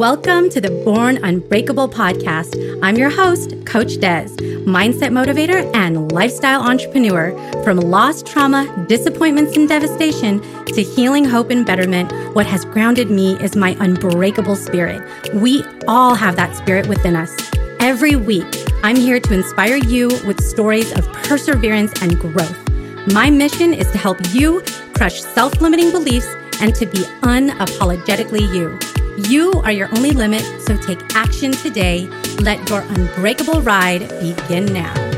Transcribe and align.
Welcome 0.00 0.48
to 0.48 0.62
the 0.62 0.70
Born 0.82 1.22
Unbreakable 1.22 1.90
podcast. 1.90 2.56
I'm 2.82 2.96
your 2.96 3.10
host, 3.10 3.54
Coach 3.66 4.00
Des, 4.00 4.30
mindset 4.64 5.10
motivator 5.10 5.70
and 5.76 6.10
lifestyle 6.10 6.62
entrepreneur. 6.62 7.32
From 7.62 7.76
lost 7.76 8.26
trauma, 8.26 8.86
disappointments, 8.88 9.58
and 9.58 9.68
devastation 9.68 10.40
to 10.68 10.82
healing, 10.82 11.26
hope, 11.26 11.50
and 11.50 11.66
betterment, 11.66 12.10
what 12.34 12.46
has 12.46 12.64
grounded 12.64 13.10
me 13.10 13.34
is 13.40 13.54
my 13.54 13.76
unbreakable 13.78 14.56
spirit. 14.56 15.06
We 15.34 15.62
all 15.86 16.14
have 16.14 16.34
that 16.36 16.56
spirit 16.56 16.86
within 16.86 17.14
us. 17.14 17.36
Every 17.78 18.16
week, 18.16 18.48
I'm 18.82 18.96
here 18.96 19.20
to 19.20 19.34
inspire 19.34 19.76
you 19.76 20.08
with 20.26 20.42
stories 20.42 20.96
of 20.96 21.12
perseverance 21.12 21.92
and 22.00 22.18
growth. 22.18 22.58
My 23.12 23.28
mission 23.28 23.74
is 23.74 23.90
to 23.92 23.98
help 23.98 24.16
you 24.32 24.62
crush 24.94 25.20
self 25.20 25.60
limiting 25.60 25.90
beliefs 25.90 26.34
and 26.62 26.74
to 26.76 26.86
be 26.86 27.00
unapologetically 27.20 28.50
you. 28.54 28.78
You 29.28 29.52
are 29.64 29.72
your 29.72 29.88
only 29.96 30.12
limit, 30.12 30.42
so 30.62 30.76
take 30.76 31.14
action 31.14 31.52
today. 31.52 32.06
Let 32.38 32.68
your 32.70 32.80
unbreakable 32.80 33.60
ride 33.60 34.08
begin 34.20 34.66
now. 34.66 35.09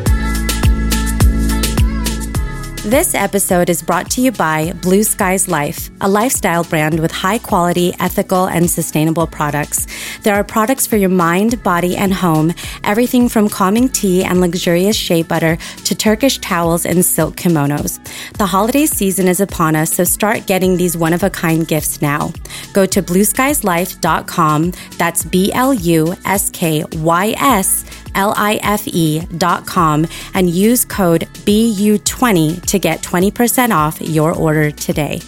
This 2.85 3.15
episode 3.15 3.71
is 3.71 3.81
brought 3.81 4.11
to 4.11 4.21
you 4.21 4.33
by 4.33 4.73
Blue 4.83 5.05
Skies 5.05 5.47
Life, 5.47 5.89
a 6.01 6.09
lifestyle 6.09 6.65
brand 6.65 6.99
with 6.99 7.13
high 7.13 7.39
quality, 7.39 7.95
ethical, 8.01 8.47
and 8.47 8.69
sustainable 8.69 9.29
products. 9.29 9.87
There 10.25 10.35
are 10.35 10.43
products 10.43 10.85
for 10.85 10.97
your 10.97 11.09
mind, 11.09 11.63
body, 11.63 11.97
and 11.97 12.13
home, 12.13 12.53
everything 12.83 13.29
from 13.29 13.49
calming 13.49 13.89
tea 13.89 14.25
and 14.25 14.41
luxurious 14.41 14.97
shea 14.97 15.23
butter 15.23 15.59
to 15.85 15.95
Turkish 15.95 16.39
towels 16.39 16.85
and 16.85 17.05
silk 17.05 17.37
kimonos. 17.37 18.01
The 18.37 18.47
holiday 18.47 18.87
season 18.87 19.29
is 19.29 19.39
upon 19.39 19.77
us, 19.77 19.93
so 19.93 20.03
start 20.03 20.47
getting 20.47 20.77
these 20.77 20.97
one 20.97 21.13
of 21.13 21.23
a 21.23 21.31
kind 21.31 21.69
gifts 21.69 22.03
now. 22.03 22.33
Go 22.73 22.85
to 22.87 23.01
blueskieslife.com, 23.01 24.73
that's 24.99 25.25
B 25.25 25.53
L 25.53 25.73
U 25.73 26.17
S 26.25 26.51
K 26.51 26.85
Y 26.95 27.35
S 27.39 27.85
L-I-F-E.com 28.15 30.07
and 30.35 30.51
use 30.51 30.85
code 30.85 31.29
BU20 31.45 32.67
to 32.67 32.79
get 32.79 33.03
20% 33.03 33.71
off 33.75 34.01
your 34.01 34.35
order 34.35 34.71
today. 34.71 35.21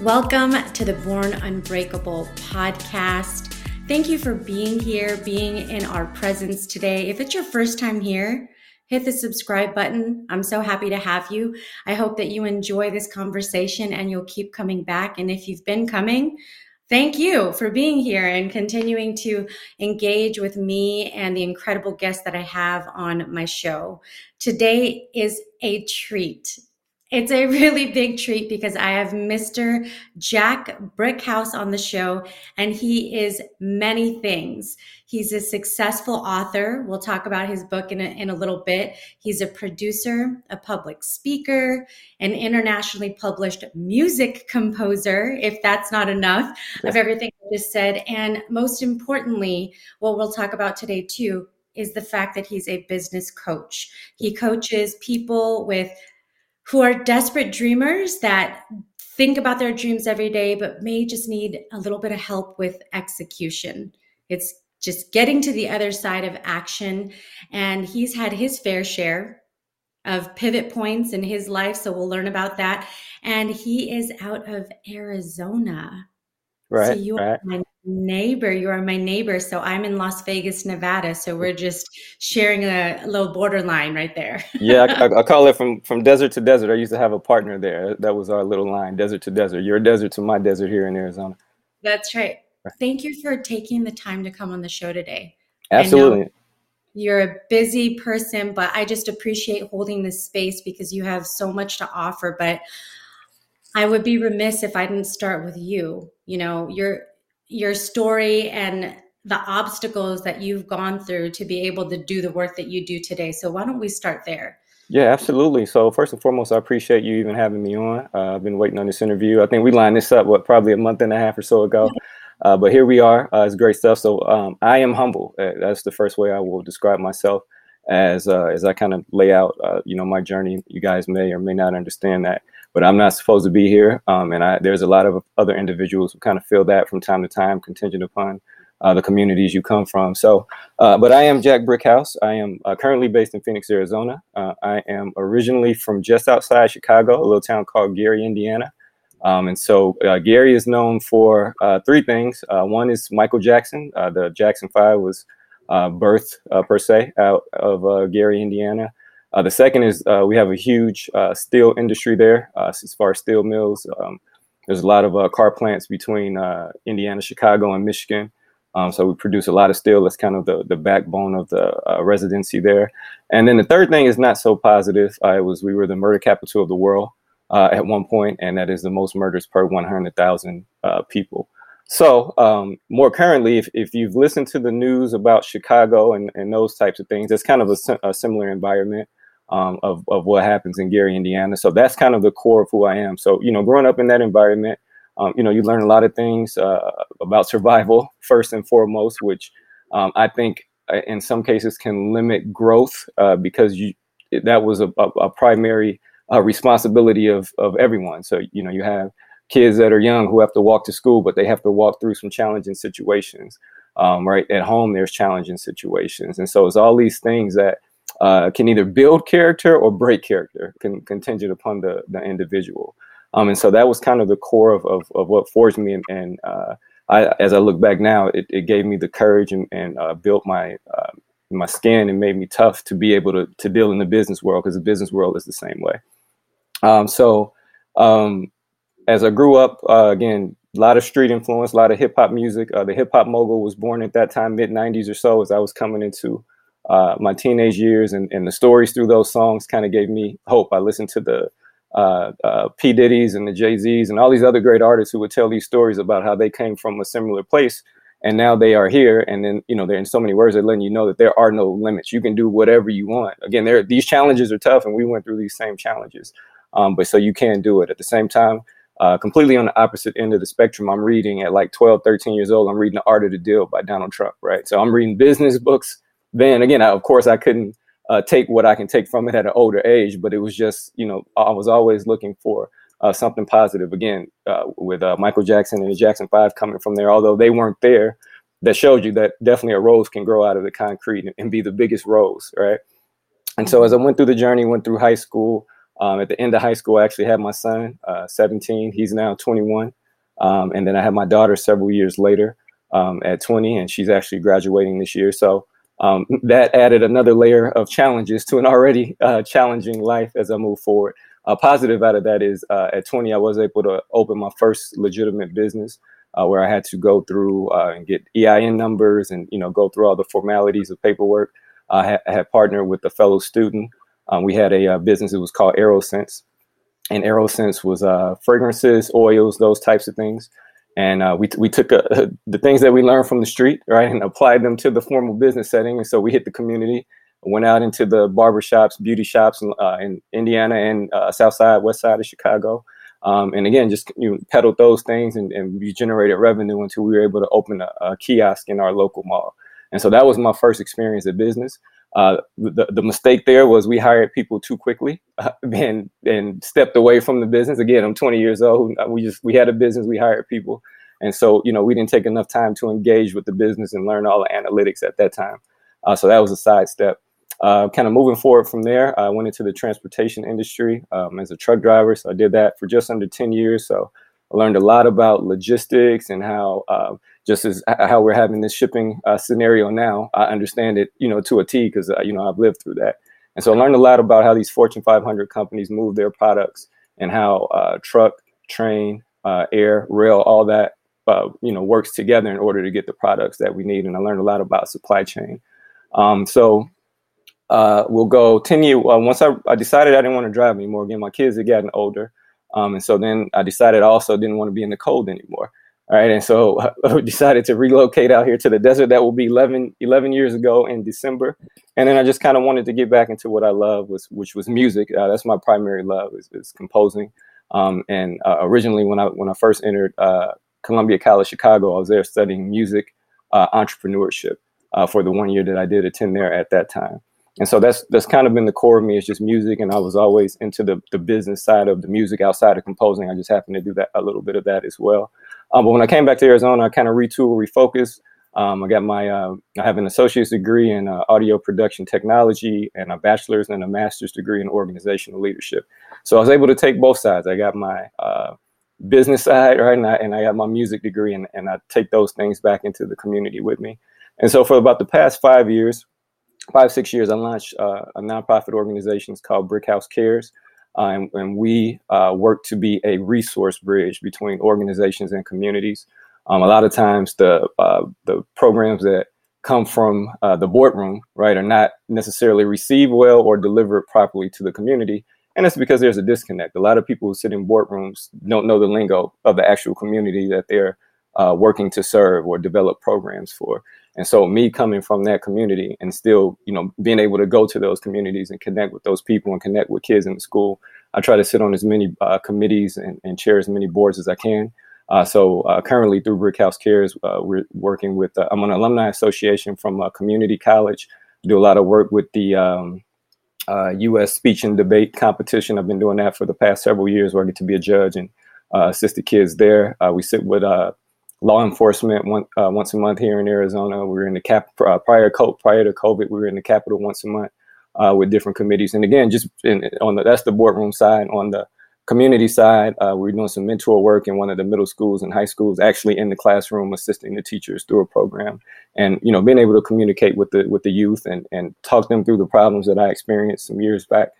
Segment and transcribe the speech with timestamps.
[0.00, 3.52] Welcome to the Born Unbreakable podcast.
[3.86, 7.08] Thank you for being here, being in our presence today.
[7.08, 8.48] If it's your first time here,
[8.86, 10.26] hit the subscribe button.
[10.30, 11.54] I'm so happy to have you.
[11.86, 15.18] I hope that you enjoy this conversation and you'll keep coming back.
[15.18, 16.36] And if you've been coming,
[16.90, 19.46] Thank you for being here and continuing to
[19.78, 24.02] engage with me and the incredible guests that I have on my show.
[24.40, 26.58] Today is a treat.
[27.12, 29.88] It's a really big treat because I have Mr.
[30.18, 34.76] Jack Brickhouse on the show, and he is many things.
[35.10, 36.84] He's a successful author.
[36.86, 38.94] We'll talk about his book in a, in a little bit.
[39.18, 41.84] He's a producer, a public speaker,
[42.20, 48.04] an internationally published music composer, if that's not enough of everything I just said.
[48.06, 52.86] And most importantly, what we'll talk about today too is the fact that he's a
[52.88, 53.90] business coach.
[54.14, 55.90] He coaches people with
[56.68, 58.62] who are desperate dreamers that
[58.98, 62.60] think about their dreams every day, but may just need a little bit of help
[62.60, 63.92] with execution.
[64.28, 67.12] It's just getting to the other side of action.
[67.52, 69.42] And he's had his fair share
[70.04, 71.76] of pivot points in his life.
[71.76, 72.88] So we'll learn about that.
[73.22, 76.06] And he is out of Arizona.
[76.70, 76.86] Right.
[76.86, 77.32] So you right.
[77.32, 78.52] are my neighbor.
[78.52, 79.40] You are my neighbor.
[79.40, 81.14] So I'm in Las Vegas, Nevada.
[81.14, 81.88] So we're just
[82.18, 84.44] sharing a, little borderline right there.
[84.60, 86.70] yeah, I, I, call it from from desert to desert.
[86.70, 87.96] I used to have a partner there.
[87.96, 89.60] That was our little line, desert to desert.
[89.60, 91.36] Your desert to my desert here in Arizona.
[91.82, 92.38] That's right.
[92.78, 95.36] Thank you for taking the time to come on the show today.
[95.70, 96.30] Absolutely.
[96.92, 101.52] You're a busy person, but I just appreciate holding this space because you have so
[101.52, 102.36] much to offer.
[102.38, 102.60] But
[103.74, 106.10] I would be remiss if I didn't start with you.
[106.26, 107.02] You know, your
[107.46, 112.30] your story and the obstacles that you've gone through to be able to do the
[112.30, 113.32] work that you do today.
[113.32, 114.58] So why don't we start there?
[114.88, 115.66] Yeah, absolutely.
[115.66, 118.08] So first and foremost, I appreciate you even having me on.
[118.12, 119.42] Uh, I've been waiting on this interview.
[119.42, 121.62] I think we lined this up what probably a month and a half or so
[121.62, 121.88] ago.
[122.42, 123.28] Uh, but here we are.
[123.32, 123.98] Uh, it's great stuff.
[123.98, 125.34] So um, I am humble.
[125.38, 127.42] Uh, that's the first way I will describe myself
[127.88, 130.62] as uh, as I kind of lay out, uh, you know, my journey.
[130.68, 132.42] You guys may or may not understand that
[132.72, 134.02] but I'm not supposed to be here.
[134.06, 137.00] Um, and I, there's a lot of other individuals who kind of feel that from
[137.00, 138.40] time to time, contingent upon
[138.80, 140.14] uh, the communities you come from.
[140.14, 140.46] So,
[140.78, 142.16] uh, but I am Jack Brickhouse.
[142.22, 144.22] I am uh, currently based in Phoenix, Arizona.
[144.34, 148.72] Uh, I am originally from just outside Chicago, a little town called Gary, Indiana.
[149.22, 152.42] Um, and so uh, Gary is known for uh, three things.
[152.48, 153.90] one is Michael Jackson.
[153.94, 155.24] the Jackson Five was
[155.70, 156.36] birthed
[156.66, 158.92] per se out of Gary, Indiana.
[159.32, 162.94] Uh, the second is uh, we have a huge uh, steel industry there uh, as
[162.94, 163.86] far as steel mills.
[164.00, 164.20] Um,
[164.66, 168.32] there's a lot of uh, car plants between uh, Indiana, Chicago, and Michigan.
[168.74, 170.02] Um, so we produce a lot of steel.
[170.02, 172.90] That's kind of the, the backbone of the residency there.
[173.32, 175.16] And then the third thing is not so positive.
[175.24, 177.10] it was we were the murder capital of the world
[177.52, 180.66] at one point, and that is the most murders per 100,000
[181.08, 181.48] people.
[181.90, 186.52] So, um, more currently, if, if you've listened to the news about Chicago and, and
[186.52, 189.08] those types of things, it's kind of a, a similar environment
[189.48, 191.56] um, of, of what happens in Gary, Indiana.
[191.56, 193.18] So that's kind of the core of who I am.
[193.18, 194.78] So, you know, growing up in that environment,
[195.16, 199.20] um, you know, you learn a lot of things uh, about survival first and foremost,
[199.20, 199.50] which
[199.90, 200.62] um, I think
[200.92, 203.94] uh, in some cases can limit growth uh, because you
[204.44, 206.00] that was a, a, a primary
[206.32, 208.22] uh, responsibility of, of everyone.
[208.22, 209.10] So, you know, you have
[209.48, 212.00] kids that are young who have to walk to school, but they have to walk
[212.00, 213.58] through some challenging situations.
[213.96, 217.78] Um, right at home, there's challenging situations, and so it's all these things that
[218.20, 222.94] uh, can either build character or break character, can, contingent upon the, the individual.
[223.34, 225.94] Um, and so that was kind of the core of, of, of what forged me.
[225.94, 226.74] And, and uh,
[227.08, 230.14] I, as I look back now, it, it gave me the courage and, and uh,
[230.14, 231.10] built my uh,
[231.52, 234.42] my skin and made me tough to be able to to deal in the business
[234.42, 236.00] world because the business world is the same way.
[236.82, 237.52] Um, so
[237.96, 238.50] um,
[239.08, 242.14] as I grew up, uh, again, a lot of street influence, a lot of hip
[242.16, 242.70] hop music.
[242.72, 245.50] Uh, the hip hop mogul was born at that time, mid '90s or so, as
[245.50, 246.44] I was coming into
[246.88, 250.38] uh, my teenage years, and, and the stories through those songs kind of gave me
[250.46, 250.68] hope.
[250.72, 251.50] I listened to the
[251.94, 255.18] uh, uh, P Diddy's and the Jay Z's and all these other great artists who
[255.18, 257.82] would tell these stories about how they came from a similar place
[258.22, 260.62] and now they are here and then you know they're in so many words they're
[260.62, 263.64] letting you know that there are no limits you can do whatever you want again
[263.88, 266.32] these challenges are tough and we went through these same challenges
[266.74, 268.60] um, but so you can do it at the same time
[269.00, 272.34] uh, completely on the opposite end of the spectrum i'm reading at like 12 13
[272.34, 274.92] years old i'm reading the art of the deal by donald trump right so i'm
[274.92, 275.98] reading business books
[276.32, 277.76] then again I, of course i couldn't
[278.08, 280.56] uh, take what i can take from it at an older age but it was
[280.56, 282.70] just you know i was always looking for
[283.00, 286.96] uh, something positive again uh, with uh, Michael Jackson and the Jackson Five coming from
[286.96, 287.10] there.
[287.10, 288.18] Although they weren't there,
[288.62, 291.50] that showed you that definitely a rose can grow out of the concrete and, and
[291.50, 292.80] be the biggest rose, right?
[293.56, 295.66] And so as I went through the journey, went through high school.
[296.00, 298.92] Um, at the end of high school, I actually had my son, uh, 17.
[298.92, 299.92] He's now 21.
[300.40, 302.56] Um, and then I had my daughter several years later
[302.92, 305.32] um, at 20, and she's actually graduating this year.
[305.32, 305.66] So
[306.00, 310.56] um, that added another layer of challenges to an already uh, challenging life as I
[310.56, 311.14] move forward
[311.44, 314.50] a positive out of that is uh, at 20, I was able to open my
[314.58, 315.98] first legitimate business
[316.34, 319.70] uh, where I had to go through uh, and get EIN numbers and you know
[319.70, 321.52] go through all the formalities of paperwork.
[321.88, 323.90] I had, I had partnered with a fellow student.
[324.30, 325.32] Um, we had a uh, business.
[325.32, 326.42] It was called AeroSense,
[327.10, 330.48] and AeroSense was uh, fragrances, oils, those types of things.
[330.96, 334.10] And uh, we, t- we took the things that we learned from the street, right,
[334.10, 335.98] and applied them to the formal business setting.
[335.98, 337.06] And so we hit the community
[337.42, 341.54] went out into the barber shops, beauty shops in, uh, in Indiana and uh, South
[341.54, 342.84] Side, West Side of Chicago.
[343.22, 347.02] Um, and again, just you know, peddled those things and, and, we generated revenue until
[347.02, 349.54] we were able to open a, a, kiosk in our local mall.
[349.92, 351.78] And so that was my first experience at business.
[352.16, 356.96] Uh, the, the mistake there was we hired people too quickly uh, and, and stepped
[356.96, 357.78] away from the business.
[357.78, 358.96] Again, I'm 20 years old.
[359.08, 360.82] We just, we had a business, we hired people.
[361.20, 364.06] And so, you know, we didn't take enough time to engage with the business and
[364.06, 365.58] learn all the analytics at that time.
[366.04, 367.20] Uh, so that was a sidestep.
[367.60, 371.50] Uh, kind of moving forward from there, I went into the transportation industry um, as
[371.50, 372.16] a truck driver.
[372.16, 373.86] So I did that for just under 10 years.
[373.86, 374.10] So
[374.50, 377.16] I learned a lot about logistics and how, uh,
[377.50, 381.40] just as how we're having this shipping uh, scenario now, I understand it, you know,
[381.40, 383.16] to a T because, uh, you know, I've lived through that.
[383.56, 386.86] And so I learned a lot about how these Fortune 500 companies move their products
[387.18, 388.34] and how uh, truck,
[388.68, 390.92] train, uh, air, rail, all that,
[391.60, 394.04] you know, works together in order to get the products that we need.
[394.04, 395.60] And I learned a lot about supply chain.
[396.14, 396.88] Um, so
[397.68, 398.98] uh, we'll go 10 years.
[398.98, 401.66] Uh, once I, I decided I didn't want to drive anymore, again, my kids had
[401.66, 402.32] gotten older.
[402.74, 405.28] Um, and so then I decided I also didn't want to be in the cold
[405.28, 405.72] anymore.
[406.10, 406.30] All right.
[406.30, 409.10] And so I decided to relocate out here to the desert.
[409.10, 411.56] That will be 11, 11 years ago in December.
[411.96, 414.26] And then I just kind of wanted to get back into what I love, was,
[414.30, 415.08] which was music.
[415.16, 417.32] Uh, that's my primary love is, is composing.
[417.70, 420.48] Um, and uh, originally, when I when I first entered uh,
[420.82, 423.14] Columbia College Chicago, I was there studying music
[423.52, 424.56] uh, entrepreneurship
[424.92, 427.20] uh, for the one year that I did attend there at that time
[427.58, 429.92] and so that's that's kind of been the core of me is just music and
[429.92, 433.34] i was always into the, the business side of the music outside of composing i
[433.34, 435.30] just happened to do that a little bit of that as well
[435.72, 438.20] um, but when i came back to arizona i kind of retooled refocused.
[438.54, 442.90] Um, i got my uh, i have an associate's degree in uh, audio production technology
[442.94, 445.84] and a bachelor's and a master's degree in organizational leadership.
[446.24, 447.46] So i was able to take both sides.
[447.46, 448.54] I got my uh,
[449.08, 452.10] business side right and I, and I got my music degree and, and i take
[452.10, 453.98] those things back into the community with me.
[454.38, 456.04] And so for about the past five years
[456.70, 459.34] five six years, I launched uh, a nonprofit organization.
[459.42, 460.52] Called Brick House Cares,
[460.98, 466.06] uh, and, and, we uh, work to be a resource bridge between organizations and communities.
[466.46, 469.26] Um, a lot of times, the uh, the programs that
[469.62, 474.62] come from uh, the boardroom, right, are not necessarily received well or delivered properly to
[474.62, 475.24] the community,
[475.56, 476.74] and it's because there's a disconnect.
[476.74, 479.94] A lot of people who sit in boardrooms don't know the lingo of the actual
[479.94, 480.98] community that they're
[481.36, 483.82] uh, working to serve or develop programs for.
[484.16, 487.66] And so me coming from that community and still, you know, being able to go
[487.66, 490.80] to those communities and connect with those people and connect with kids in the school,
[491.14, 494.18] I try to sit on as many uh, committees and, and, chair as many boards
[494.18, 494.72] as I can.
[495.08, 498.70] Uh, so uh, currently through Brick House Cares, uh, we're working with, uh, I'm an
[498.70, 501.08] alumni association from a community college.
[501.42, 503.02] do a lot of work with the um,
[503.68, 504.30] U.S.
[504.30, 505.78] Uh, speech and debate competition.
[505.78, 507.78] I've been doing that for the past several years where I get to be a
[507.78, 508.28] judge and
[508.72, 509.96] assist the kids there.
[510.12, 510.62] we sit with
[511.40, 514.04] law enforcement one, uh, once a month here in Arizona.
[514.06, 516.30] We were in the cap uh, prior co- prior to COVID.
[516.30, 517.52] We were in the Capitol once a month
[517.96, 518.94] uh, with different committees.
[518.94, 521.28] And again, just in, on the that's the boardroom side.
[521.28, 521.66] On the
[522.06, 525.32] community side, uh, we're doing some mentor work in one of the middle schools and
[525.32, 528.60] high schools, actually in the classroom, assisting the teachers through a program,
[528.96, 532.08] and you know, being able to communicate with the with the youth and and talk
[532.08, 534.30] them through the problems that I experienced some years back.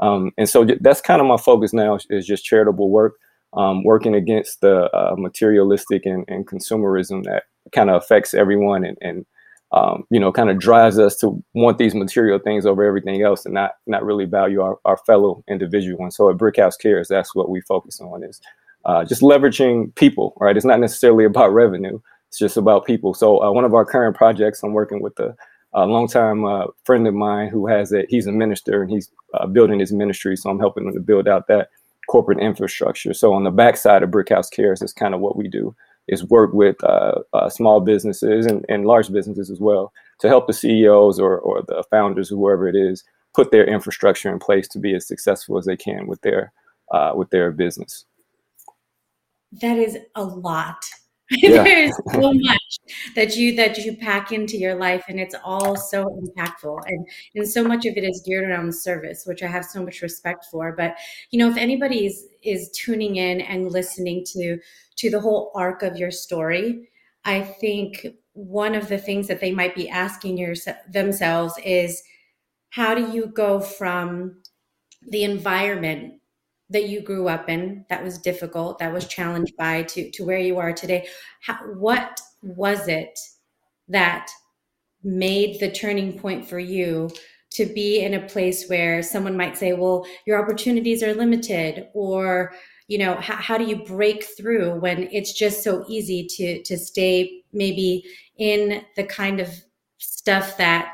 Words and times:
Um, 0.00 0.32
and 0.38 0.48
so 0.48 0.66
that's 0.80 1.02
kind 1.02 1.20
of 1.20 1.26
my 1.26 1.36
focus 1.36 1.74
now 1.74 1.98
is 2.08 2.26
just 2.26 2.44
charitable 2.44 2.88
work, 2.88 3.16
um, 3.54 3.84
working 3.84 4.14
against 4.14 4.60
the 4.60 4.90
uh, 4.94 5.14
materialistic 5.16 6.06
and, 6.06 6.24
and 6.28 6.46
consumerism 6.46 7.24
that 7.24 7.44
kind 7.72 7.90
of 7.90 8.02
affects 8.02 8.34
everyone 8.34 8.84
and, 8.84 8.96
and 9.00 9.26
um, 9.72 10.04
you 10.10 10.18
know, 10.18 10.32
kind 10.32 10.50
of 10.50 10.58
drives 10.58 10.98
us 10.98 11.16
to 11.16 11.42
want 11.54 11.78
these 11.78 11.94
material 11.94 12.38
things 12.38 12.66
over 12.66 12.82
everything 12.82 13.22
else 13.22 13.44
and 13.44 13.54
not 13.54 13.72
not 13.86 14.04
really 14.04 14.24
value 14.24 14.60
our, 14.60 14.78
our 14.84 14.96
fellow 15.06 15.44
individual. 15.48 16.02
And 16.02 16.12
so 16.12 16.28
at 16.28 16.38
Brickhouse 16.38 16.74
Cares, 16.80 17.08
that's 17.08 17.34
what 17.34 17.48
we 17.48 17.60
focus 17.60 18.00
on 18.00 18.24
is 18.24 18.40
uh, 18.84 19.04
just 19.04 19.22
leveraging 19.22 19.94
people, 19.94 20.34
right? 20.40 20.56
It's 20.56 20.66
not 20.66 20.80
necessarily 20.80 21.24
about 21.24 21.52
revenue. 21.52 22.00
It's 22.28 22.38
just 22.38 22.56
about 22.56 22.84
people. 22.84 23.14
So 23.14 23.42
uh, 23.42 23.52
one 23.52 23.64
of 23.64 23.74
our 23.74 23.84
current 23.84 24.16
projects, 24.16 24.62
I'm 24.62 24.72
working 24.72 25.02
with 25.02 25.18
a, 25.20 25.36
a 25.72 25.86
longtime 25.86 26.44
uh, 26.44 26.66
friend 26.84 27.06
of 27.06 27.14
mine 27.14 27.48
who 27.48 27.66
has 27.66 27.92
a, 27.92 28.04
he's 28.08 28.26
a 28.26 28.32
minister 28.32 28.82
and 28.82 28.90
he's 28.90 29.10
uh, 29.34 29.46
building 29.46 29.78
his 29.78 29.92
ministry. 29.92 30.36
So 30.36 30.50
I'm 30.50 30.58
helping 30.58 30.86
him 30.86 30.94
to 30.94 31.00
build 31.00 31.28
out 31.28 31.46
that 31.48 31.68
corporate 32.10 32.40
infrastructure. 32.40 33.14
So 33.14 33.32
on 33.32 33.44
the 33.44 33.52
backside 33.52 34.02
of 34.02 34.10
Brickhouse 34.10 34.50
Cares 34.50 34.82
is 34.82 34.92
kind 34.92 35.14
of 35.14 35.20
what 35.20 35.36
we 35.36 35.46
do 35.46 35.76
is 36.08 36.24
work 36.24 36.52
with 36.52 36.82
uh, 36.82 37.20
uh, 37.32 37.48
small 37.48 37.78
businesses 37.78 38.46
and, 38.46 38.66
and 38.68 38.84
large 38.84 39.12
businesses 39.12 39.48
as 39.48 39.60
well 39.60 39.92
to 40.18 40.26
help 40.26 40.48
the 40.48 40.52
CEOs 40.52 41.20
or, 41.20 41.38
or 41.38 41.62
the 41.62 41.84
founders, 41.88 42.28
whoever 42.28 42.66
it 42.66 42.74
is, 42.74 43.04
put 43.32 43.52
their 43.52 43.64
infrastructure 43.64 44.28
in 44.28 44.40
place 44.40 44.66
to 44.66 44.80
be 44.80 44.92
as 44.92 45.06
successful 45.06 45.56
as 45.56 45.66
they 45.66 45.76
can 45.76 46.08
with 46.08 46.20
their 46.22 46.52
uh, 46.90 47.12
with 47.14 47.30
their 47.30 47.52
business. 47.52 48.04
That 49.62 49.78
is 49.78 49.96
a 50.16 50.24
lot. 50.24 50.84
Yeah. 51.42 51.62
there 51.62 51.84
is 51.84 51.96
so 52.12 52.32
much 52.32 52.78
that 53.14 53.36
you 53.36 53.54
that 53.54 53.78
you 53.78 53.96
pack 53.96 54.32
into 54.32 54.56
your 54.56 54.74
life 54.74 55.04
and 55.08 55.20
it's 55.20 55.36
all 55.44 55.76
so 55.76 56.04
impactful 56.06 56.80
and 56.86 57.06
and 57.36 57.48
so 57.48 57.62
much 57.62 57.86
of 57.86 57.96
it 57.96 58.02
is 58.02 58.22
geared 58.26 58.50
around 58.50 58.74
service 58.74 59.22
which 59.26 59.40
i 59.42 59.46
have 59.46 59.64
so 59.64 59.80
much 59.84 60.02
respect 60.02 60.44
for 60.50 60.74
but 60.76 60.96
you 61.30 61.38
know 61.38 61.48
if 61.48 61.56
anybody 61.56 62.04
is 62.06 62.26
is 62.42 62.68
tuning 62.72 63.16
in 63.16 63.40
and 63.42 63.70
listening 63.70 64.24
to 64.32 64.58
to 65.00 65.10
the 65.10 65.20
whole 65.20 65.50
arc 65.54 65.82
of 65.82 65.96
your 65.96 66.10
story, 66.10 66.90
I 67.24 67.40
think 67.40 68.06
one 68.34 68.74
of 68.74 68.88
the 68.88 68.98
things 68.98 69.28
that 69.28 69.40
they 69.40 69.50
might 69.50 69.74
be 69.74 69.88
asking 69.88 70.36
your, 70.36 70.54
themselves 70.92 71.54
is 71.64 72.02
how 72.68 72.94
do 72.94 73.10
you 73.10 73.26
go 73.26 73.60
from 73.60 74.42
the 75.08 75.24
environment 75.24 76.14
that 76.70 76.88
you 76.88 77.00
grew 77.00 77.28
up 77.28 77.48
in 77.48 77.84
that 77.88 78.02
was 78.02 78.18
difficult 78.18 78.78
that 78.78 78.92
was 78.92 79.06
challenged 79.06 79.56
by 79.56 79.82
to 79.82 80.10
to 80.10 80.24
where 80.24 80.38
you 80.38 80.58
are 80.58 80.72
today. 80.72 81.06
How, 81.40 81.56
what 81.74 82.20
was 82.42 82.88
it 82.88 83.18
that 83.88 84.30
made 85.02 85.58
the 85.60 85.70
turning 85.70 86.18
point 86.18 86.46
for 86.46 86.58
you 86.58 87.10
to 87.50 87.66
be 87.66 88.00
in 88.00 88.14
a 88.14 88.28
place 88.28 88.68
where 88.68 89.02
someone 89.02 89.36
might 89.36 89.56
say 89.56 89.72
well 89.72 90.06
your 90.26 90.42
opportunities 90.42 91.02
are 91.02 91.14
limited 91.14 91.88
or 91.94 92.52
you 92.86 92.98
know 92.98 93.14
how, 93.16 93.36
how 93.36 93.58
do 93.58 93.64
you 93.64 93.84
break 93.84 94.24
through 94.36 94.78
when 94.80 95.08
it's 95.12 95.32
just 95.32 95.62
so 95.62 95.84
easy 95.88 96.26
to 96.26 96.62
to 96.62 96.76
stay 96.76 97.42
maybe 97.52 98.04
in 98.38 98.82
the 98.96 99.04
kind 99.04 99.40
of 99.40 99.48
stuff 99.98 100.56
that 100.56 100.92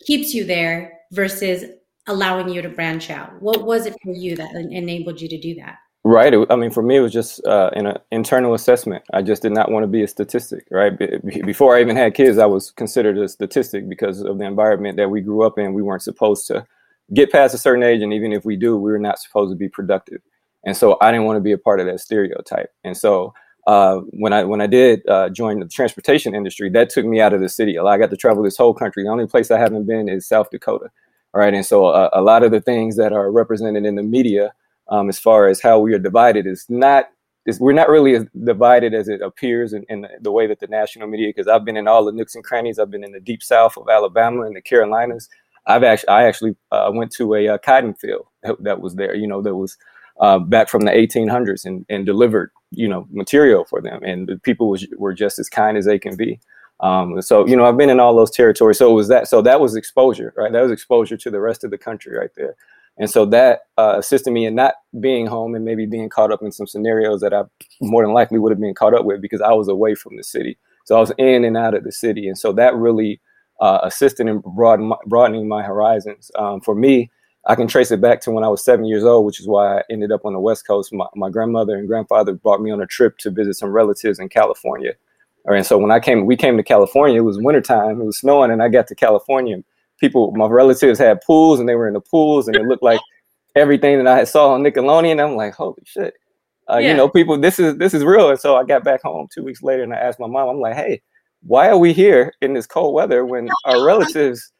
keeps 0.00 0.34
you 0.34 0.44
there 0.44 0.92
versus 1.12 1.64
allowing 2.06 2.48
you 2.48 2.62
to 2.62 2.68
branch 2.68 3.10
out 3.10 3.30
what 3.40 3.64
was 3.64 3.86
it 3.86 3.96
for 4.02 4.12
you 4.12 4.36
that 4.36 4.54
enabled 4.54 5.20
you 5.20 5.28
to 5.28 5.38
do 5.38 5.54
that 5.54 5.76
right 6.04 6.34
i 6.48 6.56
mean 6.56 6.70
for 6.70 6.82
me 6.82 6.96
it 6.96 7.00
was 7.00 7.12
just 7.12 7.44
uh, 7.46 7.70
an 7.74 7.94
internal 8.10 8.54
assessment 8.54 9.02
i 9.12 9.20
just 9.20 9.42
did 9.42 9.52
not 9.52 9.70
want 9.70 9.82
to 9.82 9.88
be 9.88 10.02
a 10.02 10.08
statistic 10.08 10.66
right 10.70 10.98
before 11.44 11.76
i 11.76 11.80
even 11.80 11.96
had 11.96 12.14
kids 12.14 12.38
i 12.38 12.46
was 12.46 12.70
considered 12.70 13.18
a 13.18 13.28
statistic 13.28 13.88
because 13.88 14.22
of 14.22 14.38
the 14.38 14.44
environment 14.44 14.96
that 14.96 15.10
we 15.10 15.20
grew 15.20 15.42
up 15.42 15.58
in 15.58 15.74
we 15.74 15.82
weren't 15.82 16.02
supposed 16.02 16.46
to 16.46 16.66
get 17.12 17.30
past 17.30 17.54
a 17.54 17.58
certain 17.58 17.82
age 17.82 18.02
and 18.02 18.12
even 18.12 18.32
if 18.32 18.44
we 18.44 18.56
do 18.56 18.76
we 18.76 18.90
were 18.90 18.98
not 18.98 19.18
supposed 19.18 19.52
to 19.52 19.56
be 19.56 19.68
productive 19.68 20.22
and 20.64 20.76
so 20.76 20.96
I 21.00 21.10
didn't 21.10 21.26
want 21.26 21.36
to 21.36 21.42
be 21.42 21.52
a 21.52 21.58
part 21.58 21.80
of 21.80 21.86
that 21.86 22.00
stereotype. 22.00 22.70
And 22.84 22.96
so 22.96 23.32
uh, 23.66 23.98
when 24.10 24.32
I 24.32 24.44
when 24.44 24.60
I 24.60 24.66
did 24.66 25.06
uh, 25.08 25.28
join 25.30 25.60
the 25.60 25.66
transportation 25.66 26.34
industry, 26.34 26.70
that 26.70 26.90
took 26.90 27.06
me 27.06 27.20
out 27.20 27.32
of 27.32 27.40
the 27.40 27.48
city. 27.48 27.78
I 27.78 27.98
got 27.98 28.10
to 28.10 28.16
travel 28.16 28.42
this 28.42 28.56
whole 28.56 28.74
country. 28.74 29.04
The 29.04 29.10
only 29.10 29.26
place 29.26 29.50
I 29.50 29.58
haven't 29.58 29.86
been 29.86 30.08
is 30.08 30.26
South 30.26 30.50
Dakota. 30.50 30.90
All 31.32 31.40
right, 31.40 31.54
and 31.54 31.64
so 31.64 31.86
uh, 31.86 32.10
a 32.12 32.22
lot 32.22 32.42
of 32.42 32.50
the 32.50 32.60
things 32.60 32.96
that 32.96 33.12
are 33.12 33.30
represented 33.30 33.84
in 33.84 33.94
the 33.94 34.02
media, 34.02 34.52
um, 34.88 35.08
as 35.08 35.18
far 35.18 35.46
as 35.46 35.60
how 35.60 35.78
we 35.78 35.94
are 35.94 35.98
divided, 35.98 36.46
is 36.46 36.66
not 36.68 37.06
is 37.46 37.58
we're 37.58 37.72
not 37.72 37.88
really 37.88 38.14
as 38.14 38.26
divided 38.44 38.92
as 38.92 39.08
it 39.08 39.22
appears 39.22 39.72
in, 39.72 39.84
in 39.88 40.06
the 40.20 40.30
way 40.30 40.46
that 40.46 40.60
the 40.60 40.66
national 40.66 41.08
media. 41.08 41.28
Because 41.28 41.48
I've 41.48 41.64
been 41.64 41.76
in 41.76 41.88
all 41.88 42.04
the 42.04 42.12
nooks 42.12 42.34
and 42.34 42.44
crannies. 42.44 42.78
I've 42.78 42.90
been 42.90 43.04
in 43.04 43.12
the 43.12 43.20
deep 43.20 43.42
South 43.42 43.76
of 43.76 43.88
Alabama 43.88 44.42
and 44.42 44.54
the 44.54 44.60
Carolinas. 44.60 45.28
I've 45.66 45.84
actually 45.84 46.08
I 46.08 46.24
actually 46.24 46.56
uh, 46.72 46.90
went 46.92 47.12
to 47.12 47.34
a 47.34 47.48
uh, 47.48 47.58
cotton 47.58 47.94
field 47.94 48.26
that 48.60 48.80
was 48.80 48.96
there. 48.96 49.14
You 49.14 49.26
know, 49.26 49.40
that 49.42 49.54
was 49.54 49.76
uh, 50.20 50.38
back 50.38 50.68
from 50.68 50.82
the 50.82 50.90
1800s 50.90 51.64
and, 51.64 51.84
and 51.88 52.04
delivered, 52.04 52.50
you 52.70 52.86
know, 52.86 53.06
material 53.10 53.64
for 53.64 53.80
them. 53.80 54.02
And 54.02 54.28
the 54.28 54.38
people 54.38 54.68
was, 54.68 54.86
were 54.96 55.14
just 55.14 55.38
as 55.38 55.48
kind 55.48 55.76
as 55.76 55.86
they 55.86 55.98
can 55.98 56.16
be. 56.16 56.40
Um, 56.80 57.20
so, 57.20 57.46
you 57.46 57.56
know, 57.56 57.64
I've 57.64 57.76
been 57.76 57.90
in 57.90 58.00
all 58.00 58.16
those 58.16 58.30
territories. 58.30 58.78
So 58.78 58.90
it 58.90 58.94
was 58.94 59.08
that, 59.08 59.28
so 59.28 59.42
that 59.42 59.60
was 59.60 59.76
exposure, 59.76 60.32
right? 60.36 60.52
That 60.52 60.62
was 60.62 60.72
exposure 60.72 61.16
to 61.16 61.30
the 61.30 61.40
rest 61.40 61.62
of 61.62 61.70
the 61.70 61.78
country 61.78 62.16
right 62.16 62.30
there. 62.36 62.56
And 62.98 63.08
so 63.08 63.24
that 63.26 63.60
uh, 63.78 63.94
assisted 63.98 64.32
me 64.32 64.46
in 64.46 64.54
not 64.54 64.74
being 64.98 65.26
home 65.26 65.54
and 65.54 65.64
maybe 65.64 65.86
being 65.86 66.08
caught 66.08 66.32
up 66.32 66.42
in 66.42 66.52
some 66.52 66.66
scenarios 66.66 67.20
that 67.20 67.32
I 67.32 67.44
more 67.80 68.02
than 68.04 68.12
likely 68.12 68.38
would 68.38 68.52
have 68.52 68.60
been 68.60 68.74
caught 68.74 68.94
up 68.94 69.04
with 69.04 69.22
because 69.22 69.40
I 69.40 69.52
was 69.52 69.68
away 69.68 69.94
from 69.94 70.16
the 70.16 70.24
city. 70.24 70.58
So 70.84 70.96
I 70.96 71.00
was 71.00 71.12
in 71.18 71.44
and 71.44 71.56
out 71.56 71.74
of 71.74 71.84
the 71.84 71.92
city. 71.92 72.28
And 72.28 72.36
so 72.36 72.52
that 72.52 72.74
really 72.74 73.20
uh, 73.60 73.80
assisted 73.82 74.26
in 74.26 74.40
broaden, 74.40 74.92
broadening 75.06 75.48
my 75.48 75.62
horizons. 75.62 76.30
Um, 76.34 76.60
for 76.60 76.74
me, 76.74 77.10
I 77.46 77.54
can 77.54 77.68
trace 77.68 77.90
it 77.90 78.00
back 78.00 78.20
to 78.22 78.30
when 78.30 78.44
I 78.44 78.48
was 78.48 78.64
seven 78.64 78.84
years 78.84 79.04
old, 79.04 79.24
which 79.24 79.40
is 79.40 79.46
why 79.46 79.78
I 79.78 79.82
ended 79.90 80.12
up 80.12 80.24
on 80.24 80.34
the 80.34 80.40
West 80.40 80.66
Coast. 80.66 80.92
My, 80.92 81.06
my 81.14 81.30
grandmother 81.30 81.76
and 81.76 81.88
grandfather 81.88 82.34
brought 82.34 82.60
me 82.60 82.70
on 82.70 82.82
a 82.82 82.86
trip 82.86 83.16
to 83.18 83.30
visit 83.30 83.54
some 83.54 83.70
relatives 83.70 84.18
in 84.18 84.28
California. 84.28 84.92
And 85.46 85.66
so 85.66 85.78
when 85.78 85.90
I 85.90 86.00
came, 86.00 86.26
we 86.26 86.36
came 86.36 86.56
to 86.56 86.62
California, 86.62 87.18
it 87.18 87.24
was 87.24 87.38
wintertime, 87.38 88.00
it 88.00 88.04
was 88.04 88.18
snowing, 88.18 88.50
and 88.50 88.62
I 88.62 88.68
got 88.68 88.86
to 88.88 88.94
California. 88.94 89.62
People, 89.98 90.32
my 90.32 90.46
relatives 90.46 90.98
had 90.98 91.20
pools 91.22 91.60
and 91.60 91.68
they 91.68 91.74
were 91.74 91.88
in 91.88 91.94
the 91.94 92.00
pools, 92.00 92.46
and 92.46 92.56
it 92.56 92.64
looked 92.64 92.82
like 92.82 93.00
everything 93.56 93.98
that 93.98 94.06
I 94.06 94.18
had 94.18 94.28
saw 94.28 94.52
on 94.54 94.62
Nickelodeon. 94.62 95.22
I'm 95.22 95.36
like, 95.36 95.54
holy 95.54 95.82
shit. 95.84 96.14
Uh, 96.70 96.78
yeah. 96.78 96.90
You 96.90 96.96
know, 96.96 97.08
people, 97.08 97.38
this 97.38 97.58
is 97.58 97.76
this 97.78 97.94
is 97.94 98.04
real. 98.04 98.30
And 98.30 98.38
so 98.38 98.56
I 98.56 98.64
got 98.64 98.84
back 98.84 99.02
home 99.02 99.26
two 99.34 99.42
weeks 99.42 99.62
later 99.62 99.82
and 99.82 99.92
I 99.92 99.96
asked 99.96 100.20
my 100.20 100.28
mom, 100.28 100.48
I'm 100.48 100.60
like, 100.60 100.76
hey, 100.76 101.02
why 101.42 101.68
are 101.68 101.78
we 101.78 101.92
here 101.92 102.32
in 102.42 102.54
this 102.54 102.66
cold 102.66 102.94
weather 102.94 103.24
when 103.24 103.48
our 103.64 103.84
relatives 103.84 104.52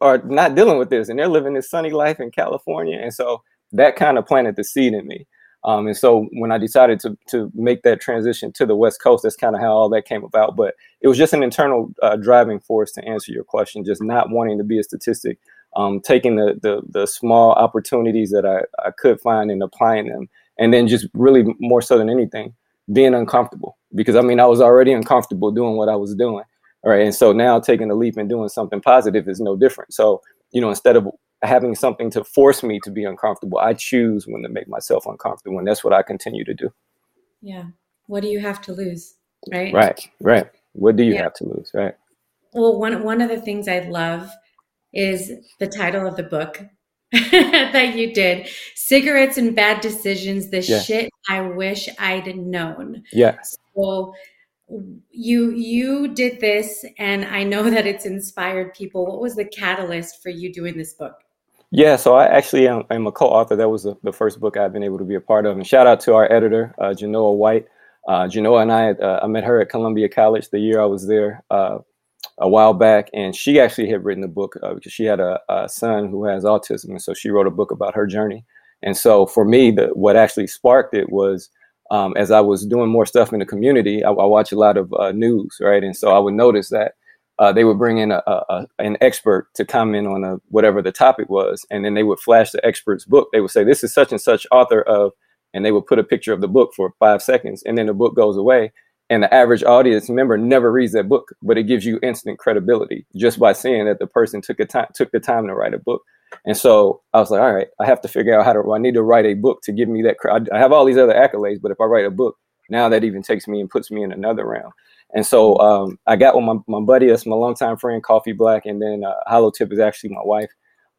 are 0.00 0.18
not 0.18 0.54
dealing 0.54 0.78
with 0.78 0.90
this 0.90 1.08
and 1.08 1.18
they're 1.18 1.28
living 1.28 1.54
this 1.54 1.68
sunny 1.68 1.90
life 1.90 2.20
in 2.20 2.30
California. 2.30 2.98
And 2.98 3.12
so 3.12 3.42
that 3.72 3.96
kind 3.96 4.16
of 4.16 4.26
planted 4.26 4.56
the 4.56 4.64
seed 4.64 4.94
in 4.94 5.06
me. 5.06 5.26
Um, 5.64 5.88
and 5.88 5.96
so 5.96 6.28
when 6.32 6.52
I 6.52 6.58
decided 6.58 7.00
to 7.00 7.18
to 7.28 7.50
make 7.54 7.82
that 7.82 8.00
transition 8.00 8.52
to 8.52 8.64
the 8.64 8.76
West 8.76 9.02
Coast, 9.02 9.24
that's 9.24 9.36
kind 9.36 9.56
of 9.56 9.60
how 9.60 9.72
all 9.72 9.88
that 9.90 10.04
came 10.04 10.24
about. 10.24 10.56
But 10.56 10.74
it 11.00 11.08
was 11.08 11.18
just 11.18 11.32
an 11.32 11.42
internal 11.42 11.92
uh, 12.02 12.16
driving 12.16 12.60
force 12.60 12.92
to 12.92 13.04
answer 13.04 13.32
your 13.32 13.44
question, 13.44 13.84
just 13.84 14.02
not 14.02 14.30
wanting 14.30 14.58
to 14.58 14.64
be 14.64 14.78
a 14.78 14.82
statistic, 14.84 15.38
um, 15.76 16.00
taking 16.00 16.36
the, 16.36 16.58
the, 16.62 16.82
the 16.88 17.06
small 17.06 17.52
opportunities 17.52 18.30
that 18.30 18.46
I, 18.46 18.86
I 18.86 18.92
could 18.92 19.20
find 19.20 19.50
and 19.50 19.62
applying 19.62 20.08
them, 20.08 20.28
and 20.58 20.72
then 20.72 20.86
just 20.86 21.06
really 21.12 21.44
more 21.58 21.82
so 21.82 21.98
than 21.98 22.08
anything, 22.08 22.54
being 22.92 23.14
uncomfortable. 23.14 23.76
Because 23.94 24.14
I 24.14 24.20
mean, 24.20 24.38
I 24.38 24.46
was 24.46 24.60
already 24.60 24.92
uncomfortable 24.92 25.50
doing 25.50 25.76
what 25.76 25.88
I 25.88 25.96
was 25.96 26.14
doing, 26.14 26.44
right. 26.84 27.02
And 27.02 27.14
so 27.14 27.32
now 27.32 27.58
taking 27.58 27.90
a 27.90 27.94
leap 27.94 28.16
and 28.16 28.28
doing 28.28 28.48
something 28.48 28.80
positive 28.80 29.28
is 29.28 29.40
no 29.40 29.56
different. 29.56 29.92
So, 29.92 30.22
you 30.52 30.60
know, 30.60 30.68
instead 30.68 30.94
of 30.94 31.08
having 31.42 31.74
something 31.74 32.10
to 32.10 32.24
force 32.24 32.62
me 32.62 32.80
to 32.84 32.90
be 32.90 33.04
uncomfortable, 33.04 33.58
I 33.58 33.74
choose 33.74 34.26
when 34.26 34.42
to 34.42 34.48
make 34.48 34.68
myself 34.68 35.06
uncomfortable. 35.06 35.58
And 35.58 35.66
that's 35.66 35.84
what 35.84 35.92
I 35.92 36.02
continue 36.02 36.44
to 36.44 36.54
do. 36.54 36.70
Yeah. 37.40 37.64
What 38.06 38.22
do 38.22 38.28
you 38.28 38.40
have 38.40 38.60
to 38.62 38.72
lose? 38.72 39.14
Right. 39.52 39.72
Right. 39.72 40.08
Right. 40.20 40.50
What 40.72 40.96
do 40.96 41.04
you 41.04 41.14
yeah. 41.14 41.22
have 41.22 41.34
to 41.34 41.44
lose? 41.44 41.70
Right. 41.74 41.94
Well, 42.52 42.78
one 42.78 43.02
one 43.02 43.20
of 43.20 43.28
the 43.28 43.40
things 43.40 43.68
I 43.68 43.80
love 43.80 44.30
is 44.92 45.32
the 45.58 45.66
title 45.66 46.06
of 46.06 46.16
the 46.16 46.22
book 46.22 46.62
that 47.12 47.94
you 47.94 48.12
did 48.12 48.48
cigarettes 48.74 49.38
and 49.38 49.54
bad 49.54 49.80
decisions 49.80 50.50
the 50.50 50.60
yeah. 50.60 50.80
shit 50.80 51.10
i 51.28 51.40
wish 51.40 51.88
i'd 51.98 52.36
known 52.36 53.02
yeah 53.12 53.36
so 53.42 54.14
you 55.10 55.50
you 55.50 56.08
did 56.08 56.38
this 56.40 56.84
and 56.98 57.24
i 57.24 57.42
know 57.42 57.70
that 57.70 57.86
it's 57.86 58.04
inspired 58.04 58.74
people 58.74 59.06
what 59.06 59.20
was 59.20 59.36
the 59.36 59.44
catalyst 59.44 60.22
for 60.22 60.28
you 60.28 60.52
doing 60.52 60.76
this 60.76 60.92
book 60.94 61.14
yeah 61.70 61.96
so 61.96 62.14
i 62.14 62.26
actually 62.26 62.66
am 62.66 62.84
I'm 62.90 63.06
a 63.06 63.12
co-author. 63.12 63.56
That 63.56 63.68
was 63.68 63.84
the, 63.84 63.96
the, 64.02 64.12
first 64.12 64.40
book 64.40 64.56
i've 64.56 64.72
been 64.72 64.82
able 64.82 64.98
to 64.98 65.04
be 65.04 65.14
a 65.14 65.20
part 65.20 65.46
of. 65.46 65.56
And 65.56 65.66
shout 65.66 65.86
out 65.86 66.00
to 66.00 66.14
our 66.14 66.30
editor 66.32 66.74
uh, 66.78 66.94
genoa 66.94 67.32
white. 67.32 67.66
Uh, 68.06 68.26
genoa 68.28 68.60
and 68.62 68.72
i 68.72 68.90
uh, 68.92 69.20
i 69.22 69.26
met 69.26 69.44
her 69.44 69.60
at 69.60 69.68
columbia 69.68 70.08
college 70.08 70.48
the 70.50 70.58
year 70.58 70.80
i 70.80 70.86
was 70.86 71.06
there 71.06 71.44
uh, 71.50 71.78
a 72.38 72.48
while 72.48 72.74
back. 72.74 73.10
And 73.12 73.34
she 73.34 73.60
actually 73.60 73.90
had 73.90 74.04
written 74.04 74.24
a 74.24 74.28
book 74.28 74.56
uh, 74.62 74.74
because 74.74 74.92
she 74.92 75.04
had 75.04 75.20
a, 75.20 75.40
a, 75.48 75.68
son 75.68 76.08
who 76.08 76.24
has 76.24 76.44
autism. 76.44 76.90
And 76.90 77.02
so 77.02 77.14
she 77.14 77.30
wrote 77.30 77.46
a 77.46 77.52
book 77.52 77.70
about 77.70 77.94
her 77.94 78.06
journey. 78.06 78.44
And 78.82 78.96
so 78.96 79.26
for 79.26 79.44
me, 79.44 79.72
the, 79.72 79.88
what 79.88 80.16
actually 80.16 80.46
sparked 80.46 80.94
it 80.94 81.10
was 81.10 81.50
um, 81.90 82.14
as 82.16 82.30
I 82.30 82.40
was 82.40 82.66
doing 82.66 82.90
more 82.90 83.06
stuff 83.06 83.32
in 83.32 83.40
the 83.40 83.46
community, 83.46 84.04
I, 84.04 84.10
I 84.10 84.26
watch 84.26 84.52
a 84.52 84.58
lot 84.58 84.76
of 84.76 84.92
uh, 84.94 85.12
news, 85.12 85.56
right? 85.60 85.82
And 85.82 85.96
so 85.96 86.14
I 86.14 86.18
would 86.18 86.34
notice 86.34 86.68
that 86.68 86.92
uh, 87.38 87.52
they 87.52 87.64
would 87.64 87.78
bring 87.78 87.98
in 87.98 88.10
a, 88.10 88.22
a, 88.26 88.66
an 88.78 88.96
expert 89.00 89.48
to 89.54 89.64
comment 89.64 90.06
on 90.06 90.24
a, 90.24 90.36
whatever 90.48 90.82
the 90.82 90.92
topic 90.92 91.28
was, 91.28 91.64
and 91.70 91.84
then 91.84 91.94
they 91.94 92.02
would 92.02 92.18
flash 92.20 92.50
the 92.50 92.64
expert's 92.66 93.04
book. 93.04 93.28
They 93.32 93.40
would 93.40 93.50
say, 93.50 93.64
"This 93.64 93.84
is 93.84 93.92
such 93.92 94.10
and 94.12 94.20
such 94.20 94.46
author 94.50 94.82
of," 94.82 95.12
and 95.54 95.64
they 95.64 95.72
would 95.72 95.86
put 95.86 95.98
a 95.98 96.04
picture 96.04 96.32
of 96.32 96.40
the 96.40 96.48
book 96.48 96.72
for 96.74 96.92
five 96.98 97.22
seconds, 97.22 97.62
and 97.64 97.78
then 97.78 97.86
the 97.86 97.94
book 97.94 98.16
goes 98.16 98.36
away. 98.36 98.72
And 99.10 99.22
the 99.22 99.32
average 99.32 99.64
audience 99.64 100.10
member 100.10 100.36
never 100.36 100.70
reads 100.70 100.92
that 100.92 101.08
book, 101.08 101.30
but 101.40 101.56
it 101.56 101.62
gives 101.62 101.86
you 101.86 101.98
instant 102.02 102.38
credibility 102.38 103.06
just 103.16 103.38
by 103.38 103.54
seeing 103.54 103.86
that 103.86 104.00
the 104.00 104.06
person 104.06 104.42
took 104.42 104.60
a 104.60 104.66
time 104.66 104.88
took 104.94 105.10
the 105.12 105.20
time 105.20 105.46
to 105.46 105.54
write 105.54 105.72
a 105.74 105.78
book. 105.78 106.02
And 106.44 106.56
so 106.56 107.00
I 107.14 107.20
was 107.20 107.30
like, 107.30 107.40
all 107.40 107.54
right, 107.54 107.68
I 107.80 107.86
have 107.86 108.02
to 108.02 108.08
figure 108.08 108.38
out 108.38 108.44
how 108.44 108.52
to. 108.52 108.72
I 108.72 108.78
need 108.78 108.94
to 108.94 109.02
write 109.02 109.24
a 109.24 109.34
book 109.34 109.60
to 109.62 109.72
give 109.72 109.88
me 109.88 110.02
that. 110.02 110.16
I 110.52 110.58
have 110.58 110.72
all 110.72 110.84
these 110.84 110.98
other 110.98 111.14
accolades, 111.14 111.60
but 111.62 111.70
if 111.70 111.80
I 111.80 111.84
write 111.84 112.04
a 112.04 112.10
book, 112.10 112.36
now 112.68 112.88
that 112.90 113.04
even 113.04 113.22
takes 113.22 113.48
me 113.48 113.60
and 113.60 113.70
puts 113.70 113.90
me 113.90 114.02
in 114.02 114.12
another 114.12 114.44
round. 114.44 114.72
And 115.14 115.24
so 115.24 115.58
um, 115.58 115.98
I 116.06 116.16
got 116.16 116.36
with 116.36 116.44
my, 116.44 116.54
my 116.66 116.84
buddy, 116.84 117.06
that's 117.06 117.26
my 117.26 117.36
longtime 117.36 117.78
friend, 117.78 118.02
Coffee 118.02 118.32
Black, 118.32 118.66
and 118.66 118.80
then 118.80 119.04
uh, 119.04 119.14
Hollow 119.26 119.50
Tip 119.50 119.72
is 119.72 119.78
actually 119.78 120.10
my 120.10 120.22
wife. 120.22 120.50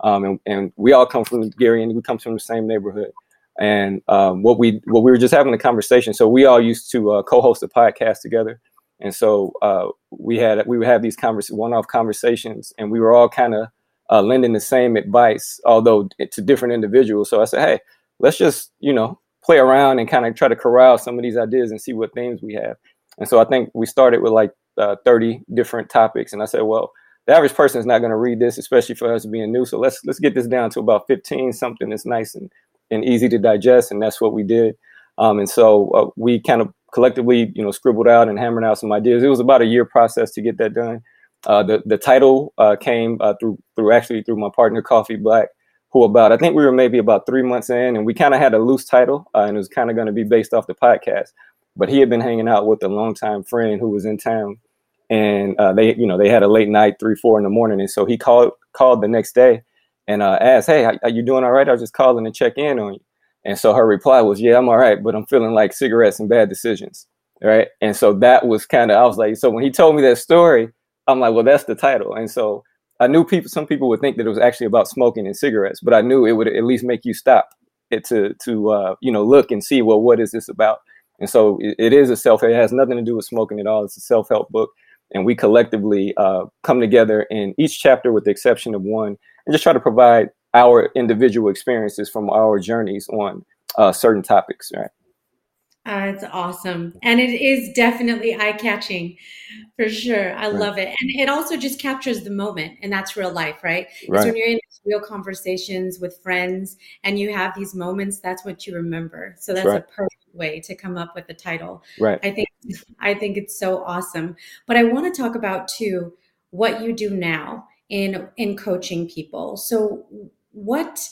Um, 0.01 0.23
and, 0.23 0.39
and 0.45 0.73
we 0.77 0.93
all 0.93 1.05
come 1.05 1.25
from 1.25 1.49
Gary, 1.51 1.83
and 1.83 1.93
we 1.95 2.01
come 2.01 2.17
from 2.17 2.33
the 2.33 2.39
same 2.39 2.67
neighborhood. 2.67 3.11
And 3.59 4.01
um, 4.07 4.41
what 4.41 4.57
we 4.57 4.81
what 4.85 5.03
we 5.03 5.11
were 5.11 5.17
just 5.17 5.33
having 5.33 5.53
a 5.53 5.57
conversation. 5.57 6.13
So 6.13 6.29
we 6.29 6.45
all 6.45 6.61
used 6.61 6.89
to 6.91 7.11
uh, 7.11 7.23
co-host 7.23 7.61
a 7.61 7.67
podcast 7.67 8.21
together, 8.21 8.61
and 9.01 9.13
so 9.13 9.51
uh, 9.61 9.87
we 10.11 10.37
had 10.37 10.65
we 10.65 10.77
would 10.77 10.87
have 10.87 11.01
these 11.01 11.17
convers 11.17 11.51
one-off 11.51 11.87
conversations, 11.87 12.71
and 12.77 12.89
we 12.89 13.01
were 13.01 13.13
all 13.13 13.27
kind 13.27 13.53
of 13.53 13.67
uh, 14.09 14.21
lending 14.21 14.53
the 14.53 14.61
same 14.61 14.95
advice, 14.95 15.59
although 15.65 16.07
to 16.31 16.41
different 16.41 16.73
individuals. 16.73 17.29
So 17.29 17.41
I 17.41 17.45
said, 17.45 17.67
hey, 17.67 17.79
let's 18.19 18.37
just 18.37 18.71
you 18.79 18.93
know 18.93 19.19
play 19.43 19.57
around 19.57 19.99
and 19.99 20.07
kind 20.07 20.25
of 20.25 20.35
try 20.35 20.47
to 20.47 20.55
corral 20.55 20.97
some 20.97 21.17
of 21.17 21.23
these 21.23 21.37
ideas 21.37 21.69
and 21.71 21.81
see 21.81 21.91
what 21.91 22.13
themes 22.13 22.41
we 22.41 22.53
have. 22.53 22.77
And 23.19 23.27
so 23.27 23.39
I 23.39 23.45
think 23.45 23.69
we 23.73 23.85
started 23.85 24.21
with 24.21 24.31
like 24.31 24.51
uh, 24.77 24.95
30 25.05 25.41
different 25.53 25.89
topics. 25.89 26.33
And 26.33 26.41
I 26.41 26.45
said, 26.45 26.61
well, 26.61 26.91
the 27.27 27.35
average 27.35 27.53
person 27.53 27.79
is 27.79 27.85
not 27.85 27.99
going 27.99 28.11
to 28.11 28.17
read 28.17 28.39
this, 28.39 28.57
especially 28.57 28.95
for 28.95 29.13
us 29.13 29.25
being 29.25 29.51
new. 29.51 29.65
So 29.65 29.77
let's 29.77 29.99
let's 30.05 30.19
get 30.19 30.33
this 30.33 30.47
down 30.47 30.71
to 30.71 30.79
about 30.79 31.05
15, 31.07 31.53
something 31.53 31.89
that's 31.89 32.05
nice 32.05 32.33
and, 32.33 32.51
and 32.89 33.05
easy 33.05 33.29
to 33.29 33.37
digest. 33.37 33.91
And 33.91 34.01
that's 34.01 34.19
what 34.19 34.33
we 34.33 34.43
did. 34.43 34.75
Um, 35.17 35.37
and 35.37 35.49
so 35.49 35.89
uh, 35.91 36.09
we 36.15 36.41
kind 36.41 36.61
of 36.61 36.73
collectively, 36.93 37.51
you 37.53 37.63
know, 37.63 37.71
scribbled 37.71 38.07
out 38.07 38.29
and 38.29 38.39
hammered 38.39 38.63
out 38.63 38.79
some 38.79 38.91
ideas. 38.91 39.21
It 39.21 39.27
was 39.27 39.41
about 39.41 39.61
a 39.61 39.65
year 39.65 39.85
process 39.85 40.31
to 40.31 40.41
get 40.41 40.57
that 40.57 40.73
done. 40.73 41.01
Uh, 41.45 41.61
the 41.61 41.83
the 41.85 41.97
title 41.97 42.53
uh, 42.57 42.75
came 42.77 43.17
uh, 43.21 43.33
through 43.39 43.59
through 43.75 43.93
actually 43.93 44.23
through 44.23 44.37
my 44.37 44.49
partner 44.55 44.81
Coffee 44.81 45.15
Black, 45.15 45.49
who 45.91 46.03
about 46.03 46.31
I 46.31 46.37
think 46.37 46.55
we 46.55 46.65
were 46.65 46.71
maybe 46.71 46.97
about 46.97 47.25
three 47.25 47.43
months 47.43 47.69
in, 47.69 47.95
and 47.95 48.05
we 48.05 48.13
kind 48.13 48.33
of 48.33 48.39
had 48.39 48.53
a 48.53 48.59
loose 48.59 48.85
title, 48.85 49.29
uh, 49.35 49.41
and 49.41 49.55
it 49.55 49.59
was 49.59 49.69
kind 49.69 49.89
of 49.89 49.95
going 49.95 50.07
to 50.07 50.13
be 50.13 50.23
based 50.23 50.53
off 50.53 50.67
the 50.67 50.73
podcast 50.73 51.29
but 51.79 51.89
he 51.89 51.99
had 51.99 52.09
been 52.09 52.19
hanging 52.19 52.49
out 52.49 52.67
with 52.67 52.83
a 52.83 52.89
longtime 52.89 53.43
friend 53.43 53.79
who 53.79 53.89
was 53.89 54.03
in 54.05 54.17
town, 54.17 54.57
and 55.09 55.57
uh, 55.57 55.71
they, 55.73 55.95
you 55.95 56.05
know, 56.05 56.17
they 56.17 56.29
had 56.29 56.43
a 56.43 56.47
late 56.47 56.67
night, 56.67 56.95
three, 56.99 57.15
four 57.15 57.39
in 57.39 57.45
the 57.45 57.49
morning, 57.49 57.79
and 57.79 57.89
so 57.89 58.05
he 58.05 58.17
called 58.17 58.51
called 58.73 59.01
the 59.01 59.07
next 59.07 59.33
day 59.33 59.63
and 60.07 60.21
uh, 60.21 60.37
asked, 60.41 60.67
"Hey, 60.67 60.83
are 60.85 61.09
you 61.09 61.23
doing 61.23 61.45
all 61.45 61.51
right? 61.51 61.69
I 61.69 61.71
was 61.71 61.81
just 61.81 61.93
calling 61.93 62.25
to 62.25 62.31
check 62.31 62.57
in 62.57 62.77
on 62.79 62.95
you." 62.95 62.99
And 63.45 63.57
so 63.57 63.73
her 63.73 63.87
reply 63.87 64.21
was, 64.21 64.41
"Yeah, 64.41 64.57
I'm 64.57 64.67
all 64.67 64.77
right, 64.77 65.01
but 65.01 65.15
I'm 65.15 65.25
feeling 65.25 65.53
like 65.53 65.73
cigarettes 65.73 66.19
and 66.19 66.29
bad 66.29 66.49
decisions." 66.49 67.07
Right, 67.41 67.69
and 67.79 67.95
so 67.95 68.13
that 68.15 68.45
was 68.45 68.65
kind 68.65 68.91
of 68.91 68.97
I 68.97 69.05
was 69.05 69.17
like, 69.17 69.37
so 69.37 69.49
when 69.49 69.63
he 69.63 69.71
told 69.71 69.95
me 69.95 70.01
that 70.01 70.17
story, 70.17 70.67
I'm 71.07 71.21
like, 71.21 71.33
well, 71.33 71.45
that's 71.45 71.63
the 71.63 71.75
title, 71.75 72.13
and 72.13 72.29
so 72.29 72.63
I 72.99 73.07
knew 73.07 73.23
people. 73.23 73.49
Some 73.49 73.65
people 73.65 73.87
would 73.87 74.01
think 74.01 74.17
that 74.17 74.25
it 74.25 74.29
was 74.29 74.37
actually 74.37 74.67
about 74.67 74.89
smoking 74.89 75.25
and 75.25 75.37
cigarettes, 75.37 75.79
but 75.79 75.93
I 75.93 76.01
knew 76.01 76.25
it 76.25 76.33
would 76.33 76.49
at 76.49 76.65
least 76.65 76.83
make 76.83 77.05
you 77.05 77.13
stop 77.13 77.49
it 77.89 78.03
to 78.05 78.33
to 78.43 78.69
uh, 78.71 78.95
you 79.01 79.11
know 79.11 79.23
look 79.23 79.51
and 79.51 79.63
see 79.63 79.81
well 79.81 80.01
what 80.01 80.19
is 80.19 80.31
this 80.31 80.49
about 80.49 80.79
and 81.19 81.29
so 81.29 81.57
it, 81.61 81.75
it 81.79 81.93
is 81.93 82.09
a 82.09 82.17
self. 82.17 82.43
It 82.43 82.53
has 82.55 82.71
nothing 82.71 82.97
to 82.97 83.03
do 83.03 83.15
with 83.15 83.25
smoking 83.25 83.59
at 83.59 83.67
all. 83.67 83.83
It's 83.83 83.97
a 83.97 84.01
self 84.01 84.29
help 84.29 84.49
book, 84.49 84.71
and 85.11 85.25
we 85.25 85.35
collectively 85.35 86.13
uh, 86.17 86.45
come 86.63 86.79
together 86.79 87.23
in 87.29 87.53
each 87.57 87.79
chapter, 87.79 88.11
with 88.11 88.25
the 88.25 88.31
exception 88.31 88.75
of 88.75 88.81
one, 88.81 89.17
and 89.45 89.53
just 89.53 89.63
try 89.63 89.73
to 89.73 89.79
provide 89.79 90.29
our 90.53 90.89
individual 90.95 91.49
experiences 91.49 92.09
from 92.09 92.29
our 92.29 92.59
journeys 92.59 93.07
on 93.09 93.45
uh, 93.77 93.91
certain 93.91 94.23
topics. 94.23 94.71
Right. 94.75 94.89
Uh, 95.85 96.11
it's 96.13 96.23
awesome. 96.31 96.93
And 97.01 97.19
it 97.19 97.41
is 97.41 97.71
definitely 97.73 98.35
eye 98.35 98.51
catching 98.51 99.17
for 99.75 99.89
sure. 99.89 100.35
I 100.35 100.47
right. 100.47 100.53
love 100.53 100.77
it. 100.77 100.87
And 100.87 101.09
it 101.19 101.29
also 101.29 101.57
just 101.57 101.81
captures 101.81 102.23
the 102.23 102.29
moment, 102.29 102.77
and 102.81 102.91
that's 102.91 103.15
real 103.15 103.31
life, 103.31 103.63
right? 103.63 103.87
Right. 104.07 104.25
when 104.25 104.35
you're 104.35 104.47
in 104.47 104.59
real 104.85 104.99
conversations 104.99 105.99
with 105.99 106.19
friends 106.21 106.77
and 107.03 107.19
you 107.19 107.33
have 107.33 107.55
these 107.55 107.75
moments, 107.75 108.19
that's 108.19 108.45
what 108.45 108.67
you 108.67 108.75
remember. 108.75 109.35
So 109.39 109.53
that's 109.53 109.65
right. 109.65 109.81
a 109.81 109.93
perfect 109.93 110.25
way 110.33 110.59
to 110.61 110.75
come 110.75 110.97
up 110.97 111.15
with 111.15 111.27
the 111.27 111.33
title. 111.33 111.83
Right. 111.99 112.19
I 112.23 112.31
think 112.31 112.49
I 112.99 113.13
think 113.13 113.37
it's 113.37 113.57
so 113.57 113.83
awesome. 113.83 114.35
But 114.67 114.77
I 114.77 114.83
want 114.83 115.13
to 115.13 115.21
talk 115.21 115.35
about 115.35 115.67
too 115.67 116.13
what 116.51 116.81
you 116.81 116.93
do 116.93 117.11
now 117.11 117.67
in 117.89 118.27
in 118.37 118.57
coaching 118.57 119.09
people. 119.09 119.57
So 119.57 120.05
what 120.51 121.07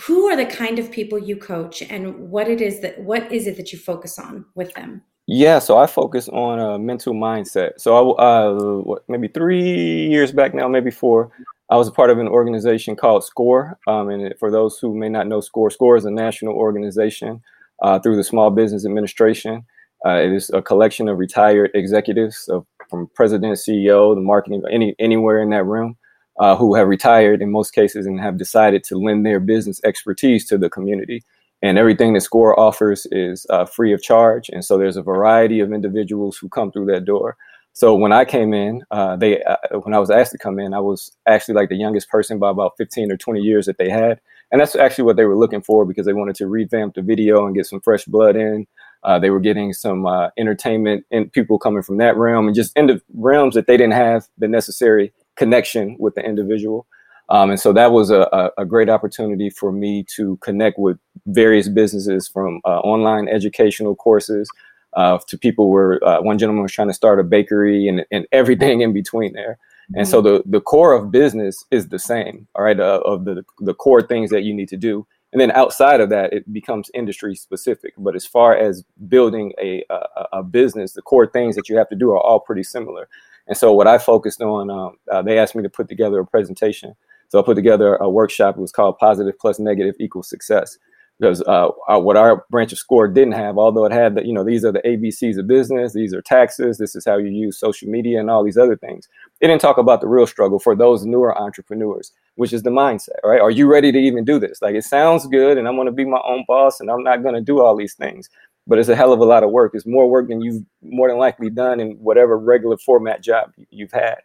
who 0.00 0.26
are 0.26 0.36
the 0.36 0.46
kind 0.46 0.78
of 0.78 0.90
people 0.90 1.18
you 1.18 1.36
coach 1.36 1.82
and 1.82 2.30
what 2.30 2.48
it 2.48 2.60
is 2.60 2.80
that 2.80 3.00
what 3.00 3.30
is 3.32 3.46
it 3.46 3.56
that 3.56 3.72
you 3.72 3.78
focus 3.78 4.18
on 4.18 4.44
with 4.54 4.72
them? 4.74 5.02
Yeah, 5.26 5.58
so 5.58 5.78
I 5.78 5.86
focus 5.86 6.28
on 6.28 6.58
a 6.58 6.78
mental 6.78 7.14
mindset. 7.14 7.72
So 7.78 8.14
I 8.14 8.22
uh, 8.22 8.54
what, 8.82 9.04
maybe 9.08 9.28
three 9.28 10.08
years 10.08 10.32
back 10.32 10.52
now, 10.52 10.68
maybe 10.68 10.90
four, 10.90 11.30
I 11.70 11.76
was 11.76 11.88
a 11.88 11.92
part 11.92 12.10
of 12.10 12.18
an 12.18 12.28
organization 12.28 12.94
called 12.94 13.24
SCORE. 13.24 13.78
Um, 13.86 14.10
and 14.10 14.34
for 14.38 14.50
those 14.50 14.78
who 14.78 14.94
may 14.94 15.08
not 15.08 15.26
know 15.26 15.40
SCORE, 15.40 15.70
SCORE 15.70 15.96
is 15.96 16.04
a 16.04 16.10
national 16.10 16.54
organization 16.54 17.40
uh, 17.82 17.98
through 17.98 18.16
the 18.16 18.24
Small 18.24 18.50
Business 18.50 18.84
Administration. 18.84 19.64
Uh, 20.04 20.16
it 20.16 20.32
is 20.32 20.50
a 20.50 20.60
collection 20.60 21.08
of 21.08 21.18
retired 21.18 21.70
executives 21.74 22.46
of, 22.48 22.66
from 22.90 23.08
president, 23.14 23.56
CEO, 23.56 24.14
the 24.14 24.20
marketing, 24.20 24.62
any 24.70 24.94
anywhere 24.98 25.40
in 25.40 25.48
that 25.50 25.64
room, 25.64 25.96
uh, 26.38 26.56
who 26.56 26.74
have 26.74 26.88
retired 26.88 27.42
in 27.42 27.50
most 27.50 27.74
cases 27.74 28.06
and 28.06 28.20
have 28.20 28.38
decided 28.38 28.84
to 28.84 28.96
lend 28.96 29.24
their 29.24 29.40
business 29.40 29.80
expertise 29.84 30.46
to 30.46 30.58
the 30.58 30.70
community. 30.70 31.22
And 31.62 31.78
everything 31.78 32.12
that 32.14 32.20
SCORE 32.20 32.58
offers 32.58 33.06
is 33.10 33.46
uh, 33.48 33.64
free 33.64 33.92
of 33.92 34.02
charge. 34.02 34.50
And 34.50 34.64
so 34.64 34.76
there's 34.76 34.96
a 34.96 35.02
variety 35.02 35.60
of 35.60 35.72
individuals 35.72 36.36
who 36.36 36.48
come 36.48 36.70
through 36.70 36.86
that 36.86 37.04
door. 37.04 37.36
So 37.72 37.94
when 37.94 38.12
I 38.12 38.24
came 38.24 38.52
in, 38.52 38.82
uh, 38.90 39.16
they 39.16 39.42
uh, 39.42 39.56
when 39.82 39.94
I 39.94 39.98
was 39.98 40.10
asked 40.10 40.32
to 40.32 40.38
come 40.38 40.58
in, 40.58 40.74
I 40.74 40.80
was 40.80 41.12
actually 41.26 41.54
like 41.54 41.70
the 41.70 41.76
youngest 41.76 42.08
person 42.08 42.38
by 42.38 42.50
about 42.50 42.74
15 42.78 43.10
or 43.10 43.16
20 43.16 43.40
years 43.40 43.66
that 43.66 43.78
they 43.78 43.88
had 43.88 44.20
and 44.54 44.60
that's 44.60 44.76
actually 44.76 45.02
what 45.02 45.16
they 45.16 45.24
were 45.24 45.36
looking 45.36 45.62
for 45.62 45.84
because 45.84 46.06
they 46.06 46.12
wanted 46.12 46.36
to 46.36 46.46
revamp 46.46 46.94
the 46.94 47.02
video 47.02 47.44
and 47.44 47.56
get 47.56 47.66
some 47.66 47.80
fresh 47.80 48.04
blood 48.04 48.36
in. 48.36 48.68
Uh, 49.02 49.18
they 49.18 49.30
were 49.30 49.40
getting 49.40 49.72
some 49.72 50.06
uh, 50.06 50.28
entertainment 50.38 51.04
and 51.10 51.32
people 51.32 51.58
coming 51.58 51.82
from 51.82 51.96
that 51.96 52.16
realm 52.16 52.46
and 52.46 52.54
just 52.54 52.76
into 52.76 53.02
realms 53.14 53.56
that 53.56 53.66
they 53.66 53.76
didn't 53.76 53.94
have 53.94 54.28
the 54.38 54.46
necessary 54.46 55.12
connection 55.36 55.96
with 55.98 56.14
the 56.14 56.22
individual. 56.22 56.86
Um, 57.30 57.50
and 57.50 57.58
so 57.58 57.72
that 57.72 57.92
was 57.92 58.10
a, 58.10 58.50
a, 58.58 58.66
great 58.66 58.90
opportunity 58.90 59.48
for 59.48 59.72
me 59.72 60.04
to 60.14 60.36
connect 60.42 60.78
with 60.78 60.98
various 61.26 61.68
businesses 61.68 62.28
from 62.28 62.60
uh, 62.66 62.80
online 62.80 63.28
educational 63.28 63.94
courses 63.94 64.46
uh, 64.92 65.18
to 65.28 65.38
people 65.38 65.70
where 65.70 66.04
uh, 66.06 66.20
one 66.20 66.38
gentleman 66.38 66.62
was 66.62 66.72
trying 66.72 66.88
to 66.88 66.94
start 66.94 67.18
a 67.18 67.24
bakery 67.24 67.88
and, 67.88 68.04
and 68.10 68.26
everything 68.30 68.82
in 68.82 68.92
between 68.92 69.32
there. 69.32 69.58
And 69.94 70.08
so 70.08 70.22
mm-hmm. 70.22 70.50
the 70.50 70.58
the 70.58 70.60
core 70.60 70.92
of 70.92 71.10
business 71.10 71.64
is 71.70 71.88
the 71.88 71.98
same, 71.98 72.46
all 72.54 72.64
right, 72.64 72.78
uh, 72.78 73.00
of 73.04 73.24
the 73.24 73.44
the 73.60 73.74
core 73.74 74.02
things 74.02 74.30
that 74.30 74.42
you 74.42 74.54
need 74.54 74.68
to 74.70 74.76
do. 74.76 75.06
And 75.32 75.40
then 75.40 75.50
outside 75.50 76.00
of 76.00 76.10
that, 76.10 76.32
it 76.32 76.50
becomes 76.52 76.90
industry 76.94 77.34
specific. 77.34 77.92
But 77.98 78.14
as 78.14 78.24
far 78.24 78.56
as 78.56 78.84
building 79.08 79.52
a, 79.60 79.84
a, 79.90 80.26
a 80.34 80.42
business, 80.44 80.92
the 80.92 81.02
core 81.02 81.26
things 81.26 81.56
that 81.56 81.68
you 81.68 81.76
have 81.76 81.88
to 81.88 81.96
do 81.96 82.12
are 82.12 82.20
all 82.20 82.38
pretty 82.38 82.62
similar. 82.62 83.08
And 83.46 83.56
so 83.56 83.72
what 83.72 83.86
I 83.86 83.98
focused 83.98 84.40
on, 84.40 84.70
um, 84.70 84.96
uh, 85.10 85.22
they 85.22 85.38
asked 85.38 85.54
me 85.54 85.62
to 85.62 85.68
put 85.68 85.88
together 85.88 86.20
a 86.20 86.26
presentation. 86.26 86.94
So 87.28 87.38
I 87.38 87.42
put 87.42 87.56
together 87.56 87.96
a 87.96 88.08
workshop. 88.08 88.56
It 88.56 88.60
was 88.60 88.72
called 88.72 88.98
Positive 88.98 89.38
Plus 89.38 89.58
Negative 89.58 89.94
Equals 89.98 90.28
Success 90.28 90.78
because 91.18 91.42
uh, 91.42 91.68
our, 91.86 92.00
what 92.00 92.16
our 92.16 92.44
branch 92.50 92.72
of 92.72 92.78
score 92.78 93.06
didn't 93.06 93.34
have, 93.34 93.56
although 93.56 93.84
it 93.84 93.92
had 93.92 94.16
that, 94.16 94.26
you 94.26 94.32
know, 94.32 94.42
these 94.42 94.64
are 94.64 94.72
the 94.72 94.80
ABCs 94.80 95.38
of 95.38 95.46
business, 95.46 95.92
these 95.92 96.12
are 96.12 96.20
taxes, 96.20 96.78
this 96.78 96.96
is 96.96 97.04
how 97.04 97.16
you 97.16 97.28
use 97.28 97.58
social 97.58 97.88
media 97.88 98.18
and 98.18 98.28
all 98.28 98.42
these 98.42 98.56
other 98.56 98.76
things. 98.76 99.08
It 99.40 99.46
didn't 99.46 99.60
talk 99.60 99.78
about 99.78 100.00
the 100.00 100.08
real 100.08 100.26
struggle 100.26 100.58
for 100.58 100.74
those 100.74 101.04
newer 101.04 101.36
entrepreneurs, 101.38 102.12
which 102.34 102.52
is 102.52 102.64
the 102.64 102.70
mindset, 102.70 103.22
right? 103.22 103.40
Are 103.40 103.50
you 103.50 103.70
ready 103.70 103.92
to 103.92 103.98
even 103.98 104.24
do 104.24 104.40
this? 104.40 104.60
Like 104.60 104.74
it 104.74 104.84
sounds 104.84 105.26
good 105.28 105.56
and 105.56 105.68
I'm 105.68 105.76
going 105.76 105.86
to 105.86 105.92
be 105.92 106.04
my 106.04 106.20
own 106.24 106.44
boss 106.48 106.80
and 106.80 106.90
I'm 106.90 107.04
not 107.04 107.22
going 107.22 107.36
to 107.36 107.40
do 107.40 107.60
all 107.60 107.76
these 107.76 107.94
things, 107.94 108.28
but 108.66 108.78
it's 108.78 108.88
a 108.88 108.96
hell 108.96 109.12
of 109.12 109.20
a 109.20 109.24
lot 109.24 109.44
of 109.44 109.50
work. 109.50 109.72
It's 109.74 109.86
more 109.86 110.08
work 110.08 110.28
than 110.28 110.40
you've 110.40 110.62
more 110.82 111.08
than 111.08 111.18
likely 111.18 111.50
done 111.50 111.80
in 111.80 111.92
whatever 111.92 112.38
regular 112.38 112.76
format 112.76 113.22
job 113.22 113.52
you've 113.70 113.92
had. 113.92 114.16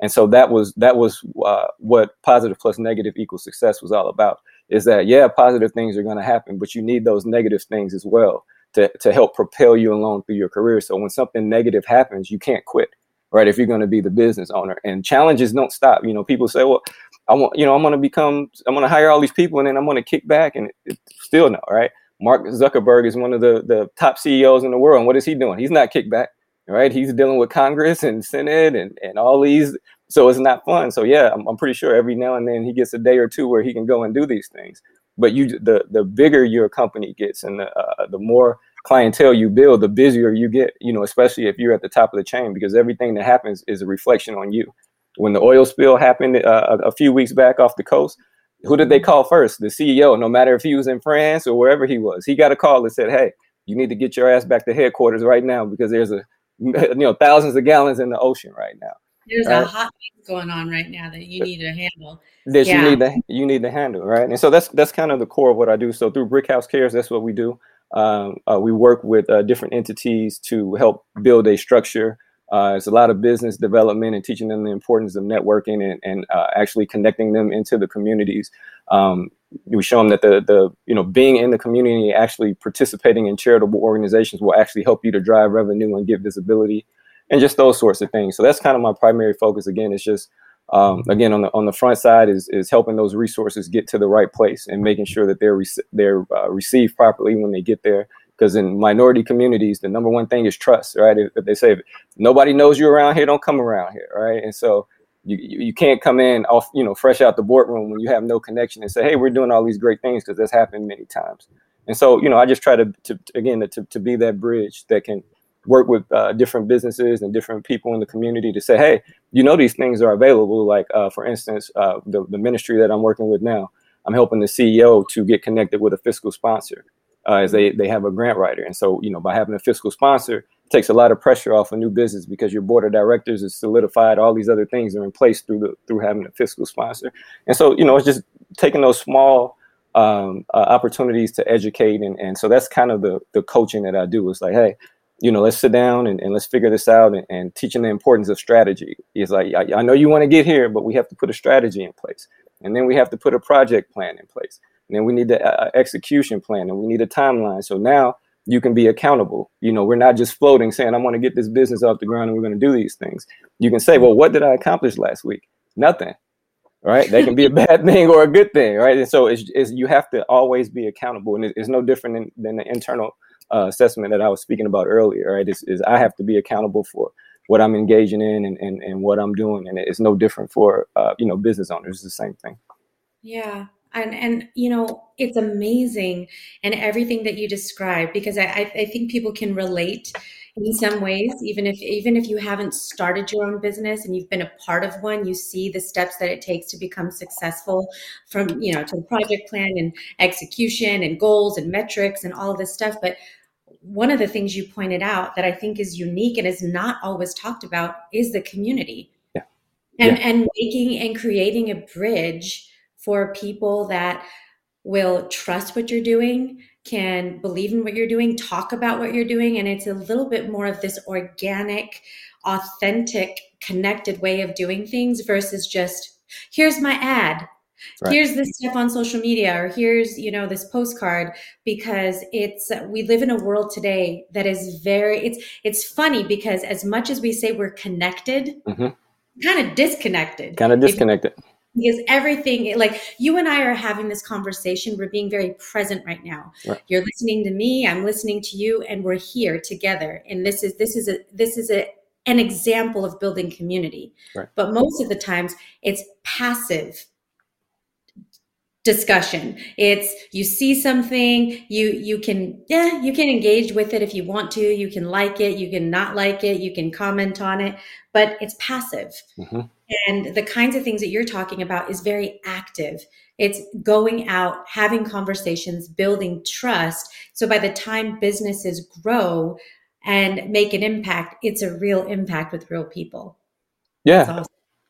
And 0.00 0.10
so 0.10 0.26
that 0.28 0.50
was 0.50 0.72
that 0.74 0.96
was 0.96 1.24
uh, 1.44 1.66
what 1.78 2.20
positive 2.22 2.58
plus 2.58 2.78
negative 2.78 3.14
equals 3.16 3.44
success 3.44 3.80
was 3.80 3.92
all 3.92 4.08
about 4.08 4.40
is 4.68 4.84
that 4.84 5.06
yeah, 5.06 5.28
positive 5.28 5.72
things 5.72 5.96
are 5.96 6.02
going 6.02 6.16
to 6.16 6.22
happen, 6.22 6.58
but 6.58 6.74
you 6.74 6.82
need 6.82 7.04
those 7.04 7.24
negative 7.24 7.62
things 7.62 7.94
as 7.94 8.04
well 8.04 8.44
to 8.74 8.90
to 9.00 9.12
help 9.12 9.34
propel 9.34 9.76
you 9.76 9.94
along 9.94 10.24
through 10.24 10.36
your 10.36 10.48
career. 10.48 10.80
So 10.80 10.96
when 10.96 11.10
something 11.10 11.48
negative 11.48 11.84
happens, 11.86 12.30
you 12.30 12.38
can't 12.38 12.64
quit, 12.64 12.90
right? 13.30 13.46
If 13.46 13.56
you're 13.56 13.68
going 13.68 13.80
to 13.80 13.86
be 13.86 14.00
the 14.00 14.10
business 14.10 14.50
owner, 14.50 14.78
and 14.84 15.04
challenges 15.04 15.52
don't 15.52 15.72
stop. 15.72 16.04
You 16.04 16.12
know, 16.12 16.24
people 16.24 16.48
say, 16.48 16.64
well, 16.64 16.82
I 17.28 17.34
want, 17.34 17.56
you 17.58 17.64
know, 17.64 17.74
I'm 17.74 17.82
going 17.82 17.92
to 17.92 17.98
become, 17.98 18.50
I'm 18.66 18.74
going 18.74 18.82
to 18.82 18.88
hire 18.88 19.10
all 19.10 19.20
these 19.20 19.32
people 19.32 19.58
and 19.58 19.66
then 19.66 19.76
I'm 19.76 19.86
going 19.86 19.96
to 19.96 20.02
kick 20.02 20.26
back 20.28 20.56
and 20.56 20.70
it, 20.84 20.98
still 21.20 21.48
no, 21.48 21.60
right? 21.70 21.90
Mark 22.20 22.44
Zuckerberg 22.46 23.06
is 23.06 23.16
one 23.16 23.32
of 23.32 23.40
the, 23.40 23.62
the 23.66 23.88
top 23.98 24.18
CEOs 24.18 24.64
in 24.64 24.70
the 24.70 24.78
world. 24.78 24.98
And 24.98 25.06
what 25.06 25.16
is 25.16 25.24
he 25.24 25.34
doing? 25.34 25.58
He's 25.58 25.70
not 25.70 25.92
kickback, 25.92 26.26
right? 26.68 26.92
He's 26.92 27.12
dealing 27.12 27.38
with 27.38 27.50
Congress 27.50 28.02
and 28.02 28.24
Senate 28.24 28.74
and, 28.74 28.96
and 29.02 29.18
all 29.18 29.40
these. 29.40 29.76
So 30.08 30.28
it's 30.28 30.38
not 30.38 30.64
fun. 30.64 30.90
So 30.90 31.02
yeah, 31.02 31.30
I'm, 31.32 31.46
I'm 31.46 31.56
pretty 31.56 31.74
sure 31.74 31.94
every 31.94 32.14
now 32.14 32.36
and 32.36 32.46
then 32.46 32.64
he 32.64 32.72
gets 32.72 32.94
a 32.94 32.98
day 32.98 33.18
or 33.18 33.28
two 33.28 33.48
where 33.48 33.62
he 33.62 33.72
can 33.72 33.86
go 33.86 34.04
and 34.04 34.14
do 34.14 34.26
these 34.26 34.48
things. 34.48 34.80
But 35.16 35.32
you, 35.32 35.58
the, 35.58 35.84
the 35.90 36.04
bigger 36.04 36.44
your 36.44 36.68
company 36.68 37.14
gets 37.16 37.44
and 37.44 37.60
the, 37.60 37.70
uh, 37.78 38.06
the 38.10 38.18
more 38.18 38.58
clientele 38.84 39.32
you 39.32 39.48
build, 39.48 39.80
the 39.80 39.88
busier 39.88 40.32
you 40.32 40.48
get, 40.48 40.74
you 40.80 40.92
know, 40.92 41.02
especially 41.02 41.46
if 41.46 41.58
you're 41.58 41.72
at 41.72 41.82
the 41.82 41.88
top 41.88 42.12
of 42.12 42.18
the 42.18 42.24
chain, 42.24 42.52
because 42.52 42.74
everything 42.74 43.14
that 43.14 43.24
happens 43.24 43.64
is 43.66 43.82
a 43.82 43.86
reflection 43.86 44.34
on 44.34 44.52
you. 44.52 44.72
When 45.16 45.32
the 45.32 45.40
oil 45.40 45.64
spill 45.64 45.96
happened 45.96 46.36
uh, 46.44 46.78
a 46.84 46.92
few 46.92 47.12
weeks 47.12 47.32
back 47.32 47.60
off 47.60 47.76
the 47.76 47.84
coast, 47.84 48.18
who 48.64 48.76
did 48.76 48.88
they 48.88 49.00
call 49.00 49.24
first? 49.24 49.60
The 49.60 49.66
CEO, 49.66 50.18
no 50.18 50.28
matter 50.28 50.54
if 50.54 50.62
he 50.62 50.74
was 50.74 50.86
in 50.86 51.00
France 51.00 51.46
or 51.46 51.58
wherever 51.58 51.86
he 51.86 51.98
was. 51.98 52.24
He 52.24 52.34
got 52.34 52.52
a 52.52 52.56
call 52.56 52.82
that 52.82 52.90
said, 52.90 53.10
hey, 53.10 53.32
you 53.66 53.76
need 53.76 53.88
to 53.88 53.94
get 53.94 54.16
your 54.16 54.28
ass 54.28 54.44
back 54.44 54.64
to 54.66 54.74
headquarters 54.74 55.22
right 55.22 55.44
now 55.44 55.64
because 55.64 55.90
there's 55.90 56.10
a, 56.10 56.24
you 56.58 56.94
know, 56.94 57.14
thousands 57.14 57.56
of 57.56 57.64
gallons 57.64 57.98
in 57.98 58.10
the 58.10 58.18
ocean 58.18 58.52
right 58.56 58.74
now. 58.80 58.92
There's 59.26 59.46
right? 59.46 59.62
a 59.62 59.66
hot 59.66 59.90
thing 59.92 60.34
going 60.34 60.50
on 60.50 60.68
right 60.68 60.88
now 60.88 61.10
that 61.10 61.24
you 61.24 61.42
need 61.42 61.58
to 61.58 61.72
handle. 61.72 62.20
That 62.46 62.66
yeah. 62.66 62.82
you 62.82 62.90
need 62.90 63.00
to 63.00 63.20
you 63.28 63.46
need 63.46 63.62
to 63.62 63.70
handle, 63.70 64.02
right? 64.02 64.28
And 64.28 64.38
so 64.38 64.50
that's 64.50 64.68
that's 64.68 64.92
kind 64.92 65.10
of 65.10 65.18
the 65.18 65.26
core 65.26 65.50
of 65.50 65.56
what 65.56 65.70
I 65.70 65.76
do. 65.76 65.92
So 65.92 66.10
through 66.10 66.28
Brickhouse 66.28 66.68
Cares, 66.68 66.92
that's 66.92 67.10
what 67.10 67.22
we 67.22 67.32
do. 67.32 67.58
Um, 67.94 68.36
uh, 68.50 68.58
we 68.60 68.72
work 68.72 69.02
with 69.02 69.28
uh, 69.30 69.42
different 69.42 69.72
entities 69.72 70.38
to 70.40 70.74
help 70.74 71.06
build 71.22 71.46
a 71.46 71.56
structure 71.56 72.18
uh, 72.52 72.74
it's 72.76 72.86
a 72.86 72.90
lot 72.90 73.10
of 73.10 73.20
business 73.20 73.56
development 73.56 74.14
and 74.14 74.24
teaching 74.24 74.48
them 74.48 74.64
the 74.64 74.70
importance 74.70 75.16
of 75.16 75.24
networking 75.24 75.82
and, 75.82 75.98
and 76.02 76.26
uh, 76.30 76.46
actually 76.54 76.86
connecting 76.86 77.32
them 77.32 77.52
into 77.52 77.78
the 77.78 77.88
communities. 77.88 78.50
Um, 78.90 79.30
we 79.66 79.82
show 79.82 79.98
them 79.98 80.08
that 80.08 80.22
the, 80.22 80.40
the 80.40 80.70
you 80.86 80.94
know 80.94 81.04
being 81.04 81.36
in 81.36 81.50
the 81.50 81.58
community, 81.58 82.12
actually 82.12 82.54
participating 82.54 83.26
in 83.26 83.36
charitable 83.36 83.80
organizations 83.80 84.42
will 84.42 84.54
actually 84.54 84.82
help 84.82 85.04
you 85.04 85.12
to 85.12 85.20
drive 85.20 85.52
revenue 85.52 85.96
and 85.96 86.06
get 86.06 86.20
visibility, 86.20 86.84
and 87.30 87.40
just 87.40 87.56
those 87.56 87.78
sorts 87.78 88.00
of 88.00 88.10
things. 88.10 88.36
So 88.36 88.42
that's 88.42 88.60
kind 88.60 88.76
of 88.76 88.82
my 88.82 88.92
primary 88.92 89.34
focus. 89.34 89.66
Again, 89.66 89.92
it's 89.92 90.04
just 90.04 90.28
um, 90.72 91.02
again 91.08 91.32
on 91.32 91.42
the 91.42 91.48
on 91.54 91.66
the 91.66 91.72
front 91.72 91.98
side 91.98 92.28
is 92.28 92.48
is 92.50 92.70
helping 92.70 92.96
those 92.96 93.14
resources 93.14 93.68
get 93.68 93.86
to 93.88 93.98
the 93.98 94.08
right 94.08 94.32
place 94.32 94.66
and 94.66 94.82
making 94.82 95.04
sure 95.04 95.26
that 95.26 95.38
they're 95.40 95.56
rec- 95.56 95.86
they're 95.92 96.26
uh, 96.34 96.50
received 96.50 96.96
properly 96.96 97.36
when 97.36 97.52
they 97.52 97.62
get 97.62 97.82
there 97.82 98.08
because 98.36 98.56
in 98.56 98.78
minority 98.78 99.22
communities 99.22 99.80
the 99.80 99.88
number 99.88 100.08
one 100.08 100.26
thing 100.26 100.46
is 100.46 100.56
trust 100.56 100.96
right? 100.96 101.18
If, 101.18 101.32
if 101.36 101.44
they 101.44 101.54
say 101.54 101.76
nobody 102.16 102.52
knows 102.52 102.78
you 102.78 102.88
around 102.88 103.16
here 103.16 103.26
don't 103.26 103.42
come 103.42 103.60
around 103.60 103.92
here 103.92 104.08
right? 104.14 104.42
And 104.42 104.54
so 104.54 104.86
you, 105.24 105.38
you 105.40 105.74
can't 105.74 106.00
come 106.02 106.20
in 106.20 106.44
off 106.46 106.68
you 106.74 106.84
know 106.84 106.94
fresh 106.94 107.20
out 107.20 107.36
the 107.36 107.42
boardroom 107.42 107.90
when 107.90 108.00
you 108.00 108.08
have 108.10 108.22
no 108.22 108.38
connection 108.40 108.82
and 108.82 108.90
say 108.90 109.02
hey 109.02 109.16
we're 109.16 109.30
doing 109.30 109.50
all 109.50 109.64
these 109.64 109.78
great 109.78 110.00
things 110.02 110.24
because 110.24 110.38
that's 110.38 110.52
happened 110.52 110.86
many 110.86 111.04
times. 111.06 111.48
And 111.86 111.96
so 111.96 112.20
you 112.22 112.28
know 112.28 112.38
i 112.38 112.46
just 112.46 112.62
try 112.62 112.76
to, 112.76 112.92
to 113.04 113.18
again 113.34 113.60
to, 113.68 113.84
to 113.84 114.00
be 114.00 114.16
that 114.16 114.40
bridge 114.40 114.86
that 114.88 115.04
can 115.04 115.22
work 115.66 115.88
with 115.88 116.04
uh, 116.12 116.32
different 116.32 116.68
businesses 116.68 117.22
and 117.22 117.32
different 117.32 117.64
people 117.64 117.94
in 117.94 118.00
the 118.00 118.06
community 118.06 118.52
to 118.52 118.60
say 118.60 118.76
hey 118.76 119.02
you 119.32 119.42
know 119.42 119.56
these 119.56 119.74
things 119.74 120.02
are 120.02 120.12
available 120.12 120.66
like 120.66 120.86
uh, 120.94 121.10
for 121.10 121.24
instance 121.26 121.70
uh, 121.76 122.00
the, 122.06 122.24
the 122.28 122.38
ministry 122.38 122.78
that 122.78 122.90
i'm 122.90 123.02
working 123.02 123.28
with 123.28 123.42
now. 123.42 123.70
I'm 124.06 124.12
helping 124.14 124.40
the 124.40 124.46
ceo 124.46 125.08
to 125.08 125.24
get 125.24 125.42
connected 125.42 125.80
with 125.80 125.94
a 125.94 125.98
fiscal 125.98 126.30
sponsor 126.30 126.84
uh, 127.28 127.36
as 127.36 127.52
they, 127.52 127.70
they 127.70 127.88
have 127.88 128.04
a 128.04 128.10
grant 128.10 128.38
writer. 128.38 128.62
And 128.62 128.76
so, 128.76 129.00
you 129.02 129.10
know, 129.10 129.20
by 129.20 129.34
having 129.34 129.54
a 129.54 129.58
fiscal 129.58 129.90
sponsor, 129.90 130.38
it 130.38 130.70
takes 130.70 130.88
a 130.88 130.94
lot 130.94 131.12
of 131.12 131.20
pressure 131.20 131.54
off 131.54 131.72
a 131.72 131.76
new 131.76 131.90
business 131.90 132.26
because 132.26 132.52
your 132.52 132.62
board 132.62 132.84
of 132.84 132.92
directors 132.92 133.42
is 133.42 133.54
solidified. 133.54 134.18
All 134.18 134.34
these 134.34 134.48
other 134.48 134.66
things 134.66 134.94
are 134.96 135.04
in 135.04 135.12
place 135.12 135.40
through 135.40 135.60
the 135.60 135.74
through 135.86 136.00
having 136.00 136.26
a 136.26 136.30
fiscal 136.30 136.66
sponsor. 136.66 137.12
And 137.46 137.56
so, 137.56 137.76
you 137.76 137.84
know, 137.84 137.96
it's 137.96 138.06
just 138.06 138.22
taking 138.56 138.80
those 138.82 139.00
small 139.00 139.56
um, 139.94 140.44
uh, 140.52 140.58
opportunities 140.58 141.32
to 141.32 141.48
educate. 141.48 142.00
And, 142.00 142.18
and 142.18 142.36
so 142.36 142.48
that's 142.48 142.68
kind 142.68 142.90
of 142.90 143.02
the, 143.02 143.20
the 143.32 143.42
coaching 143.42 143.84
that 143.84 143.96
I 143.96 144.06
do. 144.06 144.28
It's 144.30 144.40
like, 144.40 144.54
hey, 144.54 144.76
you 145.20 145.30
know, 145.30 145.40
let's 145.40 145.58
sit 145.58 145.72
down 145.72 146.06
and, 146.06 146.20
and 146.20 146.32
let's 146.32 146.46
figure 146.46 146.70
this 146.70 146.88
out 146.88 147.14
and, 147.14 147.24
and 147.30 147.54
teaching 147.54 147.82
the 147.82 147.88
importance 147.88 148.28
of 148.28 148.38
strategy. 148.38 148.96
Is 149.14 149.30
like, 149.30 149.54
I, 149.54 149.78
I 149.78 149.82
know 149.82 149.92
you 149.92 150.08
want 150.08 150.22
to 150.22 150.28
get 150.28 150.44
here, 150.44 150.68
but 150.68 150.84
we 150.84 150.94
have 150.94 151.08
to 151.08 151.14
put 151.14 151.30
a 151.30 151.34
strategy 151.34 151.84
in 151.84 151.92
place. 151.92 152.26
And 152.62 152.74
then 152.74 152.86
we 152.86 152.96
have 152.96 153.10
to 153.10 153.16
put 153.16 153.34
a 153.34 153.40
project 153.40 153.92
plan 153.92 154.18
in 154.18 154.26
place. 154.26 154.58
And 154.88 154.96
then 154.96 155.04
we 155.04 155.12
need 155.12 155.28
the 155.28 155.42
uh, 155.42 155.66
uh, 155.66 155.70
execution 155.74 156.40
plan 156.40 156.68
and 156.68 156.78
we 156.78 156.86
need 156.86 157.00
a 157.00 157.06
timeline. 157.06 157.64
So 157.64 157.78
now 157.78 158.16
you 158.46 158.60
can 158.60 158.74
be 158.74 158.86
accountable. 158.86 159.50
You 159.60 159.72
know, 159.72 159.84
we're 159.84 159.96
not 159.96 160.16
just 160.16 160.36
floating 160.36 160.72
saying, 160.72 160.94
I 160.94 160.98
want 160.98 161.14
to 161.14 161.20
get 161.20 161.34
this 161.34 161.48
business 161.48 161.82
off 161.82 162.00
the 162.00 162.06
ground 162.06 162.28
and 162.28 162.36
we're 162.36 162.46
going 162.46 162.58
to 162.58 162.66
do 162.66 162.72
these 162.72 162.94
things. 162.94 163.26
You 163.58 163.70
can 163.70 163.80
say, 163.80 163.98
well, 163.98 164.14
what 164.14 164.32
did 164.32 164.42
I 164.42 164.52
accomplish 164.52 164.98
last 164.98 165.24
week? 165.24 165.48
Nothing. 165.76 166.14
Right. 166.82 167.10
That 167.10 167.24
can 167.24 167.34
be 167.34 167.46
a 167.46 167.50
bad 167.66 167.84
thing 167.84 168.08
or 168.08 168.22
a 168.22 168.30
good 168.30 168.52
thing. 168.52 168.76
Right. 168.76 168.98
And 168.98 169.08
so 169.08 169.26
it's, 169.26 169.50
it's 169.54 169.72
you 169.72 169.86
have 169.86 170.10
to 170.10 170.22
always 170.24 170.68
be 170.68 170.86
accountable. 170.86 171.34
And 171.34 171.46
it's 171.56 171.68
no 171.68 171.80
different 171.80 172.16
than, 172.16 172.32
than 172.36 172.56
the 172.56 172.68
internal 172.68 173.16
uh, 173.52 173.66
assessment 173.68 174.10
that 174.10 174.20
I 174.20 174.28
was 174.28 174.42
speaking 174.42 174.66
about 174.66 174.86
earlier. 174.86 175.32
Right. 175.32 175.48
Is, 175.48 175.82
I 175.86 175.98
have 175.98 176.14
to 176.16 176.22
be 176.22 176.36
accountable 176.36 176.84
for 176.84 177.10
what 177.46 177.62
I'm 177.62 177.74
engaging 177.74 178.20
in 178.20 178.44
and, 178.44 178.58
and, 178.58 178.82
and 178.82 179.00
what 179.00 179.18
I'm 179.18 179.34
doing. 179.34 179.66
And 179.66 179.78
it's 179.78 180.00
no 180.00 180.14
different 180.14 180.52
for, 180.52 180.86
uh, 180.96 181.14
you 181.18 181.26
know, 181.26 181.38
business 181.38 181.70
owners. 181.70 181.96
It's 181.96 182.02
the 182.04 182.10
same 182.10 182.34
thing. 182.34 182.58
Yeah 183.22 183.66
and 183.94 184.14
and 184.14 184.48
you 184.54 184.68
know 184.68 185.04
it's 185.16 185.36
amazing 185.36 186.26
and 186.62 186.74
everything 186.74 187.22
that 187.22 187.38
you 187.38 187.48
describe 187.48 188.12
because 188.12 188.36
I, 188.36 188.70
I 188.74 188.84
think 188.86 189.10
people 189.10 189.32
can 189.32 189.54
relate 189.54 190.12
in 190.56 190.72
some 190.72 191.00
ways 191.00 191.32
even 191.42 191.66
if 191.66 191.80
even 191.80 192.16
if 192.16 192.28
you 192.28 192.36
haven't 192.36 192.74
started 192.74 193.30
your 193.32 193.44
own 193.44 193.60
business 193.60 194.04
and 194.04 194.14
you've 194.14 194.30
been 194.30 194.42
a 194.42 194.50
part 194.64 194.84
of 194.84 194.94
one 195.02 195.26
you 195.26 195.34
see 195.34 195.68
the 195.68 195.80
steps 195.80 196.16
that 196.18 196.28
it 196.28 196.40
takes 196.40 196.68
to 196.68 196.76
become 196.76 197.10
successful 197.10 197.88
from 198.28 198.60
you 198.62 198.72
know 198.72 198.84
to 198.84 198.96
the 198.96 199.02
project 199.02 199.48
plan 199.48 199.72
and 199.76 199.92
execution 200.18 201.02
and 201.02 201.18
goals 201.18 201.58
and 201.58 201.70
metrics 201.70 202.24
and 202.24 202.34
all 202.34 202.52
of 202.52 202.58
this 202.58 202.74
stuff 202.74 202.96
but 203.00 203.16
one 203.80 204.10
of 204.10 204.18
the 204.18 204.28
things 204.28 204.56
you 204.56 204.64
pointed 204.66 205.02
out 205.02 205.34
that 205.34 205.44
i 205.44 205.52
think 205.52 205.80
is 205.80 205.98
unique 205.98 206.38
and 206.38 206.46
is 206.46 206.62
not 206.62 206.96
always 207.02 207.34
talked 207.34 207.64
about 207.64 207.96
is 208.12 208.32
the 208.32 208.42
community 208.42 209.10
yeah. 209.34 209.42
and 209.98 210.18
yeah. 210.18 210.28
and 210.28 210.48
making 210.56 210.98
and 210.98 211.18
creating 211.18 211.70
a 211.70 211.74
bridge 211.94 212.70
for 213.04 213.32
people 213.34 213.86
that 213.88 214.24
will 214.84 215.26
trust 215.28 215.74
what 215.74 215.90
you're 215.90 216.02
doing, 216.02 216.60
can 216.84 217.38
believe 217.38 217.72
in 217.72 217.82
what 217.82 217.94
you're 217.94 218.06
doing, 218.06 218.36
talk 218.36 218.72
about 218.72 218.98
what 218.98 219.14
you're 219.14 219.24
doing. 219.24 219.58
And 219.58 219.66
it's 219.66 219.86
a 219.86 219.94
little 219.94 220.28
bit 220.28 220.50
more 220.50 220.66
of 220.66 220.80
this 220.80 220.98
organic, 221.06 222.02
authentic, 222.44 223.40
connected 223.60 224.20
way 224.20 224.42
of 224.42 224.54
doing 224.54 224.86
things 224.86 225.22
versus 225.22 225.66
just 225.66 226.20
here's 226.52 226.80
my 226.80 226.92
ad. 226.94 227.48
Right. 228.00 228.14
Here's 228.14 228.34
this 228.34 228.50
stuff 228.54 228.76
on 228.76 228.88
social 228.88 229.20
media, 229.20 229.60
or 229.60 229.68
here's 229.68 230.18
you 230.18 230.30
know 230.30 230.46
this 230.46 230.64
postcard, 230.66 231.32
because 231.64 232.24
it's 232.32 232.70
we 232.86 233.02
live 233.02 233.22
in 233.22 233.30
a 233.30 233.36
world 233.36 233.70
today 233.74 234.24
that 234.32 234.46
is 234.46 234.80
very 234.82 235.18
it's 235.18 235.44
it's 235.64 235.84
funny 235.84 236.22
because 236.24 236.64
as 236.64 236.84
much 236.84 237.10
as 237.10 237.20
we 237.20 237.32
say 237.32 237.52
we're 237.52 237.70
connected, 237.70 238.62
mm-hmm. 238.66 238.88
kind 239.42 239.68
of 239.68 239.74
disconnected. 239.74 240.56
Kind 240.56 240.72
of 240.72 240.80
disconnected. 240.80 241.34
If, 241.36 241.44
because 241.74 242.00
everything 242.08 242.78
like 242.78 243.00
you 243.18 243.36
and 243.36 243.48
i 243.48 243.62
are 243.62 243.74
having 243.74 244.08
this 244.08 244.22
conversation. 244.22 244.96
We're 244.96 245.08
being 245.08 245.30
very 245.30 245.54
present 245.54 246.04
right 246.06 246.22
now. 246.24 246.52
Right. 246.66 246.82
you're 246.88 247.04
listening 247.04 247.44
to 247.44 247.50
me 247.50 247.86
i'm 247.86 248.04
listening 248.04 248.40
to 248.42 248.56
you 248.56 248.82
and 248.82 249.04
we're 249.04 249.14
here 249.14 249.60
together. 249.60 250.22
And 250.28 250.44
this 250.44 250.62
is 250.62 250.76
this 250.76 250.96
is 250.96 251.08
a 251.08 251.18
this 251.32 251.56
is 251.56 251.70
a 251.70 251.88
an 252.26 252.38
example 252.38 253.04
of 253.04 253.20
building 253.20 253.50
community. 253.50 254.14
Right. 254.34 254.48
but 254.54 254.72
most 254.72 255.02
of 255.02 255.08
the 255.08 255.16
times 255.16 255.54
it's 255.82 256.02
passive 256.22 257.06
discussion 258.84 259.56
it's 259.78 260.14
you 260.32 260.44
see 260.44 260.78
something 260.78 261.64
you 261.68 261.88
you 261.88 262.18
can 262.18 262.62
yeah 262.68 263.00
you 263.00 263.14
can 263.14 263.28
engage 263.28 263.72
with 263.72 263.94
it 263.94 264.02
if 264.02 264.14
you 264.14 264.22
want 264.24 264.50
to 264.50 264.60
you 264.60 264.90
can 264.90 265.04
like 265.04 265.40
it 265.40 265.56
you 265.56 265.70
can 265.70 265.88
not 265.88 266.14
like 266.14 266.44
it 266.44 266.60
you 266.60 266.74
can 266.74 266.90
comment 266.90 267.40
on 267.40 267.62
it 267.62 267.76
but 268.12 268.36
it's 268.42 268.54
passive 268.58 269.12
mm-hmm. 269.38 269.62
And 270.06 270.34
the 270.34 270.42
kinds 270.42 270.76
of 270.76 270.82
things 270.82 271.00
that 271.00 271.08
you're 271.08 271.24
talking 271.24 271.62
about 271.62 271.90
is 271.90 272.00
very 272.00 272.40
active. 272.44 273.04
It's 273.38 273.60
going 273.82 274.28
out, 274.28 274.66
having 274.68 275.04
conversations, 275.04 275.88
building 275.88 276.42
trust. 276.46 277.12
So 277.32 277.46
by 277.46 277.58
the 277.58 277.72
time 277.72 278.18
businesses 278.20 278.88
grow 279.02 279.58
and 280.04 280.50
make 280.50 280.72
an 280.72 280.82
impact, 280.82 281.36
it's 281.42 281.62
a 281.62 281.76
real 281.78 282.06
impact 282.06 282.52
with 282.52 282.70
real 282.70 282.84
people. 282.84 283.38
Yeah. 284.04 284.22
Awesome. 284.22 284.44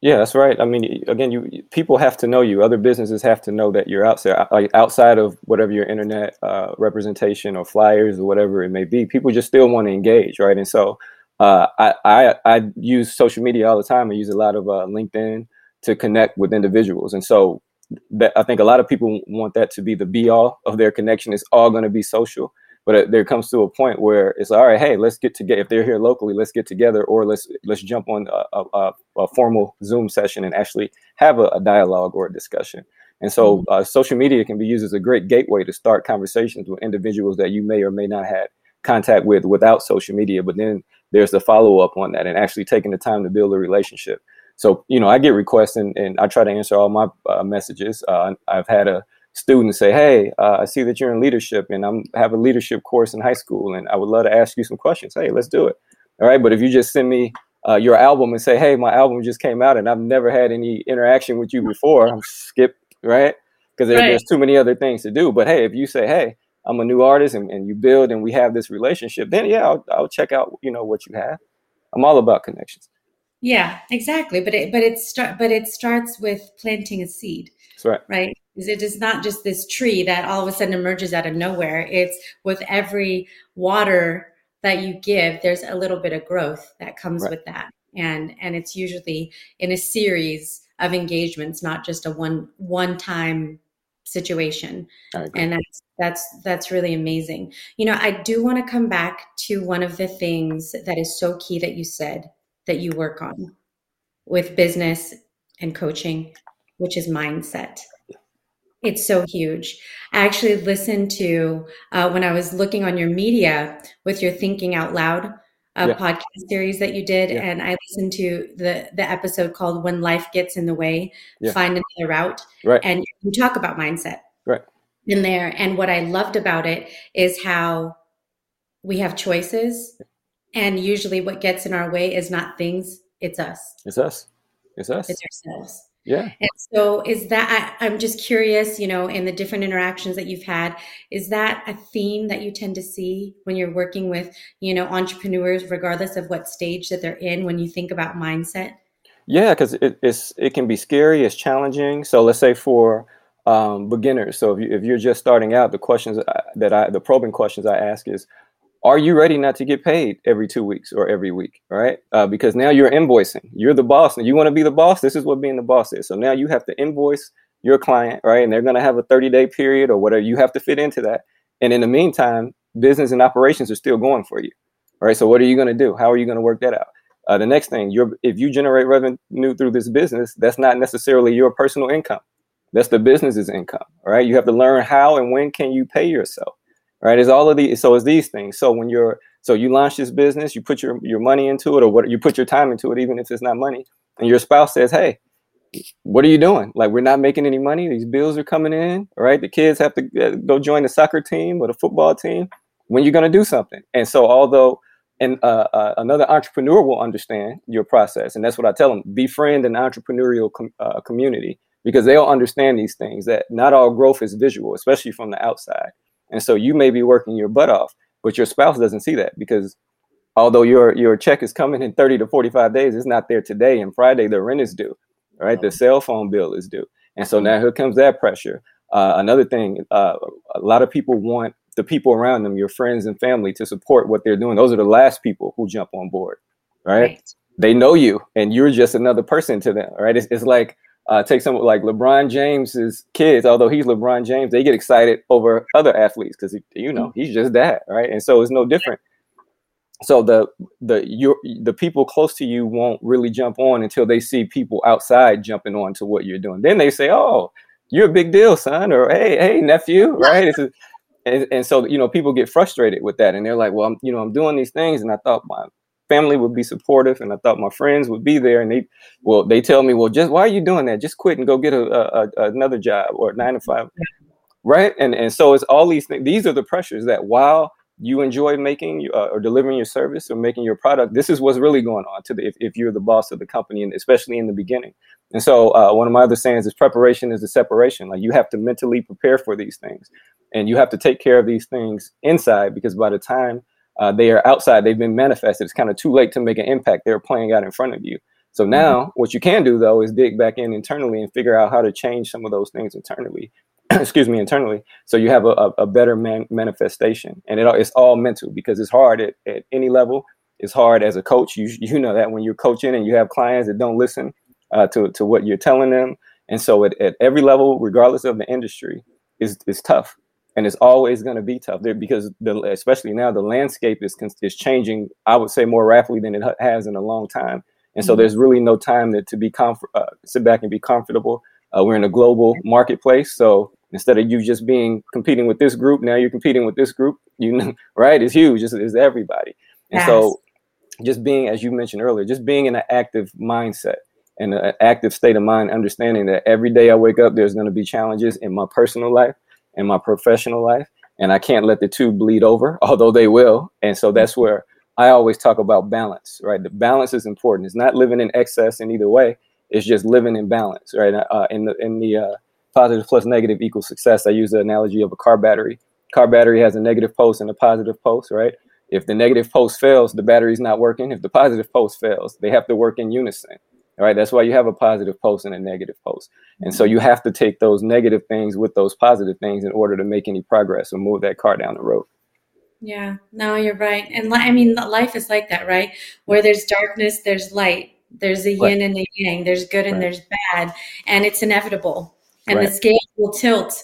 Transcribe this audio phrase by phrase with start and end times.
[0.05, 0.61] Yeah, that's right.
[0.61, 2.63] I mean, again, you people have to know you.
[2.63, 6.37] Other businesses have to know that you're out there, like outside of whatever your internet
[6.43, 9.07] uh, representation or flyers or whatever it may be.
[9.07, 10.59] People just still want to engage, right?
[10.59, 10.99] And so,
[11.41, 14.11] uh, I, I, I use social media all the time.
[14.11, 15.49] I use a lot of uh, LinkedIn
[15.85, 17.63] to connect with individuals, and so
[18.11, 20.79] that, I think a lot of people want that to be the be all of
[20.79, 21.33] their connection.
[21.33, 22.53] It's all going to be social,
[22.87, 24.79] but it, there comes to a point where it's all right.
[24.79, 25.61] Hey, let's get together.
[25.61, 29.29] If they're here locally, let's get together, or let's let's jump on a, a, a
[29.29, 32.85] formal Zoom session and actually have a, a dialogue or a discussion.
[33.21, 33.73] And so, mm-hmm.
[33.73, 37.37] uh, social media can be used as a great gateway to start conversations with individuals
[37.39, 38.49] that you may or may not have
[38.83, 40.43] contact with without social media.
[40.43, 43.55] But then there's the follow up on that and actually taking the time to build
[43.55, 44.21] a relationship.
[44.57, 47.43] So, you know, I get requests and, and I try to answer all my uh,
[47.43, 48.05] messages.
[48.07, 51.85] Uh, I've had a student say, Hey, uh, I see that you're in leadership and
[51.85, 54.65] I'm have a leadership course in high school and I would love to ask you
[54.65, 55.15] some questions.
[55.15, 55.77] Hey, let's do it.
[56.21, 56.43] All right.
[56.43, 57.33] But if you just send me
[57.69, 60.53] uh, your album and say, Hey, my album just came out and I've never had
[60.53, 63.35] any interaction with you before, I'm skip, right?
[63.77, 64.11] Because there, right.
[64.11, 65.33] there's too many other things to do.
[65.33, 68.23] But hey, if you say, Hey, I'm a new artist and, and you build and
[68.23, 71.39] we have this relationship, then yeah, I'll, I'll check out, you know, what you have.
[71.95, 72.89] I'm all about connections.
[73.41, 74.41] Yeah, exactly.
[74.41, 77.51] But it, but it start, but it starts with planting a seed.
[77.77, 78.01] That's right.
[78.09, 78.35] Right.
[78.57, 81.35] Is it is not just this tree that all of a sudden emerges out of
[81.35, 81.89] nowhere.
[81.91, 87.23] It's with every water that you give, there's a little bit of growth that comes
[87.23, 87.31] right.
[87.31, 87.71] with that.
[87.97, 93.61] And and it's usually in a series of engagements, not just a one one time
[94.05, 94.87] situation.
[95.13, 97.53] And that's that's that's really amazing.
[97.77, 101.19] You know, I do want to come back to one of the things that is
[101.19, 102.31] so key that you said
[102.67, 103.55] that you work on
[104.27, 105.15] with business
[105.61, 106.35] and coaching,
[106.79, 107.81] which is mindset.
[108.85, 109.79] It's so huge.
[110.13, 114.75] I actually listened to uh, when I was looking on your media with your Thinking
[114.75, 115.27] Out Loud
[115.77, 115.95] uh, yeah.
[115.97, 117.43] podcast series that you did, yeah.
[117.43, 121.53] and I listened to the the episode called "When Life Gets in the Way, yeah.
[121.53, 122.81] Find Another Route," right.
[122.85, 124.63] and you talk about mindset right
[125.07, 125.53] in there.
[125.57, 127.97] And what I loved about it is how
[128.83, 130.01] we have choices
[130.55, 133.75] and usually what gets in our way is not things, it's us.
[133.85, 134.29] It's us.
[134.77, 135.11] It's us.
[135.11, 135.89] It's ourselves.
[136.05, 136.31] Yeah.
[136.39, 140.27] And so is that I, I'm just curious, you know, in the different interactions that
[140.27, 140.77] you've had,
[141.11, 144.85] is that a theme that you tend to see when you're working with, you know,
[144.87, 148.75] entrepreneurs, regardless of what stage that they're in, when you think about mindset?
[149.27, 152.05] Yeah, because it, it's it can be scary, it's challenging.
[152.05, 153.07] So let's say for
[153.47, 154.37] um, beginners.
[154.37, 156.19] So if, you, if you're just starting out, the questions
[156.57, 158.27] that I, the probing questions I ask is,
[158.85, 161.99] are you ready not to get paid every two weeks or every week right?
[162.13, 163.49] Uh, because now you're invoicing.
[163.55, 164.19] You're the boss.
[164.19, 166.07] And you want to be the boss this is what being the boss is.
[166.07, 167.31] So now you have to invoice
[167.63, 168.45] your client right?
[168.45, 170.79] And they're going to have a 30 day period or whatever you have to fit
[170.79, 171.23] into that.
[171.63, 174.51] And in the meantime business and operations are still going for you
[175.01, 175.17] right?
[175.17, 175.97] So what are you going to do?
[175.97, 176.89] How are you going to work that out?
[177.27, 179.17] Uh, the next thing you're if you generate revenue
[179.57, 182.21] through this business that's not necessarily your personal income.
[182.75, 184.27] That's the business's income right?
[184.27, 186.55] You have to learn how and when can you pay yourself
[187.05, 187.19] right?
[187.19, 187.81] It's all of these.
[187.81, 188.59] So it's these things.
[188.59, 191.85] So when you're so you launch this business, you put your your money into it,
[191.85, 193.85] or what you put your time into it, even if it's not money,
[194.19, 195.21] and your spouse says, "Hey,
[196.03, 196.73] what are you doing?
[196.75, 197.89] Like we're not making any money.
[197.89, 199.41] These bills are coming in, right?
[199.41, 202.49] The kids have to uh, go join the soccer team or the football team.
[202.87, 204.81] When you're going to do something?" And so although
[205.21, 209.03] and uh, uh, another entrepreneur will understand your process, and that's what I tell them:
[209.15, 213.27] befriend an entrepreneurial com- uh, community because they'll understand these things.
[213.27, 215.91] That not all growth is visual, especially from the outside.
[216.35, 217.95] And so you may be working your butt off,
[218.25, 219.77] but your spouse doesn't see that because
[220.35, 223.81] although your your check is coming in 30 to 45 days, it's not there today.
[223.81, 224.99] And Friday the rent is due,
[225.39, 225.61] right?
[225.61, 226.87] The cell phone bill is due.
[227.17, 228.63] And so now here comes that pressure.
[228.93, 230.17] Uh, another thing, uh,
[230.57, 234.09] a lot of people want the people around them, your friends and family, to support
[234.09, 234.57] what they're doing.
[234.57, 236.39] Those are the last people who jump on board,
[236.85, 237.01] right?
[237.01, 237.35] right.
[237.59, 240.17] They know you, and you're just another person to them, right?
[240.17, 240.77] It's, it's like
[241.09, 245.67] uh, take some like LeBron James's kids, although he's LeBron James, they get excited over
[245.75, 248.11] other athletes because you know he's just that, right?
[248.11, 249.01] And so it's no different.
[250.03, 250.47] So the
[250.81, 254.83] the your the people close to you won't really jump on until they see people
[254.87, 256.63] outside jumping on to what you're doing.
[256.63, 257.53] Then they say, "Oh,
[257.91, 260.55] you're a big deal, son," or "Hey, hey, nephew," right?
[261.27, 263.97] And, and so you know people get frustrated with that, and they're like, "Well, I'm
[264.03, 265.67] you know I'm doing these things, and I thought my
[266.09, 268.61] family would be supportive and I thought my friends would be there.
[268.61, 268.87] And they,
[269.23, 271.01] well, they tell me, well, just why are you doing that?
[271.01, 273.89] Just quit and go get a, a, a another job or nine to five.
[274.63, 274.95] Right.
[274.99, 276.25] And, and so it's all these things.
[276.25, 280.37] These are the pressures that while you enjoy making uh, or delivering your service or
[280.37, 283.01] making your product, this is what's really going on to the, if, if you're the
[283.01, 284.95] boss of the company and especially in the beginning.
[285.33, 288.09] And so uh, one of my other sayings is preparation is the separation.
[288.09, 290.11] Like you have to mentally prepare for these things
[290.55, 293.63] and you have to take care of these things inside because by the time
[293.99, 294.85] uh, they are outside.
[294.85, 295.65] They've been manifested.
[295.65, 297.03] It's kind of too late to make an impact.
[297.05, 298.19] They're playing out in front of you.
[298.53, 298.71] So mm-hmm.
[298.71, 299.11] now, mm-hmm.
[299.15, 301.93] what you can do though is dig back in internally and figure out how to
[301.93, 303.53] change some of those things internally.
[303.91, 307.43] excuse me, internally, so you have a, a, a better man- manifestation.
[307.47, 310.25] And it, it's all mental because it's hard at, at any level.
[310.59, 311.57] It's hard as a coach.
[311.57, 314.33] You you know that when you're coaching and you have clients that don't listen
[314.73, 316.17] uh, to to what you're telling them,
[316.49, 319.03] and so at, at every level, regardless of the industry,
[319.41, 320.17] is is tough.
[320.57, 324.17] And it's always going to be tough there because the, especially now the landscape is
[324.43, 325.09] is changing.
[325.27, 327.65] I would say more rapidly than it has in a long time,
[327.95, 328.21] and so mm-hmm.
[328.21, 331.43] there's really no time to, to be comfort, uh, sit back and be comfortable.
[331.77, 335.75] Uh, we're in a global marketplace, so instead of you just being competing with this
[335.75, 337.17] group, now you're competing with this group.
[337.39, 338.23] You know, right?
[338.23, 338.63] It's huge.
[338.63, 339.57] It's, it's everybody,
[339.91, 340.07] and yes.
[340.07, 340.41] so
[341.03, 343.97] just being, as you mentioned earlier, just being in an active mindset
[344.39, 347.67] and an active state of mind, understanding that every day I wake up, there's going
[347.67, 349.35] to be challenges in my personal life
[349.77, 350.89] and my professional life.
[351.19, 353.73] And I can't let the two bleed over, although they will.
[353.83, 354.65] And so that's where
[354.97, 356.63] I always talk about balance, right?
[356.63, 357.67] The balance is important.
[357.67, 359.37] It's not living in excess in either way.
[359.71, 361.15] It's just living in balance, right?
[361.15, 362.35] Uh, in the in the uh,
[362.75, 364.27] positive plus negative equals success.
[364.27, 365.79] I use the analogy of a car battery.
[366.13, 368.55] Car battery has a negative post and a positive post, right?
[368.89, 371.11] If the negative post fails, the battery's not working.
[371.11, 373.57] If the positive post fails, they have to work in unison.
[373.97, 374.17] Right.
[374.17, 376.29] That's why you have a positive post and a negative post.
[376.61, 376.93] And so mm-hmm.
[376.93, 380.27] you have to take those negative things with those positive things in order to make
[380.27, 382.05] any progress or move that car down the road.
[382.81, 384.07] Yeah, no, you're right.
[384.13, 385.93] And I mean, life is like that, right?
[386.25, 387.93] Where there's darkness, there's light.
[388.11, 388.81] There's a yin right.
[388.81, 389.45] and a yang.
[389.45, 390.01] There's good and right.
[390.01, 390.21] there's
[390.53, 390.75] bad.
[391.07, 392.17] And it's inevitable.
[392.47, 392.67] And right.
[392.67, 393.75] the scale will tilt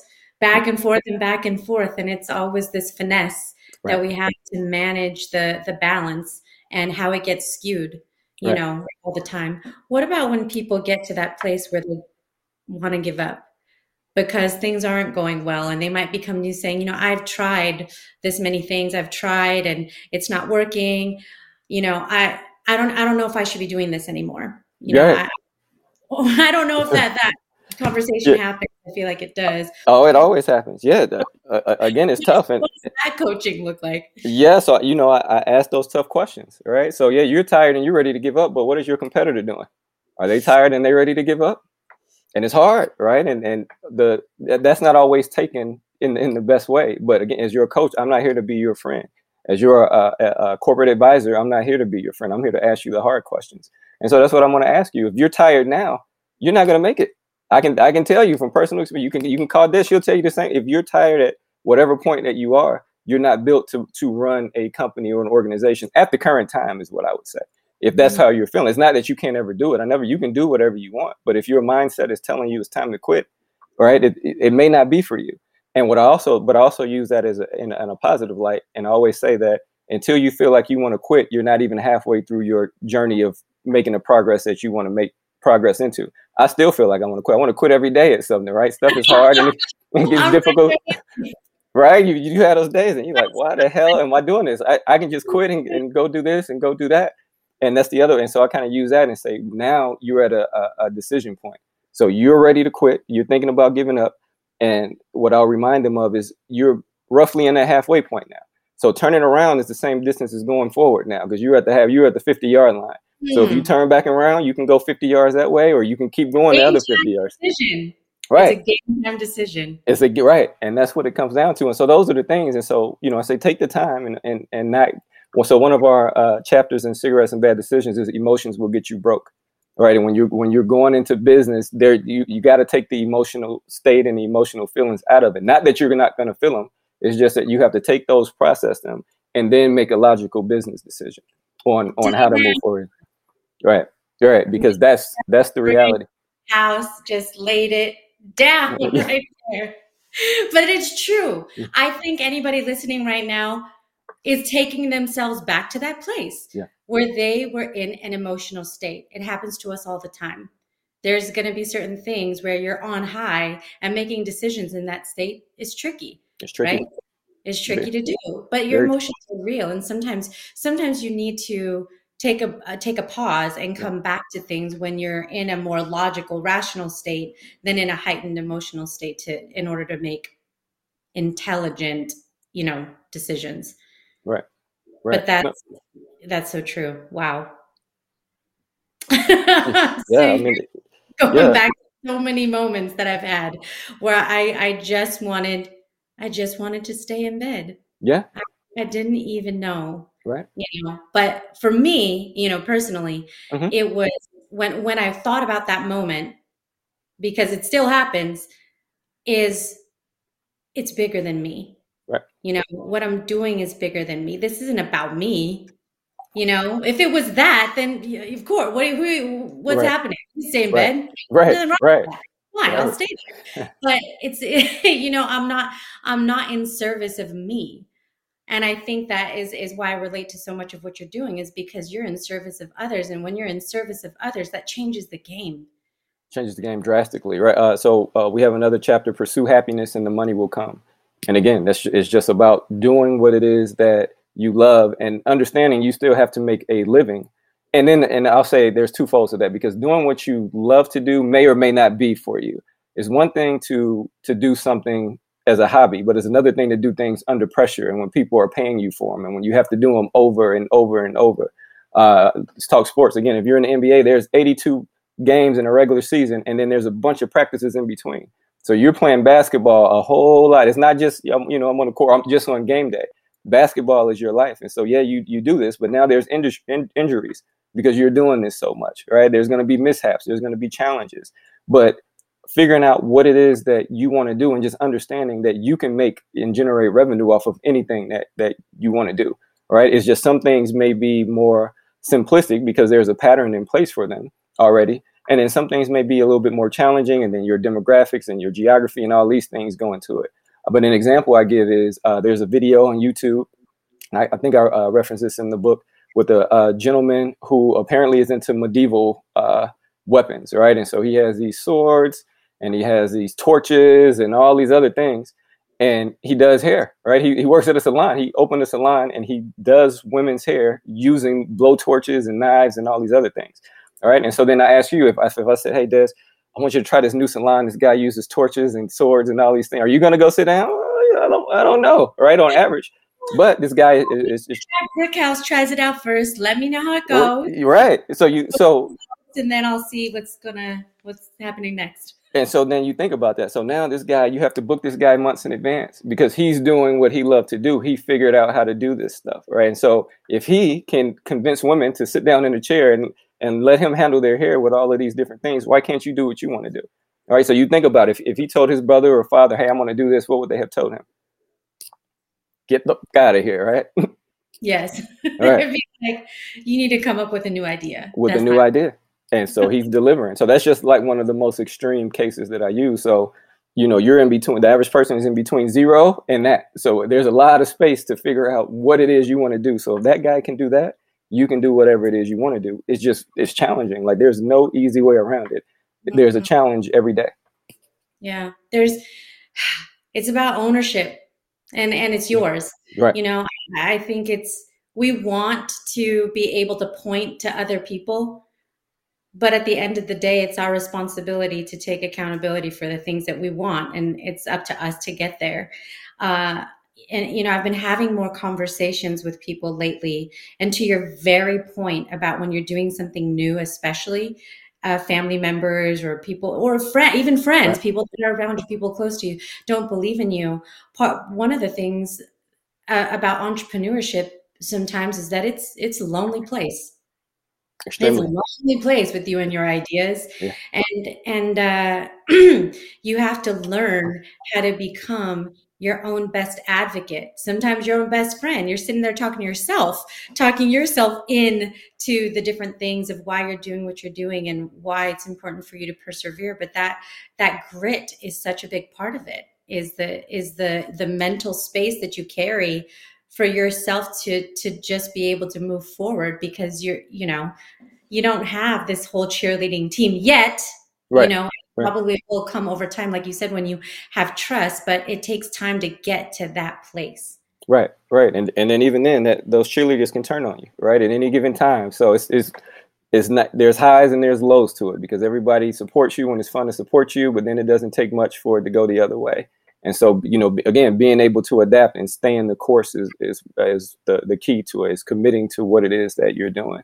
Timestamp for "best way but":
46.40-47.22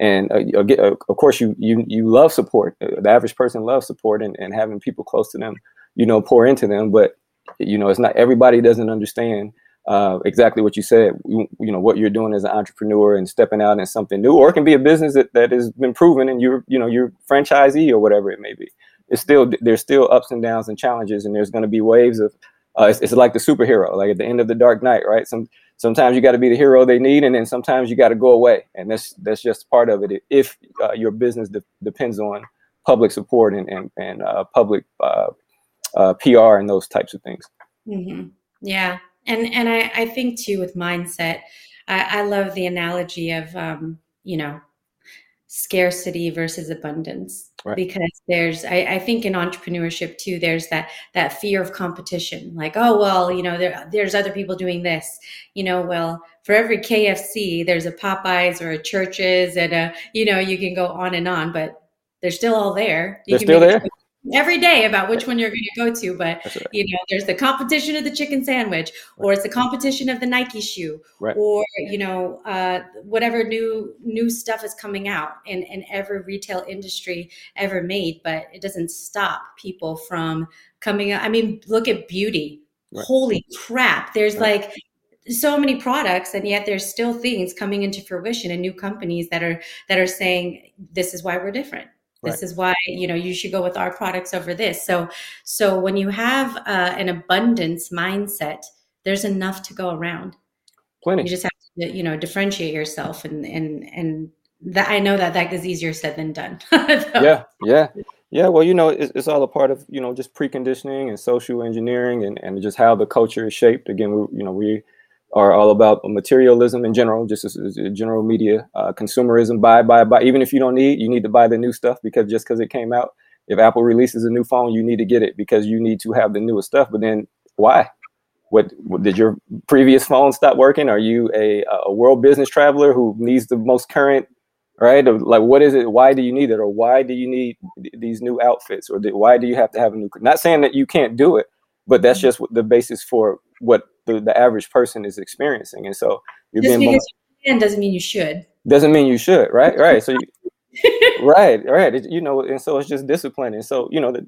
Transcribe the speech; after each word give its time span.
And 0.00 0.30
uh, 0.32 0.60
uh, 0.60 0.94
of 1.08 1.16
course, 1.16 1.40
you, 1.40 1.54
you, 1.58 1.84
you 1.86 2.08
love 2.08 2.32
support. 2.32 2.76
Uh, 2.80 3.00
the 3.00 3.10
average 3.10 3.36
person 3.36 3.62
loves 3.62 3.86
support 3.86 4.22
and, 4.22 4.34
and 4.38 4.54
having 4.54 4.80
people 4.80 5.04
close 5.04 5.30
to 5.32 5.38
them, 5.38 5.56
you 5.94 6.06
know, 6.06 6.22
pour 6.22 6.46
into 6.46 6.66
them. 6.66 6.90
But, 6.90 7.16
you 7.58 7.76
know, 7.76 7.88
it's 7.88 7.98
not 7.98 8.16
everybody 8.16 8.62
doesn't 8.62 8.88
understand 8.88 9.52
uh, 9.86 10.20
exactly 10.24 10.62
what 10.62 10.76
you 10.76 10.82
said. 10.82 11.14
You, 11.26 11.48
you, 11.60 11.72
know, 11.72 11.80
what 11.80 11.98
you're 11.98 12.08
doing 12.08 12.32
as 12.32 12.44
an 12.44 12.50
entrepreneur 12.50 13.14
and 13.16 13.28
stepping 13.28 13.60
out 13.60 13.78
in 13.78 13.84
something 13.84 14.22
new, 14.22 14.32
or 14.32 14.48
it 14.48 14.54
can 14.54 14.64
be 14.64 14.74
a 14.74 14.78
business 14.78 15.12
that, 15.14 15.34
that 15.34 15.52
has 15.52 15.70
been 15.72 15.92
proven 15.92 16.30
and 16.30 16.40
you're, 16.40 16.64
you 16.66 16.78
know, 16.78 16.86
you're 16.86 17.12
franchisee 17.28 17.90
or 17.90 17.98
whatever 17.98 18.30
it 18.30 18.40
may 18.40 18.54
be 18.54 18.70
it's 19.08 19.22
still 19.22 19.50
there's 19.60 19.80
still 19.80 20.10
ups 20.12 20.30
and 20.30 20.42
downs 20.42 20.68
and 20.68 20.78
challenges, 20.78 21.24
and 21.24 21.34
there's 21.34 21.50
going 21.50 21.62
to 21.62 21.68
be 21.68 21.80
waves 21.80 22.20
of. 22.20 22.34
Uh, 22.78 22.84
it's, 22.84 23.00
it's, 23.00 23.12
like 23.12 23.32
the 23.32 23.40
superhero, 23.40 23.96
like 23.96 24.10
at 24.10 24.18
the 24.18 24.24
end 24.24 24.40
of 24.40 24.46
the 24.46 24.54
Dark 24.54 24.84
Knight, 24.84 25.02
right? 25.04 25.26
Some 25.26 25.48
sometimes 25.78 26.14
you 26.14 26.22
got 26.22 26.32
to 26.32 26.38
be 26.38 26.48
the 26.48 26.56
hero 26.56 26.84
they 26.84 26.98
need, 26.98 27.24
and 27.24 27.34
then 27.34 27.46
sometimes 27.46 27.90
you 27.90 27.96
got 27.96 28.10
to 28.10 28.14
go 28.14 28.30
away, 28.30 28.66
and 28.74 28.90
that's 28.90 29.14
that's 29.14 29.42
just 29.42 29.68
part 29.70 29.88
of 29.88 30.02
it. 30.04 30.22
If 30.30 30.56
uh, 30.82 30.92
your 30.92 31.10
business 31.10 31.48
de- 31.48 31.64
depends 31.82 32.20
on 32.20 32.44
public 32.86 33.10
support 33.10 33.54
and 33.54 33.68
and, 33.68 33.90
and 33.96 34.22
uh, 34.22 34.44
public 34.54 34.84
uh, 35.00 35.28
uh 35.96 36.14
PR 36.14 36.56
and 36.56 36.68
those 36.68 36.86
types 36.86 37.14
of 37.14 37.22
things. 37.22 37.44
Mm-hmm. 37.88 38.28
Yeah, 38.62 38.98
and 39.26 39.52
and 39.52 39.68
I 39.68 39.90
I 39.94 40.06
think 40.06 40.38
too 40.38 40.60
with 40.60 40.76
mindset, 40.76 41.40
I, 41.88 42.20
I 42.20 42.22
love 42.22 42.54
the 42.54 42.66
analogy 42.66 43.32
of 43.32 43.56
um, 43.56 43.98
you 44.22 44.36
know 44.36 44.60
scarcity 45.48 46.30
versus 46.30 46.70
abundance 46.70 47.47
right. 47.64 47.76
because 47.76 48.22
there's 48.28 48.64
I, 48.64 48.86
I, 48.88 48.98
think 48.98 49.24
in 49.24 49.32
entrepreneurship 49.32 50.18
too 50.18 50.38
there's 50.38 50.68
that 50.68 50.90
that 51.14 51.40
fear 51.40 51.60
of 51.62 51.72
competition 51.72 52.54
like 52.54 52.76
oh 52.76 52.98
well 52.98 53.30
you 53.30 53.42
know 53.42 53.58
there, 53.58 53.88
there's 53.92 54.14
other 54.14 54.32
people 54.32 54.56
doing 54.56 54.82
this. 54.82 55.18
You 55.54 55.64
know 55.64 55.82
well 55.82 56.20
for 56.44 56.54
every 56.54 56.78
kfc 56.78 57.66
there's 57.66 57.86
a 57.86 57.92
popeyes 57.92 58.60
or 58.60 58.70
a 58.70 58.82
Church's 58.82 59.56
and 59.56 59.72
a 59.72 59.94
you 60.14 60.24
know 60.24 60.38
you 60.38 60.58
can 60.58 60.74
go 60.74 60.86
on 60.86 61.14
and 61.14 61.26
on 61.28 61.52
but 61.52 61.82
they're 62.20 62.30
still 62.30 62.54
all 62.54 62.74
there. 62.74 63.22
You 63.26 63.38
they're 63.38 63.46
still 63.46 63.60
there 63.60 63.87
every 64.34 64.58
day 64.58 64.84
about 64.84 65.08
which 65.08 65.26
one 65.26 65.38
you're 65.38 65.48
going 65.48 65.62
to 65.74 65.80
go 65.80 65.94
to 65.94 66.16
but 66.16 66.44
right. 66.44 66.66
you 66.72 66.84
know 66.84 66.98
there's 67.08 67.24
the 67.24 67.34
competition 67.34 67.94
of 67.96 68.04
the 68.04 68.10
chicken 68.10 68.44
sandwich 68.44 68.90
or 69.16 69.32
it's 69.32 69.42
the 69.42 69.48
competition 69.48 70.08
of 70.08 70.18
the 70.20 70.26
nike 70.26 70.60
shoe 70.60 71.00
right. 71.20 71.36
or 71.36 71.64
you 71.78 71.96
know 71.96 72.40
uh, 72.44 72.80
whatever 73.04 73.44
new 73.44 73.94
new 74.02 74.28
stuff 74.28 74.64
is 74.64 74.74
coming 74.74 75.08
out 75.08 75.34
in, 75.46 75.62
in 75.62 75.84
every 75.90 76.20
retail 76.22 76.64
industry 76.68 77.30
ever 77.56 77.82
made 77.82 78.20
but 78.24 78.46
it 78.52 78.60
doesn't 78.60 78.90
stop 78.90 79.42
people 79.56 79.96
from 79.96 80.46
coming 80.80 81.12
out 81.12 81.22
i 81.22 81.28
mean 81.28 81.60
look 81.68 81.86
at 81.86 82.08
beauty 82.08 82.60
right. 82.92 83.04
holy 83.06 83.44
crap 83.56 84.12
there's 84.14 84.36
like 84.38 84.74
so 85.28 85.58
many 85.58 85.76
products 85.76 86.34
and 86.34 86.48
yet 86.48 86.66
there's 86.66 86.86
still 86.86 87.12
things 87.12 87.52
coming 87.52 87.82
into 87.82 88.00
fruition 88.02 88.50
and 88.50 88.62
new 88.62 88.72
companies 88.72 89.28
that 89.28 89.42
are 89.42 89.60
that 89.88 89.98
are 89.98 90.06
saying 90.06 90.70
this 90.92 91.14
is 91.14 91.22
why 91.22 91.36
we're 91.36 91.50
different 91.50 91.88
this 92.22 92.34
right. 92.34 92.42
is 92.42 92.54
why 92.54 92.74
you 92.86 93.06
know 93.06 93.14
you 93.14 93.32
should 93.32 93.52
go 93.52 93.62
with 93.62 93.76
our 93.76 93.94
products 93.94 94.34
over 94.34 94.54
this. 94.54 94.84
So 94.84 95.08
so 95.44 95.78
when 95.78 95.96
you 95.96 96.08
have 96.08 96.56
uh, 96.58 96.94
an 96.96 97.08
abundance 97.08 97.90
mindset 97.90 98.62
there's 99.04 99.24
enough 99.24 99.62
to 99.62 99.74
go 99.74 99.90
around. 99.90 100.36
Plenty. 101.02 101.22
You 101.22 101.28
just 101.28 101.44
have 101.44 101.52
to 101.80 101.96
you 101.96 102.02
know 102.02 102.16
differentiate 102.16 102.74
yourself 102.74 103.24
and 103.24 103.46
and 103.46 103.88
and 103.94 104.30
that 104.60 104.88
i 104.88 104.98
know 104.98 105.16
that 105.16 105.32
that 105.34 105.52
is 105.52 105.64
easier 105.64 105.92
said 105.92 106.16
than 106.16 106.32
done. 106.32 106.58
Yeah 106.72 107.44
yeah. 107.62 107.88
Yeah 108.30 108.48
well 108.48 108.64
you 108.64 108.74
know 108.74 108.88
it's, 108.88 109.12
it's 109.14 109.28
all 109.28 109.42
a 109.42 109.48
part 109.48 109.70
of 109.70 109.86
you 109.88 110.00
know 110.00 110.12
just 110.12 110.34
preconditioning 110.34 111.08
and 111.08 111.18
social 111.18 111.62
engineering 111.62 112.24
and, 112.24 112.38
and 112.42 112.60
just 112.60 112.76
how 112.76 112.94
the 112.96 113.06
culture 113.06 113.46
is 113.46 113.54
shaped. 113.54 113.88
Again 113.88 114.10
we 114.12 114.38
you 114.38 114.44
know 114.44 114.52
we 114.52 114.82
are 115.34 115.52
all 115.52 115.70
about 115.70 116.00
materialism 116.04 116.84
in 116.84 116.94
general, 116.94 117.26
just 117.26 117.44
as, 117.44 117.56
as 117.56 117.78
general 117.92 118.22
media, 118.22 118.68
uh, 118.74 118.92
consumerism, 118.92 119.60
buy, 119.60 119.82
buy, 119.82 120.04
buy. 120.04 120.22
Even 120.22 120.42
if 120.42 120.52
you 120.52 120.58
don't 120.58 120.74
need, 120.74 121.00
you 121.00 121.08
need 121.08 121.22
to 121.22 121.28
buy 121.28 121.46
the 121.46 121.58
new 121.58 121.72
stuff 121.72 121.98
because 122.02 122.30
just 122.30 122.46
because 122.46 122.60
it 122.60 122.70
came 122.70 122.92
out. 122.92 123.10
If 123.46 123.58
Apple 123.58 123.82
releases 123.82 124.24
a 124.24 124.30
new 124.30 124.44
phone, 124.44 124.72
you 124.72 124.82
need 124.82 124.98
to 124.98 125.06
get 125.06 125.22
it 125.22 125.36
because 125.36 125.66
you 125.66 125.80
need 125.80 126.00
to 126.00 126.12
have 126.12 126.34
the 126.34 126.40
newest 126.40 126.68
stuff. 126.68 126.88
But 126.90 127.00
then 127.00 127.26
why? 127.56 127.88
What, 128.50 128.72
what 128.78 129.02
did 129.02 129.18
your 129.18 129.36
previous 129.66 130.06
phone 130.06 130.32
stop 130.32 130.56
working? 130.56 130.88
Are 130.88 130.98
you 130.98 131.30
a, 131.34 131.64
a 131.84 131.92
world 131.92 132.22
business 132.22 132.48
traveler 132.48 132.92
who 132.92 133.14
needs 133.18 133.46
the 133.46 133.56
most 133.56 133.88
current 133.88 134.26
right? 134.80 135.04
Like, 135.04 135.42
what 135.42 135.62
is 135.62 135.74
it? 135.74 135.90
Why 135.90 136.12
do 136.12 136.22
you 136.22 136.32
need 136.32 136.50
it, 136.50 136.58
or 136.58 136.68
why 136.68 137.02
do 137.02 137.12
you 137.14 137.28
need 137.28 137.56
these 137.94 138.22
new 138.22 138.40
outfits, 138.40 138.88
or 138.88 139.00
why 139.00 139.38
do 139.38 139.46
you 139.46 139.56
have 139.56 139.70
to 139.72 139.80
have 139.80 139.92
a 139.92 139.96
new? 139.96 140.08
Not 140.20 140.40
saying 140.40 140.60
that 140.62 140.74
you 140.74 140.86
can't 140.86 141.16
do 141.16 141.36
it, 141.36 141.46
but 141.86 142.02
that's 142.02 142.20
mm-hmm. 142.20 142.28
just 142.28 142.40
the 142.52 142.62
basis 142.62 143.02
for 143.02 143.40
what 143.60 143.82
the, 144.08 144.20
the 144.20 144.36
average 144.36 144.70
person 144.70 145.04
is 145.04 145.18
experiencing. 145.18 145.86
And 145.86 145.94
so 145.94 146.22
you're 146.52 146.62
just 146.62 146.78
being 146.78 146.92
because 146.92 147.06
you 147.44 147.52
can 147.52 147.58
doesn't 147.58 147.78
mean 147.78 147.92
you 147.92 148.00
should. 148.00 148.46
Doesn't 148.66 148.92
mean 148.92 149.06
you 149.06 149.18
should, 149.18 149.48
right? 149.52 149.76
Right. 149.78 150.02
So 150.02 150.12
you, 150.12 151.22
right, 151.22 151.64
right. 151.64 151.94
It, 151.94 152.06
you 152.10 152.20
know, 152.20 152.42
and 152.42 152.60
so 152.60 152.78
it's 152.78 152.88
just 152.88 153.06
discipline. 153.06 153.54
And 153.54 153.64
so 153.64 153.88
you 153.92 154.00
know, 154.00 154.12
the, 154.12 154.26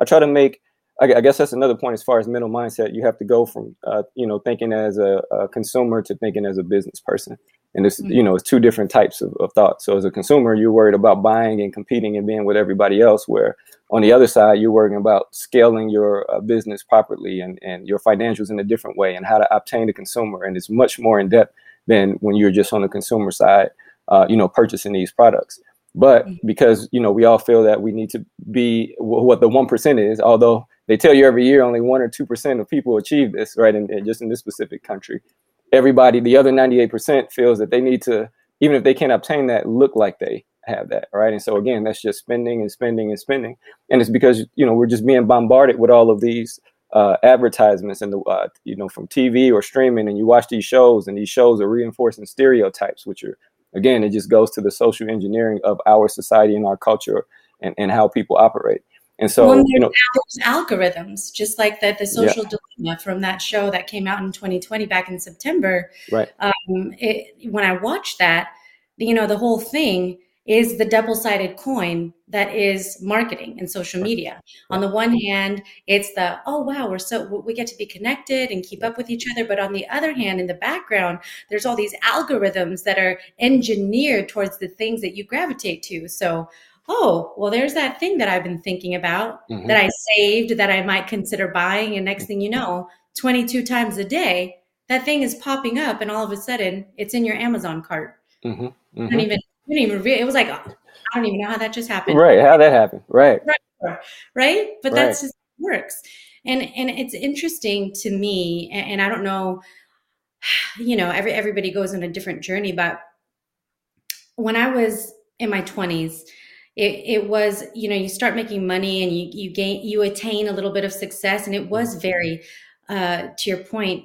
I 0.00 0.04
try 0.04 0.18
to 0.18 0.26
make. 0.26 0.60
I, 1.00 1.20
guess 1.20 1.38
that's 1.38 1.54
another 1.54 1.74
point 1.74 1.94
as 1.94 2.02
far 2.02 2.20
as 2.20 2.28
mental 2.28 2.50
mindset. 2.50 2.94
You 2.94 3.04
have 3.04 3.18
to 3.18 3.24
go 3.24 3.44
from 3.44 3.74
uh, 3.84 4.02
you 4.14 4.26
know 4.26 4.38
thinking 4.38 4.72
as 4.72 4.98
a, 4.98 5.22
a 5.32 5.48
consumer 5.48 6.00
to 6.02 6.14
thinking 6.14 6.46
as 6.46 6.58
a 6.58 6.62
business 6.62 7.00
person 7.04 7.38
and 7.74 7.86
it's 7.86 8.00
mm-hmm. 8.00 8.12
you 8.12 8.22
know 8.22 8.34
it's 8.34 8.48
two 8.48 8.60
different 8.60 8.90
types 8.90 9.20
of, 9.20 9.34
of 9.40 9.52
thought 9.52 9.82
so 9.82 9.96
as 9.96 10.04
a 10.04 10.10
consumer 10.10 10.54
you're 10.54 10.72
worried 10.72 10.94
about 10.94 11.22
buying 11.22 11.60
and 11.60 11.72
competing 11.72 12.16
and 12.16 12.26
being 12.26 12.44
with 12.44 12.56
everybody 12.56 13.00
else 13.00 13.26
where 13.26 13.56
on 13.90 14.02
the 14.02 14.12
other 14.12 14.26
side 14.26 14.58
you're 14.58 14.70
worrying 14.70 14.96
about 14.96 15.34
scaling 15.34 15.88
your 15.88 16.26
uh, 16.30 16.40
business 16.40 16.82
properly 16.82 17.40
and, 17.40 17.58
and 17.62 17.86
your 17.86 17.98
financials 17.98 18.50
in 18.50 18.58
a 18.58 18.64
different 18.64 18.96
way 18.96 19.14
and 19.14 19.26
how 19.26 19.38
to 19.38 19.54
obtain 19.54 19.86
the 19.86 19.92
consumer 19.92 20.44
and 20.44 20.56
it's 20.56 20.70
much 20.70 20.98
more 20.98 21.18
in 21.18 21.28
depth 21.28 21.54
than 21.86 22.12
when 22.20 22.36
you're 22.36 22.50
just 22.50 22.72
on 22.72 22.82
the 22.82 22.88
consumer 22.88 23.30
side 23.30 23.70
uh, 24.08 24.26
you 24.28 24.36
know 24.36 24.48
purchasing 24.48 24.92
these 24.92 25.12
products 25.12 25.60
but 25.94 26.26
mm-hmm. 26.26 26.46
because 26.46 26.88
you 26.92 27.00
know 27.00 27.12
we 27.12 27.24
all 27.24 27.38
feel 27.38 27.62
that 27.62 27.82
we 27.82 27.92
need 27.92 28.10
to 28.10 28.24
be 28.50 28.94
w- 28.98 29.22
what 29.22 29.40
the 29.40 29.48
1% 29.48 30.12
is 30.12 30.20
although 30.20 30.66
they 30.88 30.96
tell 30.96 31.14
you 31.14 31.24
every 31.26 31.46
year 31.46 31.62
only 31.62 31.80
1 31.80 32.00
or 32.00 32.08
2% 32.08 32.60
of 32.60 32.68
people 32.68 32.96
achieve 32.96 33.32
this 33.32 33.56
right 33.56 33.74
and, 33.74 33.90
and 33.90 34.06
just 34.06 34.22
in 34.22 34.28
this 34.28 34.40
specific 34.40 34.82
country 34.82 35.20
everybody, 35.72 36.20
the 36.20 36.36
other 36.36 36.52
98% 36.52 37.32
feels 37.32 37.58
that 37.58 37.70
they 37.70 37.80
need 37.80 38.02
to, 38.02 38.30
even 38.60 38.76
if 38.76 38.84
they 38.84 38.94
can't 38.94 39.12
obtain 39.12 39.46
that, 39.46 39.68
look 39.68 39.96
like 39.96 40.18
they 40.18 40.44
have 40.64 40.88
that, 40.90 41.08
right? 41.12 41.32
And 41.32 41.42
so 41.42 41.56
again, 41.56 41.84
that's 41.84 42.00
just 42.00 42.20
spending 42.20 42.60
and 42.60 42.70
spending 42.70 43.10
and 43.10 43.18
spending, 43.18 43.56
and 43.90 44.00
it's 44.00 44.10
because 44.10 44.46
you 44.54 44.64
know 44.64 44.74
we're 44.74 44.86
just 44.86 45.06
being 45.06 45.26
bombarded 45.26 45.78
with 45.78 45.90
all 45.90 46.10
of 46.10 46.20
these 46.20 46.60
uh, 46.92 47.16
advertisements 47.22 48.00
and 48.02 48.12
the 48.12 48.20
uh, 48.20 48.48
you 48.64 48.76
know 48.76 48.88
from 48.88 49.08
TV 49.08 49.52
or 49.52 49.62
streaming, 49.62 50.08
and 50.08 50.18
you 50.18 50.26
watch 50.26 50.48
these 50.48 50.64
shows, 50.64 51.08
and 51.08 51.18
these 51.18 51.28
shows 51.28 51.60
are 51.60 51.68
reinforcing 51.68 52.26
stereotypes, 52.26 53.06
which 53.06 53.24
are 53.24 53.36
again, 53.74 54.04
it 54.04 54.10
just 54.10 54.30
goes 54.30 54.50
to 54.52 54.60
the 54.60 54.70
social 54.70 55.10
engineering 55.10 55.58
of 55.64 55.80
our 55.86 56.08
society 56.08 56.54
and 56.54 56.66
our 56.66 56.76
culture 56.76 57.26
and, 57.60 57.74
and 57.78 57.90
how 57.90 58.08
people 58.08 58.36
operate. 58.36 58.82
And 59.22 59.30
so, 59.30 59.46
well, 59.46 59.62
you 59.64 59.78
know, 59.78 59.92
algorithms, 60.40 61.32
just 61.32 61.56
like 61.56 61.80
the, 61.80 61.94
the 61.96 62.08
social 62.08 62.42
yeah. 62.42 62.58
dilemma 62.76 62.98
from 62.98 63.20
that 63.20 63.40
show 63.40 63.70
that 63.70 63.86
came 63.86 64.08
out 64.08 64.18
in 64.18 64.32
2020 64.32 64.84
back 64.86 65.08
in 65.08 65.20
September. 65.20 65.92
Right. 66.10 66.28
Um, 66.40 66.92
it, 66.98 67.48
when 67.48 67.64
I 67.64 67.74
watched 67.74 68.18
that, 68.18 68.48
you 68.96 69.14
know, 69.14 69.28
the 69.28 69.38
whole 69.38 69.60
thing 69.60 70.18
is 70.44 70.76
the 70.76 70.84
double 70.84 71.14
sided 71.14 71.56
coin 71.56 72.12
that 72.26 72.52
is 72.52 73.00
marketing 73.00 73.60
and 73.60 73.70
social 73.70 74.02
media. 74.02 74.40
On 74.70 74.80
the 74.80 74.90
one 74.90 75.16
hand, 75.16 75.62
it's 75.86 76.12
the, 76.14 76.40
oh, 76.46 76.60
wow, 76.62 76.90
we're 76.90 76.98
so, 76.98 77.24
we 77.46 77.54
get 77.54 77.68
to 77.68 77.76
be 77.76 77.86
connected 77.86 78.50
and 78.50 78.64
keep 78.64 78.82
up 78.82 78.96
with 78.96 79.08
each 79.08 79.24
other. 79.30 79.46
But 79.46 79.60
on 79.60 79.72
the 79.72 79.86
other 79.88 80.12
hand, 80.12 80.40
in 80.40 80.48
the 80.48 80.54
background, 80.54 81.20
there's 81.48 81.64
all 81.64 81.76
these 81.76 81.94
algorithms 82.02 82.82
that 82.82 82.98
are 82.98 83.20
engineered 83.38 84.28
towards 84.28 84.58
the 84.58 84.66
things 84.66 85.00
that 85.02 85.14
you 85.14 85.22
gravitate 85.22 85.84
to. 85.84 86.08
So, 86.08 86.48
oh, 86.92 87.32
well, 87.36 87.50
there's 87.50 87.74
that 87.74 87.98
thing 87.98 88.18
that 88.18 88.28
I've 88.28 88.44
been 88.44 88.60
thinking 88.60 88.94
about 88.94 89.48
mm-hmm. 89.48 89.66
that 89.66 89.82
I 89.82 89.88
saved 89.88 90.58
that 90.58 90.70
I 90.70 90.82
might 90.82 91.06
consider 91.06 91.48
buying. 91.48 91.96
And 91.96 92.04
next 92.04 92.26
thing 92.26 92.40
you 92.40 92.50
know, 92.50 92.88
22 93.18 93.64
times 93.64 93.96
a 93.96 94.04
day, 94.04 94.56
that 94.88 95.04
thing 95.04 95.22
is 95.22 95.34
popping 95.36 95.78
up, 95.78 96.00
and 96.00 96.10
all 96.10 96.24
of 96.24 96.30
a 96.32 96.36
sudden, 96.36 96.84
it's 96.98 97.14
in 97.14 97.24
your 97.24 97.36
Amazon 97.36 97.82
cart. 97.82 98.16
Mm-hmm. 98.44 98.66
Mm-hmm. 98.66 99.06
I 99.06 99.10
don't 99.10 99.20
even, 99.20 99.38
I 99.38 99.68
didn't 99.68 99.82
even 99.82 100.02
re- 100.02 100.20
it 100.20 100.24
was 100.24 100.34
like, 100.34 100.48
I 100.48 100.60
don't 101.14 101.24
even 101.24 101.40
know 101.40 101.48
how 101.48 101.58
that 101.58 101.72
just 101.72 101.88
happened. 101.88 102.18
Right. 102.18 102.40
How 102.40 102.56
that 102.58 102.72
happened. 102.72 103.02
Right. 103.08 103.40
Right. 103.82 103.98
right? 104.34 104.68
But 104.82 104.92
right. 104.92 104.96
that's 104.96 105.22
just 105.22 105.34
works. 105.58 106.02
And, 106.44 106.62
and 106.62 106.90
it's 106.90 107.14
interesting 107.14 107.92
to 108.02 108.10
me, 108.10 108.70
and, 108.72 108.92
and 108.92 109.02
I 109.02 109.08
don't 109.08 109.24
know, 109.24 109.62
you 110.78 110.96
know, 110.96 111.10
every, 111.10 111.32
everybody 111.32 111.70
goes 111.70 111.94
on 111.94 112.02
a 112.02 112.08
different 112.08 112.42
journey, 112.42 112.72
but 112.72 113.00
when 114.36 114.56
I 114.56 114.68
was 114.68 115.12
in 115.38 115.50
my 115.50 115.62
20s, 115.62 116.22
it, 116.76 117.02
it 117.04 117.28
was 117.28 117.64
you 117.74 117.88
know 117.88 117.94
you 117.94 118.08
start 118.08 118.34
making 118.34 118.66
money 118.66 119.02
and 119.02 119.12
you 119.12 119.28
you 119.32 119.50
gain 119.50 119.86
you 119.86 120.02
attain 120.02 120.48
a 120.48 120.52
little 120.52 120.72
bit 120.72 120.84
of 120.84 120.92
success 120.92 121.46
and 121.46 121.54
it 121.54 121.68
was 121.68 121.90
mm-hmm. 121.90 122.00
very 122.00 122.42
uh, 122.88 123.28
to 123.38 123.50
your 123.50 123.58
point 123.58 124.04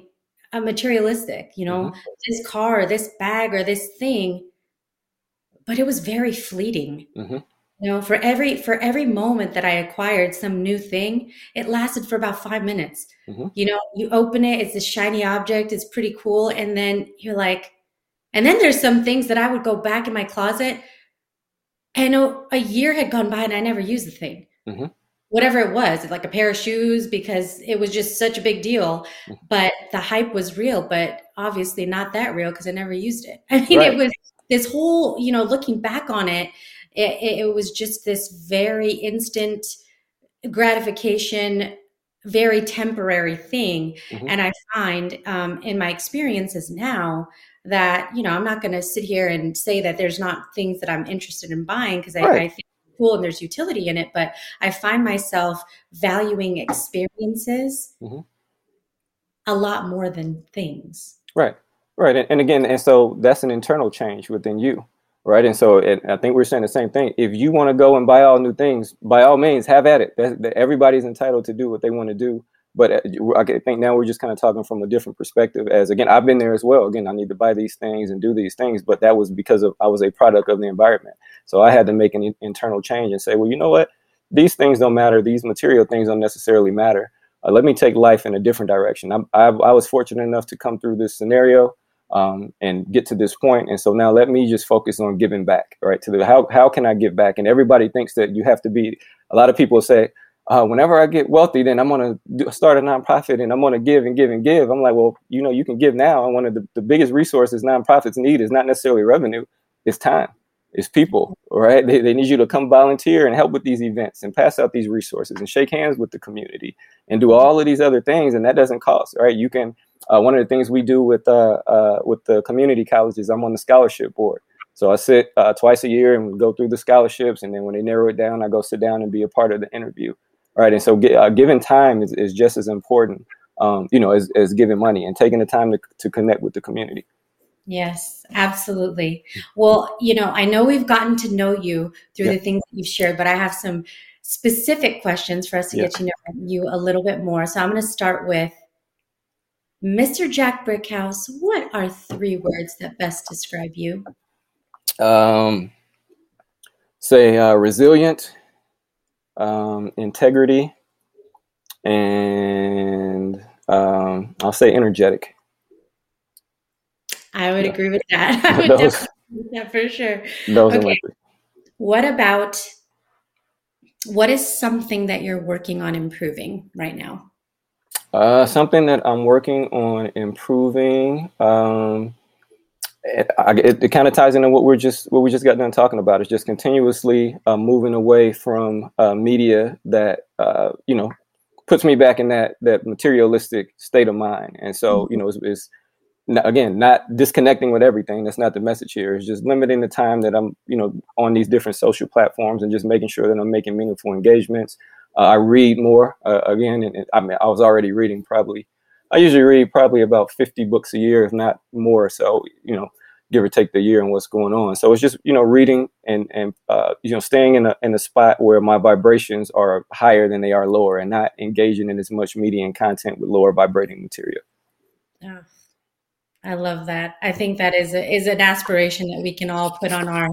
uh, 0.52 0.60
materialistic 0.60 1.52
you 1.56 1.64
know 1.64 1.84
mm-hmm. 1.84 1.98
this 2.26 2.46
car 2.46 2.86
this 2.86 3.10
bag 3.18 3.54
or 3.54 3.64
this 3.64 3.90
thing 3.98 4.46
but 5.66 5.78
it 5.78 5.86
was 5.86 5.98
very 6.00 6.32
fleeting 6.32 7.06
mm-hmm. 7.16 7.38
you 7.80 7.90
know 7.90 8.02
for 8.02 8.16
every 8.16 8.56
for 8.56 8.74
every 8.80 9.06
moment 9.06 9.54
that 9.54 9.64
i 9.64 9.70
acquired 9.70 10.34
some 10.34 10.62
new 10.62 10.78
thing 10.78 11.32
it 11.54 11.68
lasted 11.68 12.06
for 12.06 12.16
about 12.16 12.42
five 12.42 12.64
minutes 12.64 13.06
mm-hmm. 13.26 13.48
you 13.54 13.64
know 13.64 13.78
you 13.96 14.08
open 14.10 14.44
it 14.44 14.60
it's 14.60 14.76
a 14.76 14.80
shiny 14.80 15.24
object 15.24 15.72
it's 15.72 15.86
pretty 15.86 16.14
cool 16.18 16.48
and 16.50 16.76
then 16.76 17.06
you're 17.18 17.36
like 17.36 17.72
and 18.34 18.44
then 18.44 18.58
there's 18.58 18.80
some 18.80 19.04
things 19.04 19.26
that 19.26 19.38
i 19.38 19.50
would 19.50 19.64
go 19.64 19.76
back 19.76 20.06
in 20.06 20.12
my 20.12 20.24
closet 20.24 20.80
and 21.98 22.14
a, 22.14 22.42
a 22.52 22.56
year 22.58 22.92
had 22.92 23.10
gone 23.10 23.30
by 23.30 23.44
and 23.44 23.52
I 23.52 23.60
never 23.60 23.80
used 23.80 24.06
the 24.06 24.12
thing. 24.12 24.46
Mm-hmm. 24.68 24.86
Whatever 25.30 25.58
it 25.58 25.74
was, 25.74 26.08
like 26.10 26.24
a 26.24 26.28
pair 26.28 26.48
of 26.48 26.56
shoes, 26.56 27.06
because 27.06 27.60
it 27.60 27.78
was 27.78 27.90
just 27.90 28.18
such 28.18 28.38
a 28.38 28.42
big 28.42 28.62
deal. 28.62 29.06
Mm-hmm. 29.26 29.34
But 29.48 29.72
the 29.92 30.00
hype 30.00 30.32
was 30.32 30.56
real, 30.56 30.82
but 30.82 31.22
obviously 31.36 31.84
not 31.84 32.12
that 32.14 32.34
real 32.34 32.50
because 32.50 32.66
I 32.66 32.70
never 32.70 32.92
used 32.92 33.26
it. 33.26 33.42
I 33.50 33.66
mean, 33.68 33.78
right. 33.78 33.92
it 33.92 33.96
was 33.96 34.12
this 34.48 34.70
whole, 34.70 35.18
you 35.18 35.32
know, 35.32 35.42
looking 35.42 35.80
back 35.80 36.08
on 36.08 36.28
it, 36.28 36.50
it, 36.92 37.40
it 37.40 37.54
was 37.54 37.70
just 37.70 38.04
this 38.04 38.28
very 38.48 38.92
instant 38.92 39.66
gratification 40.50 41.76
very 42.24 42.60
temporary 42.60 43.36
thing. 43.36 43.96
Mm-hmm. 44.10 44.28
And 44.28 44.42
I 44.42 44.52
find 44.74 45.18
um, 45.26 45.62
in 45.62 45.78
my 45.78 45.90
experiences 45.90 46.70
now 46.70 47.28
that, 47.64 48.14
you 48.14 48.22
know, 48.22 48.30
I'm 48.30 48.44
not 48.44 48.62
going 48.62 48.72
to 48.72 48.82
sit 48.82 49.04
here 49.04 49.28
and 49.28 49.56
say 49.56 49.80
that 49.80 49.98
there's 49.98 50.18
not 50.18 50.54
things 50.54 50.80
that 50.80 50.90
I'm 50.90 51.06
interested 51.06 51.50
in 51.50 51.64
buying 51.64 52.00
because 52.00 52.14
right. 52.14 52.24
I, 52.24 52.44
I, 52.44 52.48
think 52.48 52.66
cool 52.96 53.14
and 53.14 53.22
there's 53.22 53.40
utility 53.40 53.88
in 53.88 53.96
it, 53.96 54.08
but 54.12 54.34
I 54.60 54.70
find 54.70 55.04
myself 55.04 55.62
valuing 55.92 56.58
experiences 56.58 57.94
mm-hmm. 58.02 58.20
a 59.46 59.54
lot 59.54 59.88
more 59.88 60.10
than 60.10 60.42
things. 60.52 61.18
Right. 61.36 61.56
Right. 61.96 62.16
And, 62.16 62.26
and 62.30 62.40
again, 62.40 62.66
and 62.66 62.80
so 62.80 63.16
that's 63.20 63.42
an 63.42 63.50
internal 63.50 63.90
change 63.90 64.30
within 64.30 64.58
you 64.58 64.84
right? 65.28 65.44
And 65.44 65.54
so 65.54 65.76
it, 65.76 66.00
I 66.08 66.16
think 66.16 66.34
we're 66.34 66.44
saying 66.44 66.62
the 66.62 66.68
same 66.68 66.88
thing. 66.88 67.12
If 67.18 67.34
you 67.34 67.52
want 67.52 67.68
to 67.68 67.74
go 67.74 67.96
and 67.96 68.06
buy 68.06 68.22
all 68.22 68.38
new 68.38 68.54
things, 68.54 68.94
by 69.02 69.22
all 69.22 69.36
means, 69.36 69.66
have 69.66 69.86
at 69.86 70.00
it. 70.00 70.14
That, 70.16 70.40
that 70.40 70.54
everybody's 70.54 71.04
entitled 71.04 71.44
to 71.44 71.52
do 71.52 71.68
what 71.68 71.82
they 71.82 71.90
want 71.90 72.08
to 72.08 72.14
do. 72.14 72.42
But 72.78 72.92
uh, 72.92 73.00
I 73.36 73.44
think 73.44 73.80
now 73.80 73.96
we're 73.96 74.04
just 74.04 74.20
kind 74.20 74.32
of 74.32 74.40
talking 74.40 74.62
from 74.62 74.84
a 74.84 74.86
different 74.86 75.18
perspective. 75.18 75.66
As 75.66 75.90
again, 75.90 76.08
I've 76.08 76.24
been 76.24 76.38
there 76.38 76.54
as 76.54 76.62
well. 76.62 76.86
Again, 76.86 77.08
I 77.08 77.12
need 77.12 77.28
to 77.28 77.34
buy 77.34 77.52
these 77.52 77.74
things 77.74 78.08
and 78.08 78.22
do 78.22 78.32
these 78.32 78.54
things, 78.54 78.82
but 78.82 79.00
that 79.00 79.16
was 79.16 79.32
because 79.32 79.64
of 79.64 79.74
I 79.80 79.88
was 79.88 80.00
a 80.00 80.12
product 80.12 80.48
of 80.48 80.60
the 80.60 80.68
environment. 80.68 81.16
So 81.44 81.60
I 81.60 81.72
had 81.72 81.86
to 81.88 81.92
make 81.92 82.14
an 82.14 82.32
internal 82.40 82.80
change 82.80 83.10
and 83.10 83.20
say, 83.20 83.34
well, 83.34 83.50
you 83.50 83.56
know 83.56 83.68
what? 83.68 83.88
These 84.30 84.54
things 84.54 84.78
don't 84.78 84.94
matter. 84.94 85.20
These 85.20 85.44
material 85.44 85.84
things 85.84 86.06
don't 86.06 86.20
necessarily 86.20 86.70
matter. 86.70 87.10
Uh, 87.42 87.50
let 87.50 87.64
me 87.64 87.74
take 87.74 87.96
life 87.96 88.24
in 88.24 88.34
a 88.34 88.38
different 88.38 88.68
direction. 88.68 89.10
I, 89.10 89.18
I, 89.34 89.46
I 89.48 89.72
was 89.72 89.88
fortunate 89.88 90.22
enough 90.22 90.46
to 90.46 90.56
come 90.56 90.78
through 90.78 90.96
this 90.96 91.18
scenario 91.18 91.74
um, 92.12 92.52
and 92.60 92.90
get 92.92 93.06
to 93.06 93.16
this 93.16 93.34
point. 93.34 93.68
And 93.68 93.80
so 93.80 93.92
now 93.92 94.12
let 94.12 94.28
me 94.28 94.48
just 94.48 94.66
focus 94.66 95.00
on 95.00 95.18
giving 95.18 95.44
back, 95.44 95.76
right? 95.82 96.00
To 96.02 96.12
the 96.12 96.24
how 96.24 96.46
how 96.52 96.68
can 96.68 96.86
I 96.86 96.94
give 96.94 97.16
back? 97.16 97.38
And 97.38 97.48
everybody 97.48 97.88
thinks 97.88 98.14
that 98.14 98.36
you 98.36 98.44
have 98.44 98.62
to 98.62 98.70
be. 98.70 98.98
A 99.30 99.36
lot 99.36 99.50
of 99.50 99.56
people 99.56 99.80
say, 99.82 100.10
uh, 100.48 100.64
whenever 100.64 100.98
I 100.98 101.06
get 101.06 101.28
wealthy, 101.28 101.62
then 101.62 101.78
I'm 101.78 101.88
gonna 101.88 102.18
do, 102.36 102.50
start 102.50 102.78
a 102.78 102.80
nonprofit 102.80 103.42
and 103.42 103.52
I'm 103.52 103.60
gonna 103.60 103.78
give 103.78 104.04
and 104.04 104.16
give 104.16 104.30
and 104.30 104.42
give. 104.42 104.70
I'm 104.70 104.82
like, 104.82 104.94
well, 104.94 105.16
you 105.28 105.42
know, 105.42 105.50
you 105.50 105.64
can 105.64 105.78
give 105.78 105.94
now. 105.94 106.24
And 106.24 106.34
one 106.34 106.46
of 106.46 106.54
the, 106.54 106.66
the 106.74 106.82
biggest 106.82 107.12
resources 107.12 107.62
nonprofits 107.62 108.16
need 108.16 108.40
is 108.40 108.50
not 108.50 108.66
necessarily 108.66 109.02
revenue, 109.02 109.44
it's 109.84 109.98
time. 109.98 110.28
It's 110.72 110.88
people, 110.88 111.38
right? 111.50 111.86
They, 111.86 112.02
they 112.02 112.12
need 112.12 112.26
you 112.26 112.36
to 112.36 112.46
come 112.46 112.68
volunteer 112.68 113.26
and 113.26 113.34
help 113.34 113.52
with 113.52 113.64
these 113.64 113.82
events 113.82 114.22
and 114.22 114.34
pass 114.34 114.58
out 114.58 114.72
these 114.72 114.86
resources 114.86 115.38
and 115.38 115.48
shake 115.48 115.70
hands 115.70 115.96
with 115.96 116.10
the 116.10 116.18
community 116.18 116.76
and 117.08 117.22
do 117.22 117.32
all 117.32 117.58
of 117.58 117.64
these 117.64 117.80
other 117.80 118.02
things. 118.02 118.34
And 118.34 118.44
that 118.44 118.54
doesn't 118.54 118.80
cost, 118.80 119.16
right? 119.18 119.34
You 119.34 119.48
can 119.48 119.74
uh, 120.08 120.20
one 120.20 120.34
of 120.34 120.40
the 120.40 120.48
things 120.48 120.70
we 120.70 120.82
do 120.82 121.02
with 121.02 121.26
uh, 121.28 121.58
uh, 121.66 121.98
with 122.04 122.24
the 122.24 122.42
community 122.42 122.84
colleges, 122.84 123.28
I'm 123.28 123.44
on 123.44 123.52
the 123.52 123.58
scholarship 123.58 124.14
board. 124.14 124.42
So 124.74 124.92
I 124.92 124.96
sit 124.96 125.32
uh, 125.36 125.54
twice 125.54 125.82
a 125.84 125.88
year 125.88 126.14
and 126.14 126.38
go 126.38 126.52
through 126.52 126.68
the 126.68 126.76
scholarships, 126.76 127.42
and 127.42 127.52
then 127.52 127.64
when 127.64 127.74
they 127.74 127.82
narrow 127.82 128.08
it 128.08 128.16
down, 128.16 128.42
I 128.42 128.48
go 128.48 128.62
sit 128.62 128.80
down 128.80 129.02
and 129.02 129.10
be 129.10 129.22
a 129.22 129.28
part 129.28 129.52
of 129.52 129.60
the 129.60 129.70
interview. 129.74 130.14
Right, 130.58 130.72
and 130.72 130.82
so 130.82 131.00
uh, 131.00 131.30
giving 131.30 131.60
time 131.60 132.02
is, 132.02 132.12
is 132.14 132.34
just 132.34 132.56
as 132.56 132.66
important, 132.66 133.24
um, 133.60 133.86
you 133.92 134.00
know, 134.00 134.10
as, 134.10 134.28
as 134.34 134.52
giving 134.52 134.78
money 134.78 135.04
and 135.06 135.16
taking 135.16 135.38
the 135.38 135.46
time 135.46 135.70
to, 135.70 135.78
to 135.98 136.10
connect 136.10 136.42
with 136.42 136.52
the 136.52 136.60
community. 136.60 137.06
Yes, 137.66 138.26
absolutely. 138.32 139.24
Well, 139.54 139.96
you 140.00 140.14
know, 140.14 140.24
I 140.24 140.46
know 140.46 140.64
we've 140.64 140.86
gotten 140.86 141.16
to 141.18 141.32
know 141.32 141.52
you 141.52 141.92
through 142.16 142.26
yeah. 142.26 142.32
the 142.32 142.38
things 142.38 142.62
that 142.70 142.76
you've 142.76 142.88
shared, 142.88 143.16
but 143.16 143.28
I 143.28 143.36
have 143.36 143.54
some 143.54 143.84
specific 144.22 145.00
questions 145.00 145.48
for 145.48 145.58
us 145.60 145.70
to 145.70 145.76
yeah. 145.76 145.84
get 145.84 145.94
to 145.94 146.04
know 146.04 146.12
you 146.34 146.66
a 146.68 146.76
little 146.76 147.04
bit 147.04 147.22
more. 147.22 147.46
So 147.46 147.60
I'm 147.60 147.70
going 147.70 147.80
to 147.80 147.86
start 147.86 148.26
with 148.26 148.52
Mr. 149.84 150.28
Jack 150.28 150.66
Brickhouse, 150.66 151.30
what 151.38 151.72
are 151.72 151.88
three 151.88 152.36
words 152.36 152.76
that 152.80 152.98
best 152.98 153.28
describe 153.28 153.72
you? 153.74 154.04
Um, 154.98 155.70
say 156.98 157.38
uh, 157.38 157.54
resilient, 157.54 158.34
um, 159.38 159.92
integrity, 159.96 160.74
and 161.84 163.42
um, 163.68 164.34
I'll 164.42 164.52
say 164.52 164.74
energetic. 164.74 165.34
I 167.32 167.52
would 167.52 167.64
yeah. 167.64 167.72
agree 167.72 167.88
with 167.88 168.02
that. 168.10 168.44
I 168.44 168.58
would 168.58 168.70
those, 168.70 168.92
definitely 168.92 169.48
that 169.52 169.72
for 169.72 169.88
sure. 169.88 170.22
Those 170.48 170.74
okay. 170.74 171.00
What 171.78 172.04
about 172.04 172.60
what 174.06 174.30
is 174.30 174.58
something 174.58 175.06
that 175.06 175.22
you're 175.22 175.40
working 175.40 175.82
on 175.82 175.94
improving 175.94 176.70
right 176.74 176.96
now? 176.96 177.30
Uh, 178.12 178.46
something 178.46 178.86
that 178.86 179.06
I'm 179.06 179.24
working 179.24 179.66
on 179.66 180.10
improving. 180.14 181.30
Um, 181.38 182.14
it, 183.04 183.30
it, 183.58 183.84
it 183.84 183.88
kind 183.88 184.08
of 184.08 184.14
ties 184.14 184.34
into 184.34 184.50
what 184.50 184.64
we're 184.64 184.76
just 184.76 185.10
what 185.12 185.20
we 185.20 185.30
just 185.30 185.44
got 185.44 185.58
done 185.58 185.70
talking 185.70 185.98
about. 185.98 186.20
Is 186.20 186.28
just 186.28 186.46
continuously 186.46 187.36
uh, 187.46 187.56
moving 187.56 187.94
away 187.94 188.32
from 188.32 188.90
uh, 188.98 189.14
media 189.14 189.78
that 189.84 190.20
uh, 190.38 190.70
you 190.86 190.94
know 190.94 191.12
puts 191.66 191.84
me 191.84 191.94
back 191.94 192.18
in 192.18 192.28
that 192.28 192.56
that 192.62 192.86
materialistic 192.86 193.74
state 193.76 194.08
of 194.08 194.14
mind. 194.14 194.56
And 194.60 194.74
so 194.74 195.04
mm-hmm. 195.04 195.12
you 195.12 195.18
know, 195.18 195.28
it's, 195.28 195.38
it's 195.42 195.70
not, 196.26 196.46
again 196.46 196.78
not 196.78 197.02
disconnecting 197.16 197.70
with 197.70 197.82
everything. 197.82 198.24
That's 198.24 198.38
not 198.38 198.54
the 198.54 198.60
message 198.60 198.92
here. 198.92 199.14
It's 199.14 199.26
just 199.26 199.44
limiting 199.44 199.80
the 199.80 199.88
time 199.88 200.22
that 200.22 200.34
I'm 200.34 200.56
you 200.66 200.76
know 200.76 200.92
on 201.16 201.34
these 201.34 201.48
different 201.48 201.76
social 201.76 202.08
platforms 202.08 202.62
and 202.62 202.72
just 202.72 202.84
making 202.84 203.08
sure 203.08 203.28
that 203.28 203.40
I'm 203.40 203.50
making 203.50 203.76
meaningful 203.76 204.12
engagements. 204.12 204.76
Uh, 205.16 205.22
I 205.22 205.34
read 205.34 205.78
more 205.78 206.16
uh, 206.24 206.40
again, 206.46 206.82
and, 206.82 206.94
and, 206.94 207.06
I 207.12 207.20
mean, 207.20 207.38
I 207.40 207.46
was 207.46 207.60
already 207.60 207.92
reading 207.92 208.22
probably. 208.22 208.66
I 209.10 209.18
usually 209.18 209.42
read 209.42 209.72
probably 209.72 210.02
about 210.02 210.30
50 210.30 210.64
books 210.66 210.92
a 210.94 210.98
year, 210.98 211.24
if 211.24 211.32
not 211.32 211.60
more. 211.72 212.08
So 212.08 212.44
you 212.64 212.76
know, 212.76 212.88
give 213.30 213.42
or 213.42 213.48
take 213.48 213.72
the 213.72 213.80
year 213.80 214.00
and 214.00 214.10
what's 214.10 214.26
going 214.26 214.52
on. 214.52 214.76
So 214.76 214.92
it's 214.92 215.02
just 215.02 215.16
you 215.24 215.32
know 215.32 215.42
reading 215.42 215.88
and 216.06 216.30
and 216.32 216.54
uh, 216.68 216.94
you 217.02 217.12
know 217.12 217.20
staying 217.20 217.54
in 217.54 217.66
a 217.66 217.76
in 217.82 217.94
a 217.94 217.98
spot 217.98 218.40
where 218.40 218.60
my 218.60 218.78
vibrations 218.78 219.50
are 219.50 219.84
higher 219.92 220.28
than 220.28 220.40
they 220.40 220.52
are 220.52 220.68
lower, 220.68 220.98
and 220.98 221.10
not 221.10 221.32
engaging 221.38 221.90
in 221.90 221.98
as 221.98 222.10
much 222.10 222.36
media 222.36 222.64
and 222.64 222.74
content 222.74 223.18
with 223.18 223.30
lower 223.30 223.52
vibrating 223.52 224.02
material. 224.02 224.42
Yeah. 225.20 225.40
I 226.44 226.54
love 226.54 226.86
that. 226.86 227.16
I 227.20 227.32
think 227.32 227.58
that 227.58 227.74
is 227.74 227.94
a, 227.94 228.14
is 228.14 228.28
an 228.28 228.40
aspiration 228.40 229.08
that 229.08 229.22
we 229.22 229.34
can 229.34 229.50
all 229.50 229.76
put 229.76 229.92
on 229.92 230.06
our, 230.06 230.30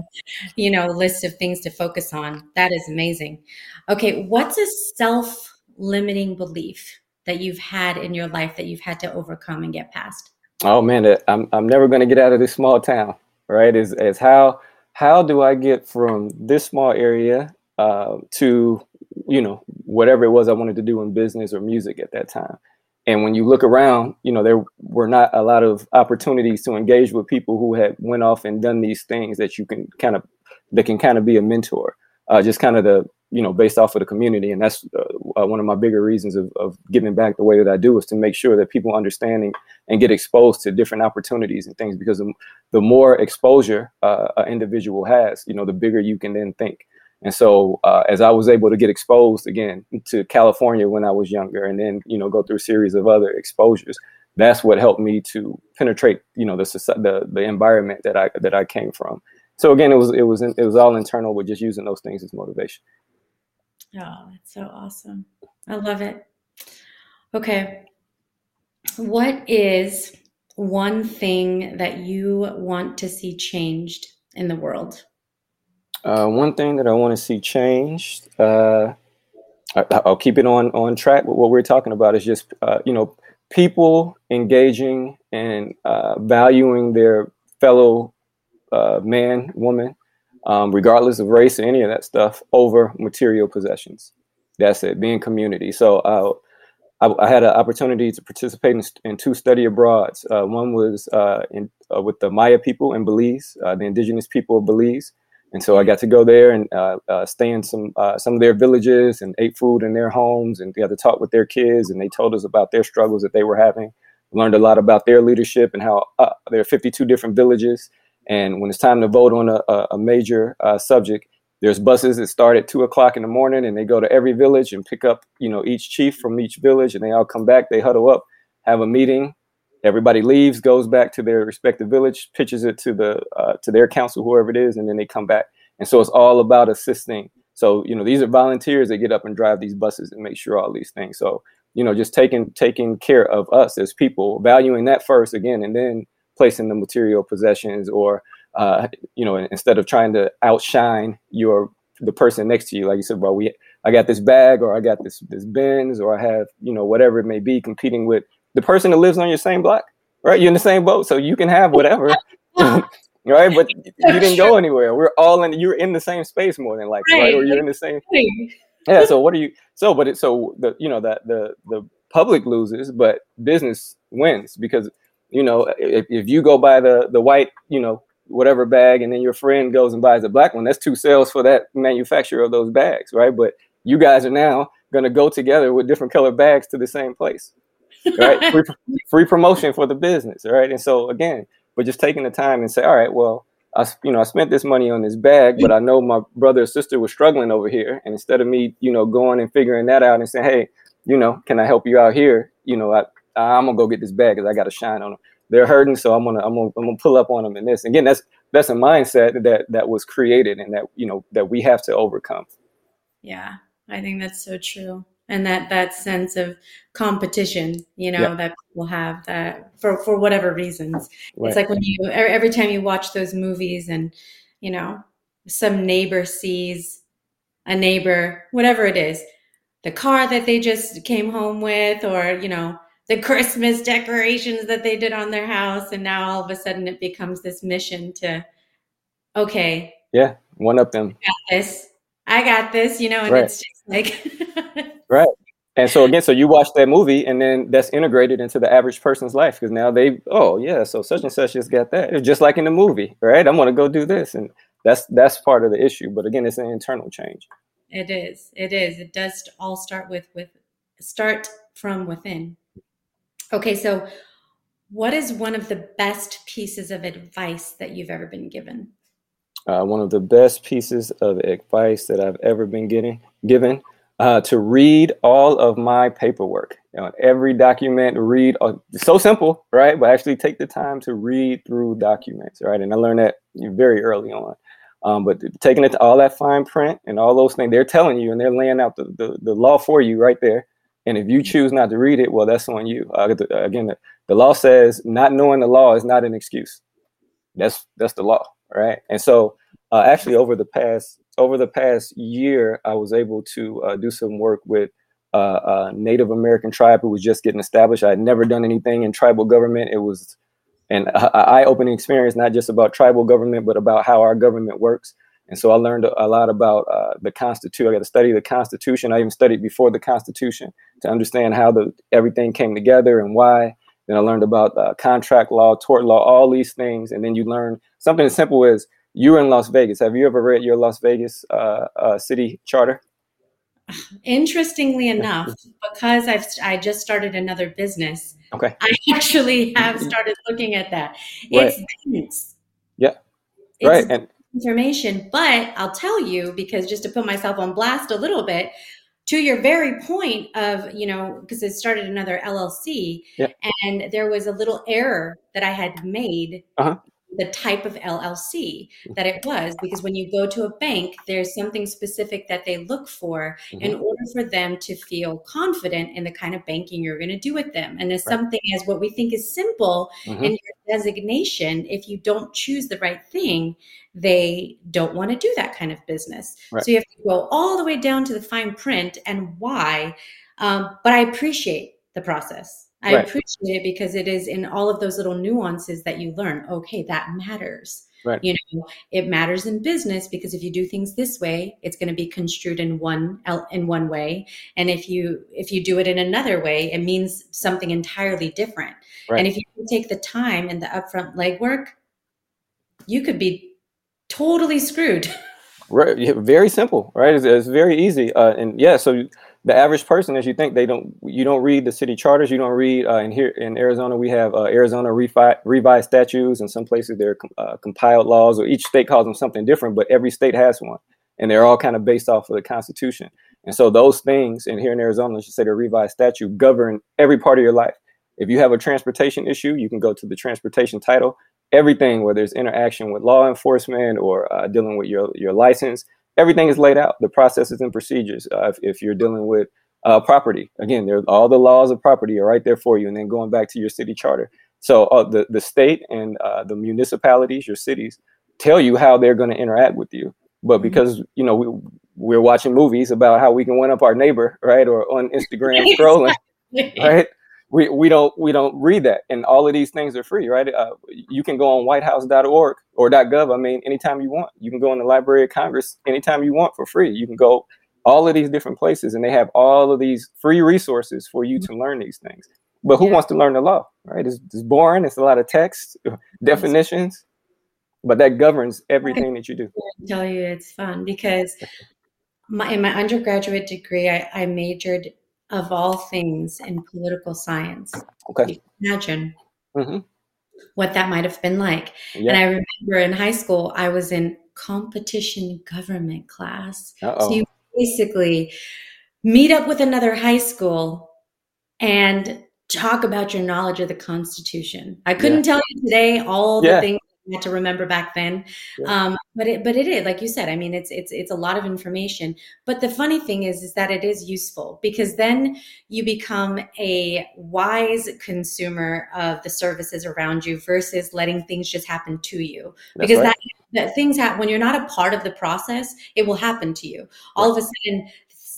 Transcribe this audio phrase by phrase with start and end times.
[0.54, 2.48] you know, list of things to focus on.
[2.54, 3.42] That is amazing.
[3.88, 9.12] Okay, what's a self-limiting belief that you've had in your life that you've had to
[9.12, 10.30] overcome and get past?
[10.64, 13.14] Oh man, I'm I'm never going to get out of this small town,
[13.48, 13.74] right?
[13.74, 14.60] Is is how
[14.92, 18.80] how do I get from this small area uh, to
[19.28, 22.28] you know whatever it was I wanted to do in business or music at that
[22.28, 22.58] time?
[23.06, 26.74] and when you look around you know there were not a lot of opportunities to
[26.74, 30.16] engage with people who had went off and done these things that you can kind
[30.16, 30.22] of
[30.72, 31.96] that can kind of be a mentor
[32.28, 35.46] uh, just kind of the you know based off of the community and that's uh,
[35.46, 38.06] one of my bigger reasons of, of giving back the way that i do is
[38.06, 39.52] to make sure that people understanding
[39.88, 42.32] and get exposed to different opportunities and things because the,
[42.72, 46.86] the more exposure uh, an individual has you know the bigger you can then think
[47.22, 51.10] and so, uh, as I was able to get exposed again to California when I
[51.10, 53.96] was younger, and then you know go through a series of other exposures,
[54.36, 58.54] that's what helped me to penetrate you know the the the environment that I that
[58.54, 59.22] I came from.
[59.56, 62.22] So again, it was it was it was all internal with just using those things
[62.22, 62.82] as motivation.
[63.94, 65.24] Oh, that's so awesome!
[65.68, 66.26] I love it.
[67.34, 67.84] Okay,
[68.96, 70.12] what is
[70.56, 75.04] one thing that you want to see changed in the world?
[76.04, 78.94] Uh, one thing that I want to see changed, uh,
[79.74, 82.78] I, will keep it on on track with what we're talking about is just uh,
[82.84, 83.16] you know
[83.50, 88.14] people engaging and uh, valuing their fellow
[88.72, 89.94] uh, man, woman,
[90.46, 94.12] um, regardless of race or any of that stuff, over material possessions.
[94.58, 95.70] That's it, being community.
[95.70, 96.32] So uh,
[97.00, 100.24] I, I, had an opportunity to participate in, in two study abroads.
[100.30, 101.08] one was
[101.50, 105.12] in, with the Maya people in Belize, the indigenous people of Belize
[105.52, 108.34] and so I got to go there and uh, uh, stay in some uh, some
[108.34, 111.46] of their villages and ate food in their homes and got to talk with their
[111.46, 111.88] kids.
[111.88, 113.92] And they told us about their struggles that they were having.
[114.32, 117.88] Learned a lot about their leadership and how uh, there are 52 different villages.
[118.28, 121.26] And when it's time to vote on a, a major uh, subject,
[121.62, 124.32] there's buses that start at two o'clock in the morning and they go to every
[124.32, 127.46] village and pick up, you know, each chief from each village and they all come
[127.46, 128.24] back, they huddle up,
[128.62, 129.34] have a meeting.
[129.84, 133.86] Everybody leaves, goes back to their respective village, pitches it to the uh, to their
[133.86, 135.46] council, whoever it is, and then they come back.
[135.78, 137.30] And so it's all about assisting.
[137.54, 140.36] So you know, these are volunteers that get up and drive these buses and make
[140.36, 141.18] sure all these things.
[141.18, 141.42] So
[141.74, 145.76] you know, just taking taking care of us as people, valuing that first again, and
[145.76, 146.06] then
[146.36, 148.22] placing the material possessions or
[148.56, 151.70] uh, you know, instead of trying to outshine your
[152.00, 154.74] the person next to you, like you said, well, we I got this bag or
[154.76, 158.06] I got this this Benz or I have you know whatever it may be, competing
[158.06, 158.24] with
[158.54, 159.84] the person that lives on your same block,
[160.24, 160.40] right?
[160.40, 162.16] You're in the same boat, so you can have whatever,
[162.58, 162.84] right?
[163.54, 164.94] But you didn't go anywhere.
[164.94, 165.52] We're all in.
[165.52, 167.22] You're in the same space more than likely, right?
[167.24, 167.34] right?
[167.34, 168.00] Or you're in the same.
[168.88, 169.04] Yeah.
[169.04, 169.52] So what are you?
[169.74, 174.56] So, but it so the you know that the the public loses, but business wins
[174.56, 174.88] because
[175.30, 179.12] you know if, if you go buy the the white you know whatever bag and
[179.12, 182.42] then your friend goes and buys a black one that's two sales for that manufacturer
[182.42, 183.34] of those bags right?
[183.36, 183.54] But
[183.84, 187.14] you guys are now going to go together with different color bags to the same
[187.14, 187.52] place
[188.18, 188.42] right?
[188.52, 188.62] Free,
[189.08, 190.70] free, promotion for the business right?
[190.70, 191.46] And so again
[191.76, 193.46] but just taking the time and say all right well
[193.76, 196.62] i you know i spent this money on this bag but i know my brother
[196.62, 198.00] or sister was struggling over here.
[198.04, 200.68] And instead of me you know going and figuring that out and saying hey
[201.04, 202.50] you know can i help you out here?
[202.64, 203.04] You know i
[203.36, 205.20] Ah, i'm gonna go get this bag because i got to shine on them
[205.50, 207.84] they're hurting, so I'm gonna I'm gonna I'm gonna pull up on them in this.
[207.84, 208.22] Again, that's
[208.52, 211.94] that's a mindset that that was created and that you know that we have to
[211.94, 212.46] overcome.
[213.22, 213.54] Yeah,
[213.88, 215.04] I think that's so true.
[215.28, 216.56] And that that sense of
[216.94, 218.34] competition, you know, yeah.
[218.34, 221.08] that people have that for for whatever reasons.
[221.36, 221.48] Right.
[221.48, 224.12] It's like when you every time you watch those movies and
[224.60, 225.02] you know
[225.46, 227.02] some neighbor sees
[227.66, 229.22] a neighbor, whatever it is,
[229.84, 232.78] the car that they just came home with, or you know
[233.08, 235.92] the Christmas decorations that they did on their house.
[235.92, 238.44] And now all of a sudden it becomes this mission to,
[239.34, 239.94] okay.
[240.12, 241.16] Yeah, one up them.
[241.22, 241.88] I got this.
[242.26, 243.44] I got this, you know, and right.
[243.44, 245.02] it's just like.
[245.08, 245.28] right.
[245.76, 249.02] And so again, so you watch that movie, and then that's integrated into the average
[249.02, 252.14] person's life because now they, oh yeah, so such and such just got that.
[252.14, 253.46] It's just like in the movie, right?
[253.46, 254.50] I'm gonna go do this, and
[254.84, 256.08] that's that's part of the issue.
[256.08, 257.46] But again, it's an internal change.
[257.90, 258.50] It is.
[258.54, 258.98] It is.
[258.98, 260.48] It does all start with with
[260.98, 262.56] start from within.
[263.52, 264.06] Okay, so
[264.90, 268.88] what is one of the best pieces of advice that you've ever been given?
[269.66, 273.82] Uh, one of the best pieces of advice that I've ever been getting given
[274.18, 276.76] uh, to read all of my paperwork.
[276.94, 278.56] You know, every document, read.
[278.60, 279.98] Uh, so simple, right?
[279.98, 282.80] But actually take the time to read through documents, right?
[282.80, 284.54] And I learned that very early on.
[285.02, 288.18] Um, but taking it to all that fine print and all those things, they're telling
[288.18, 290.66] you and they're laying out the, the, the law for you right there.
[291.06, 293.08] And if you choose not to read it, well, that's on you.
[293.14, 293.96] Uh, the, again, the,
[294.26, 296.82] the law says not knowing the law is not an excuse.
[297.54, 298.44] That's that's the law,
[298.74, 298.98] right?
[299.08, 299.56] And so,
[299.92, 304.10] uh, actually, over the past over the past year, I was able to uh, do
[304.10, 304.90] some work with
[305.32, 308.02] uh, a Native American tribe who was just getting established.
[308.02, 309.90] I had never done anything in tribal government.
[309.92, 310.36] It was
[310.90, 315.14] an eye-opening experience, not just about tribal government, but about how our government works.
[315.48, 317.88] And so I learned a lot about uh, the Constitution.
[317.88, 319.12] I got to study the Constitution.
[319.12, 320.72] I even studied before the Constitution
[321.02, 323.76] to understand how the everything came together and why.
[324.08, 327.12] Then I learned about uh, contract law, tort law, all these things.
[327.12, 330.00] And then you learn something as simple as you're in Las Vegas.
[330.00, 333.00] Have you ever read your Las Vegas uh, uh city charter?
[334.24, 335.54] Interestingly enough,
[335.92, 338.36] because I've I just started another business.
[338.52, 338.76] Okay.
[338.80, 341.16] I actually have started looking at that.
[341.50, 341.86] It's right.
[342.12, 342.56] dense.
[342.96, 343.14] Yeah.
[343.78, 344.06] It's right.
[344.10, 345.28] And information.
[345.30, 348.72] But I'll tell you, because just to put myself on blast a little bit,
[349.26, 353.22] to your very point of, you know, because it started another LLC
[353.82, 356.96] and there was a little error that I had made uh-huh
[357.36, 361.54] the type of LLC that it was because when you go to a bank, there's
[361.54, 363.84] something specific that they look for mm-hmm.
[363.84, 367.38] in order for them to feel confident in the kind of banking you're going to
[367.38, 367.96] do with them.
[367.98, 368.38] And there's right.
[368.38, 370.44] something as what we think is simple mm-hmm.
[370.44, 373.76] in your designation, if you don't choose the right thing,
[374.16, 376.56] they don't want to do that kind of business.
[376.72, 376.82] Right.
[376.82, 380.16] So you have to go all the way down to the fine print and why.
[380.58, 382.88] Um, but I appreciate the process.
[383.02, 383.28] I right.
[383.28, 386.66] appreciate it because it is in all of those little nuances that you learn.
[386.70, 388.06] Okay, that matters.
[388.24, 388.42] Right.
[388.42, 392.08] You know, it matters in business because if you do things this way, it's going
[392.08, 393.40] to be construed in one
[393.70, 394.46] in one way,
[394.76, 398.96] and if you if you do it in another way, it means something entirely different.
[399.30, 399.38] Right.
[399.38, 401.88] And if you take the time and the upfront legwork,
[403.06, 403.75] you could be
[404.28, 405.32] totally screwed.
[405.88, 406.34] Right.
[406.36, 407.12] Very simple.
[407.14, 407.34] Right.
[407.34, 408.32] It's, it's very easy.
[408.32, 409.22] Uh, and yeah, so
[409.64, 411.14] the average person, as you think, they don't.
[411.22, 412.50] You don't read the city charters.
[412.50, 413.06] You don't read.
[413.06, 417.18] Uh, in here in Arizona, we have uh, Arizona refi- revised statutes, and some places
[417.18, 419.94] they're uh, compiled laws, or each state calls them something different.
[419.94, 420.98] But every state has one.
[421.38, 423.30] and they're all kind of based off of the Constitution.
[423.64, 427.00] And so those things, and here in Arizona, let's just say the revised statute, govern
[427.18, 427.94] every part of your life.
[428.38, 431.36] If you have a transportation issue, you can go to the transportation title.
[431.72, 436.04] Everything, whether it's interaction with law enforcement or uh, dealing with your, your license,
[436.36, 437.16] everything is laid out.
[437.20, 438.46] The processes and procedures.
[438.52, 439.68] Uh, if, if, you're dealing with
[440.04, 443.08] uh, property, again, there all the laws of property are right there for you.
[443.08, 444.50] And then going back to your city charter.
[444.80, 448.18] So uh, the the state and uh, the municipalities, your cities,
[448.58, 450.34] tell you how they're going to interact with you.
[450.62, 450.82] But mm-hmm.
[450.82, 451.66] because you know we,
[452.16, 455.84] we're watching movies about how we can win up our neighbor, right, or on Instagram
[455.96, 456.34] scrolling,
[456.98, 457.26] right?
[457.70, 459.22] We, we don't we don't read that.
[459.28, 460.72] And all of these things are free right?
[460.72, 464.50] Uh, you can go on whitehouse.org or gov i mean anytime you want.
[464.58, 467.10] You can go in the library of congress anytime you want for free.
[467.10, 467.66] You can go
[468.04, 471.58] all of these different places and they have all of these free resources for you
[471.58, 472.46] to learn these things.
[472.84, 473.14] But who yeah.
[473.14, 474.26] wants to learn the law right?
[474.26, 475.04] It's, it's boring.
[475.04, 475.96] It's a lot of text
[476.44, 477.24] definitions
[478.06, 479.64] but that governs everything that you do.
[479.64, 481.56] I tell you it's fun because
[482.48, 485.08] my, in my undergraduate degree I, I majored
[485.50, 487.92] of all things in political science.
[488.30, 488.60] Okay.
[488.82, 489.34] imagine
[489.76, 489.98] mm-hmm.
[490.74, 491.92] what that might have been like.
[492.14, 492.32] Yeah.
[492.32, 496.94] And I remember in high school, I was in competition government class.
[497.02, 497.28] Uh-oh.
[497.28, 497.44] So you
[497.76, 498.52] basically
[499.22, 501.10] meet up with another high school
[501.78, 505.00] and talk about your knowledge of the Constitution.
[505.06, 505.52] I couldn't yeah.
[505.52, 506.98] tell you today all the things
[507.32, 508.44] had to remember back then.
[508.78, 509.06] Yeah.
[509.06, 510.48] Um, but it, but it is like you said.
[510.48, 512.34] I mean, it's it's it's a lot of information.
[512.64, 515.56] But the funny thing is, is that it is useful because then
[515.88, 522.18] you become a wise consumer of the services around you versus letting things just happen
[522.22, 522.74] to you.
[522.96, 523.26] That's because right.
[523.26, 525.94] that that things happen when you're not a part of the process.
[526.14, 527.08] It will happen to you.
[527.34, 528.08] All of a sudden,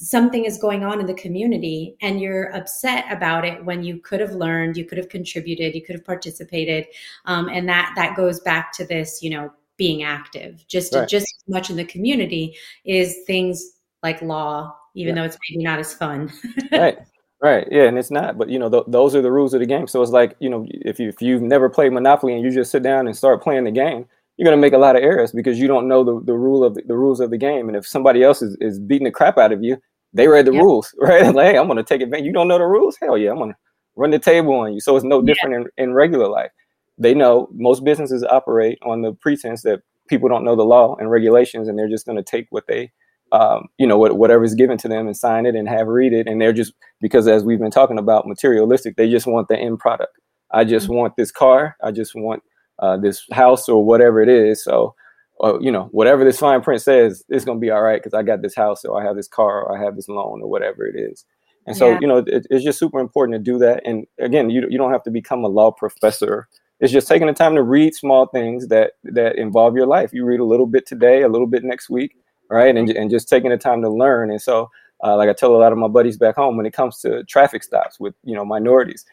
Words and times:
something 0.01 0.44
is 0.44 0.59
going 0.59 0.84
on 0.84 1.01
in 1.01 1.07
the 1.07 1.14
community 1.14 1.96
and 2.03 2.20
you're 2.20 2.55
upset 2.55 3.05
about 3.11 3.44
it 3.44 3.64
when 3.64 3.82
you 3.82 3.99
could 3.99 4.20
have 4.20 4.32
learned 4.32 4.76
you 4.76 4.84
could 4.84 4.96
have 4.96 5.09
contributed 5.09 5.74
you 5.74 5.82
could 5.82 5.96
have 5.96 6.05
participated 6.05 6.86
um, 7.24 7.49
and 7.49 7.68
that 7.68 7.92
that 7.96 8.16
goes 8.16 8.38
back 8.40 8.72
to 8.72 8.86
this 8.86 9.22
you 9.22 9.30
know 9.30 9.51
being 9.78 10.03
active. 10.03 10.62
Just 10.68 10.94
right. 10.94 11.09
just 11.09 11.24
as 11.24 11.49
much 11.49 11.70
in 11.70 11.76
the 11.76 11.84
community 11.84 12.57
is 12.84 13.16
things 13.26 13.78
like 14.03 14.20
law 14.20 14.74
even 14.94 15.14
yeah. 15.14 15.22
though 15.22 15.26
it's 15.26 15.38
maybe 15.49 15.64
not 15.64 15.78
as 15.78 15.94
fun. 15.94 16.30
Right. 16.72 16.99
Right. 17.40 17.68
Yeah 17.70 17.84
and 17.84 17.96
it's 17.96 18.11
not 18.11 18.36
but 18.36 18.51
you 18.51 18.59
know 18.59 18.68
th- 18.68 18.84
those 18.88 19.14
are 19.14 19.22
the 19.22 19.30
rules 19.30 19.55
of 19.55 19.61
the 19.61 19.66
game. 19.66 19.86
So 19.86 20.03
it's 20.03 20.11
like 20.11 20.36
you 20.40 20.51
know 20.51 20.66
if, 20.68 20.99
you, 20.99 21.09
if 21.09 21.22
you've 21.22 21.40
never 21.40 21.70
played 21.70 21.92
monopoly 21.92 22.34
and 22.34 22.42
you 22.42 22.51
just 22.51 22.72
sit 22.72 22.82
down 22.82 23.07
and 23.07 23.16
start 23.16 23.42
playing 23.42 23.64
the 23.64 23.70
game 23.70 24.07
you're 24.39 24.45
going 24.45 24.57
to 24.57 24.61
make 24.61 24.72
a 24.72 24.78
lot 24.78 24.97
of 24.97 25.03
errors 25.03 25.32
because 25.32 25.59
you 25.59 25.66
don't 25.66 25.89
know 25.89 26.05
the, 26.05 26.24
the 26.24 26.34
rule 26.34 26.62
of 26.62 26.74
the, 26.74 26.82
the, 26.86 26.97
rules 26.97 27.18
of 27.18 27.30
the 27.30 27.36
game. 27.36 27.66
And 27.66 27.76
if 27.76 27.86
somebody 27.86 28.22
else 28.22 28.41
is, 28.41 28.57
is 28.61 28.78
beating 28.78 29.05
the 29.05 29.11
crap 29.11 29.36
out 29.36 29.51
of 29.51 29.64
you, 29.64 29.78
they 30.12 30.28
read 30.28 30.47
the 30.47 30.53
yep. 30.53 30.62
rules, 30.62 30.95
right? 31.01 31.34
like, 31.34 31.53
hey, 31.53 31.59
I'm 31.59 31.66
going 31.66 31.76
to 31.76 31.82
take 31.82 32.01
advantage. 32.01 32.24
You 32.24 32.32
don't 32.32 32.47
know 32.47 32.59
the 32.59 32.64
rules? 32.64 32.97
Hell 33.03 33.18
yeah, 33.18 33.30
I'm 33.30 33.39
going 33.39 33.51
to 33.51 33.57
run 33.97 34.11
the 34.11 34.18
table 34.18 34.55
on 34.55 34.72
you. 34.72 34.80
So 34.80 34.95
it's 34.95 35.05
no 35.05 35.20
different 35.20 35.55
yeah. 35.55 35.84
in, 35.84 35.91
in 35.91 35.95
regular 35.95 36.28
life. 36.28 36.53
They 36.99 37.14
know 37.14 37.49
most 37.53 37.84
businesses 37.84 38.24
operate 38.24 38.78
on 38.82 39.03
the 39.03 39.12
pretense 39.12 39.62
that 39.62 39.80
people 40.09 40.28
don't 40.28 40.45
know 40.45 40.57
the 40.57 40.64
law 40.64 40.97
and 40.97 41.11
regulations, 41.11 41.66
and 41.66 41.76
they're 41.76 41.89
just 41.89 42.07
going 42.07 42.16
to 42.16 42.22
take 42.22 42.47
what 42.51 42.66
they, 42.68 42.93
um, 43.32 43.66
you 43.76 43.86
know, 43.89 43.99
what, 43.99 44.18
whatever's 44.18 44.55
given 44.55 44.78
to 44.78 44.89
them 44.89 45.07
and 45.07 45.16
sign 45.16 45.47
it 45.47 45.57
and 45.57 45.68
have 45.68 45.89
read 45.89 46.12
it. 46.12 46.28
And 46.28 46.41
they're 46.41 46.53
just 46.53 46.74
because, 47.01 47.26
as 47.26 47.43
we've 47.43 47.59
been 47.59 47.72
talking 47.72 47.99
about, 47.99 48.26
materialistic. 48.26 48.97
They 48.97 49.11
just 49.11 49.26
want 49.26 49.49
the 49.49 49.59
end 49.59 49.80
product. 49.80 50.16
I 50.53 50.64
just 50.64 50.86
mm-hmm. 50.86 50.95
want 50.95 51.16
this 51.16 51.32
car. 51.32 51.76
I 51.82 51.91
just 51.91 52.14
want 52.14 52.43
uh, 52.79 52.97
this 52.97 53.24
house 53.33 53.68
or 53.68 53.85
whatever 53.85 54.22
it 54.22 54.29
is. 54.29 54.62
So, 54.62 54.95
uh, 55.43 55.59
you 55.61 55.70
know, 55.70 55.89
whatever 55.93 56.24
this 56.24 56.39
fine 56.39 56.61
print 56.62 56.83
says, 56.83 57.24
it's 57.29 57.45
gonna 57.45 57.59
be 57.59 57.70
all 57.70 57.83
right 57.83 58.03
because 58.03 58.14
I 58.14 58.22
got 58.22 58.43
this 58.43 58.55
house 58.55 58.85
or 58.85 59.01
I 59.01 59.05
have 59.05 59.16
this 59.16 59.29
car 59.29 59.62
or 59.62 59.76
I 59.76 59.85
have 59.85 59.97
this 59.97 60.09
loan 60.09 60.43
or 60.43 60.49
whatever 60.49 60.87
it 60.87 60.97
is. 60.97 61.24
And 61.66 61.76
so, 61.76 61.91
yeah. 61.91 61.99
you 62.01 62.07
know, 62.07 62.18
it, 62.18 62.47
it's 62.49 62.64
just 62.64 62.79
super 62.79 62.99
important 62.99 63.35
to 63.35 63.39
do 63.39 63.59
that. 63.59 63.83
And 63.85 64.07
again, 64.18 64.49
you 64.49 64.66
you 64.70 64.79
don't 64.79 64.91
have 64.91 65.03
to 65.05 65.11
become 65.11 65.45
a 65.45 65.49
law 65.49 65.70
professor. 65.70 66.49
It's 66.81 66.93
just 66.93 67.09
taking 67.09 67.26
the 67.26 67.35
time 67.35 67.55
to 67.57 67.62
read 67.62 67.95
small 67.95 68.26
things 68.26 68.68
that 68.68 68.93
that 69.05 69.37
involve 69.37 69.76
your 69.76 69.87
life. 69.87 70.12
You 70.12 70.24
read 70.24 70.41
a 70.41 70.45
little 70.45 70.66
bit 70.66 70.87
today, 70.87 71.22
a 71.22 71.29
little 71.29 71.47
bit 71.47 71.64
next 71.64 71.91
week, 71.91 72.16
right? 72.51 72.74
And 72.74 72.89
and 72.91 73.11
just 73.11 73.29
taking 73.29 73.51
the 73.51 73.59
time 73.59 73.83
to 73.83 73.91
learn. 73.91 74.31
And 74.31 74.41
so, 74.41 74.70
uh, 75.05 75.16
like 75.16 75.29
I 75.29 75.35
tell 75.35 75.55
a 75.55 75.59
lot 75.59 75.72
of 75.72 75.79
my 75.79 75.89
buddies 75.89 76.16
back 76.16 76.37
home, 76.37 76.57
when 76.57 76.66
it 76.66 76.72
comes 76.72 77.01
to 77.01 77.22
traffic 77.24 77.62
stops 77.62 78.01
with 78.01 78.14
you 78.24 78.35
know 78.35 78.47
minorities, 78.47 79.05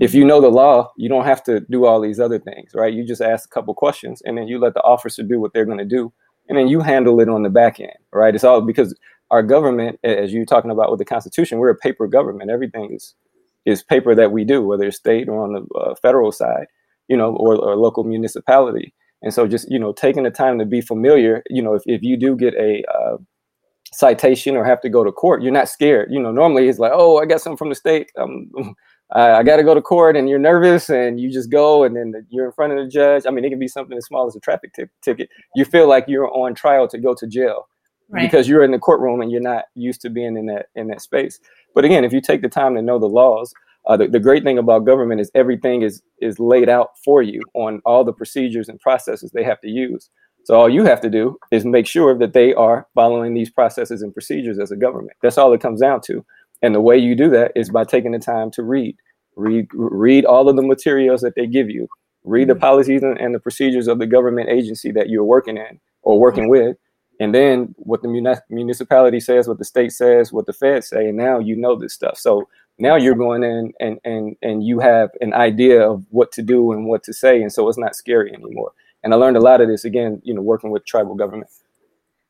if 0.00 0.14
you 0.14 0.24
know 0.24 0.40
the 0.40 0.48
law, 0.48 0.92
you 0.96 1.08
don't 1.08 1.24
have 1.24 1.42
to 1.44 1.60
do 1.60 1.84
all 1.84 2.00
these 2.00 2.20
other 2.20 2.38
things, 2.38 2.72
right? 2.74 2.92
You 2.92 3.04
just 3.04 3.20
ask 3.20 3.46
a 3.46 3.52
couple 3.54 3.74
questions 3.74 4.22
and 4.24 4.38
then 4.38 4.46
you 4.46 4.58
let 4.58 4.74
the 4.74 4.82
officer 4.82 5.22
do 5.22 5.40
what 5.40 5.52
they're 5.52 5.64
going 5.64 5.78
to 5.78 5.84
do. 5.84 6.12
And 6.48 6.56
then 6.56 6.68
you 6.68 6.80
handle 6.80 7.20
it 7.20 7.28
on 7.28 7.42
the 7.42 7.50
back 7.50 7.78
end, 7.80 7.92
right? 8.12 8.34
It's 8.34 8.44
all 8.44 8.60
because 8.60 8.96
our 9.30 9.42
government, 9.42 9.98
as 10.04 10.32
you're 10.32 10.46
talking 10.46 10.70
about 10.70 10.90
with 10.90 10.98
the 10.98 11.04
Constitution, 11.04 11.58
we're 11.58 11.70
a 11.70 11.76
paper 11.76 12.06
government. 12.06 12.50
Everything 12.50 12.94
is 12.94 13.14
is 13.66 13.82
paper 13.82 14.14
that 14.14 14.32
we 14.32 14.44
do, 14.44 14.62
whether 14.62 14.84
it's 14.84 14.96
state 14.96 15.28
or 15.28 15.44
on 15.44 15.52
the 15.52 15.78
uh, 15.78 15.94
federal 15.96 16.32
side, 16.32 16.66
you 17.08 17.16
know, 17.16 17.36
or, 17.36 17.56
or 17.56 17.76
local 17.76 18.02
municipality. 18.02 18.94
And 19.20 19.34
so 19.34 19.46
just, 19.46 19.70
you 19.70 19.78
know, 19.78 19.92
taking 19.92 20.22
the 20.22 20.30
time 20.30 20.58
to 20.58 20.64
be 20.64 20.80
familiar, 20.80 21.42
you 21.50 21.60
know, 21.60 21.74
if, 21.74 21.82
if 21.84 22.02
you 22.02 22.16
do 22.16 22.34
get 22.34 22.54
a 22.54 22.82
uh, 22.90 23.16
citation 23.92 24.56
or 24.56 24.64
have 24.64 24.80
to 24.82 24.88
go 24.88 25.04
to 25.04 25.12
court, 25.12 25.42
you're 25.42 25.52
not 25.52 25.68
scared. 25.68 26.08
You 26.10 26.20
know, 26.20 26.30
normally 26.30 26.68
it's 26.68 26.78
like, 26.78 26.92
oh, 26.94 27.18
I 27.18 27.26
got 27.26 27.40
something 27.42 27.58
from 27.58 27.68
the 27.68 27.74
state. 27.74 28.10
Um, 28.16 28.50
I, 29.12 29.32
I 29.32 29.42
got 29.42 29.56
to 29.56 29.64
go 29.64 29.74
to 29.74 29.82
court 29.82 30.16
and 30.16 30.28
you're 30.28 30.38
nervous 30.38 30.90
and 30.90 31.18
you 31.20 31.32
just 31.32 31.50
go 31.50 31.84
and 31.84 31.96
then 31.96 32.26
you're 32.30 32.46
in 32.46 32.52
front 32.52 32.72
of 32.72 32.78
the 32.78 32.90
judge. 32.90 33.24
I 33.26 33.30
mean, 33.30 33.44
it 33.44 33.50
can 33.50 33.58
be 33.58 33.68
something 33.68 33.96
as 33.96 34.06
small 34.06 34.26
as 34.26 34.36
a 34.36 34.40
traffic 34.40 34.72
t- 34.74 34.84
ticket. 35.02 35.28
You 35.54 35.64
feel 35.64 35.88
like 35.88 36.04
you're 36.08 36.30
on 36.34 36.54
trial 36.54 36.88
to 36.88 36.98
go 36.98 37.14
to 37.14 37.26
jail 37.26 37.68
right. 38.08 38.30
because 38.30 38.48
you're 38.48 38.64
in 38.64 38.70
the 38.70 38.78
courtroom 38.78 39.20
and 39.20 39.30
you're 39.30 39.40
not 39.40 39.64
used 39.74 40.00
to 40.02 40.10
being 40.10 40.36
in 40.36 40.46
that 40.46 40.66
in 40.74 40.88
that 40.88 41.00
space. 41.00 41.40
But 41.74 41.84
again, 41.84 42.04
if 42.04 42.12
you 42.12 42.20
take 42.20 42.42
the 42.42 42.48
time 42.48 42.74
to 42.74 42.82
know 42.82 42.98
the 42.98 43.06
laws, 43.06 43.52
uh, 43.86 43.96
the, 43.96 44.08
the 44.08 44.20
great 44.20 44.44
thing 44.44 44.58
about 44.58 44.84
government 44.84 45.20
is 45.20 45.30
everything 45.34 45.82
is 45.82 46.02
is 46.20 46.38
laid 46.38 46.68
out 46.68 46.90
for 47.04 47.22
you 47.22 47.42
on 47.54 47.80
all 47.84 48.04
the 48.04 48.12
procedures 48.12 48.68
and 48.68 48.80
processes 48.80 49.30
they 49.30 49.44
have 49.44 49.60
to 49.60 49.68
use. 49.68 50.10
So 50.44 50.54
all 50.54 50.68
you 50.68 50.84
have 50.84 51.00
to 51.02 51.10
do 51.10 51.36
is 51.50 51.66
make 51.66 51.86
sure 51.86 52.16
that 52.16 52.32
they 52.32 52.54
are 52.54 52.86
following 52.94 53.34
these 53.34 53.50
processes 53.50 54.00
and 54.00 54.14
procedures 54.14 54.58
as 54.58 54.70
a 54.70 54.76
government. 54.76 55.16
That's 55.20 55.36
all 55.36 55.52
it 55.52 55.60
comes 55.60 55.80
down 55.80 56.00
to. 56.06 56.24
And 56.62 56.74
the 56.74 56.80
way 56.80 56.98
you 56.98 57.14
do 57.14 57.30
that 57.30 57.52
is 57.54 57.70
by 57.70 57.84
taking 57.84 58.12
the 58.12 58.18
time 58.18 58.50
to 58.52 58.62
read, 58.62 58.96
read, 59.36 59.68
read 59.72 60.24
all 60.24 60.48
of 60.48 60.56
the 60.56 60.62
materials 60.62 61.20
that 61.20 61.34
they 61.36 61.46
give 61.46 61.70
you, 61.70 61.88
read 62.24 62.48
the 62.48 62.54
mm-hmm. 62.54 62.60
policies 62.60 63.02
and, 63.02 63.18
and 63.18 63.34
the 63.34 63.40
procedures 63.40 63.88
of 63.88 63.98
the 63.98 64.06
government 64.06 64.48
agency 64.48 64.90
that 64.92 65.08
you're 65.08 65.24
working 65.24 65.56
in 65.56 65.80
or 66.02 66.18
working 66.18 66.48
with, 66.48 66.76
and 67.20 67.34
then 67.34 67.74
what 67.78 68.02
the 68.02 68.42
municipality 68.48 69.20
says, 69.20 69.48
what 69.48 69.58
the 69.58 69.64
state 69.64 69.92
says, 69.92 70.32
what 70.32 70.46
the 70.46 70.52
feds 70.52 70.88
say, 70.88 71.08
and 71.08 71.16
now 71.16 71.38
you 71.38 71.56
know 71.56 71.76
this 71.76 71.92
stuff. 71.92 72.16
So 72.16 72.48
now 72.78 72.94
you're 72.94 73.16
going 73.16 73.42
in 73.42 73.72
and 73.80 73.98
and 74.04 74.36
and 74.40 74.64
you 74.64 74.78
have 74.78 75.10
an 75.20 75.34
idea 75.34 75.88
of 75.88 76.04
what 76.10 76.30
to 76.32 76.42
do 76.42 76.72
and 76.72 76.86
what 76.86 77.02
to 77.04 77.12
say, 77.12 77.42
and 77.42 77.52
so 77.52 77.68
it's 77.68 77.78
not 77.78 77.96
scary 77.96 78.32
anymore. 78.32 78.72
And 79.02 79.12
I 79.12 79.16
learned 79.16 79.36
a 79.36 79.40
lot 79.40 79.60
of 79.60 79.68
this 79.68 79.84
again, 79.84 80.20
you 80.24 80.32
know, 80.32 80.42
working 80.42 80.70
with 80.70 80.86
tribal 80.86 81.14
government. 81.14 81.50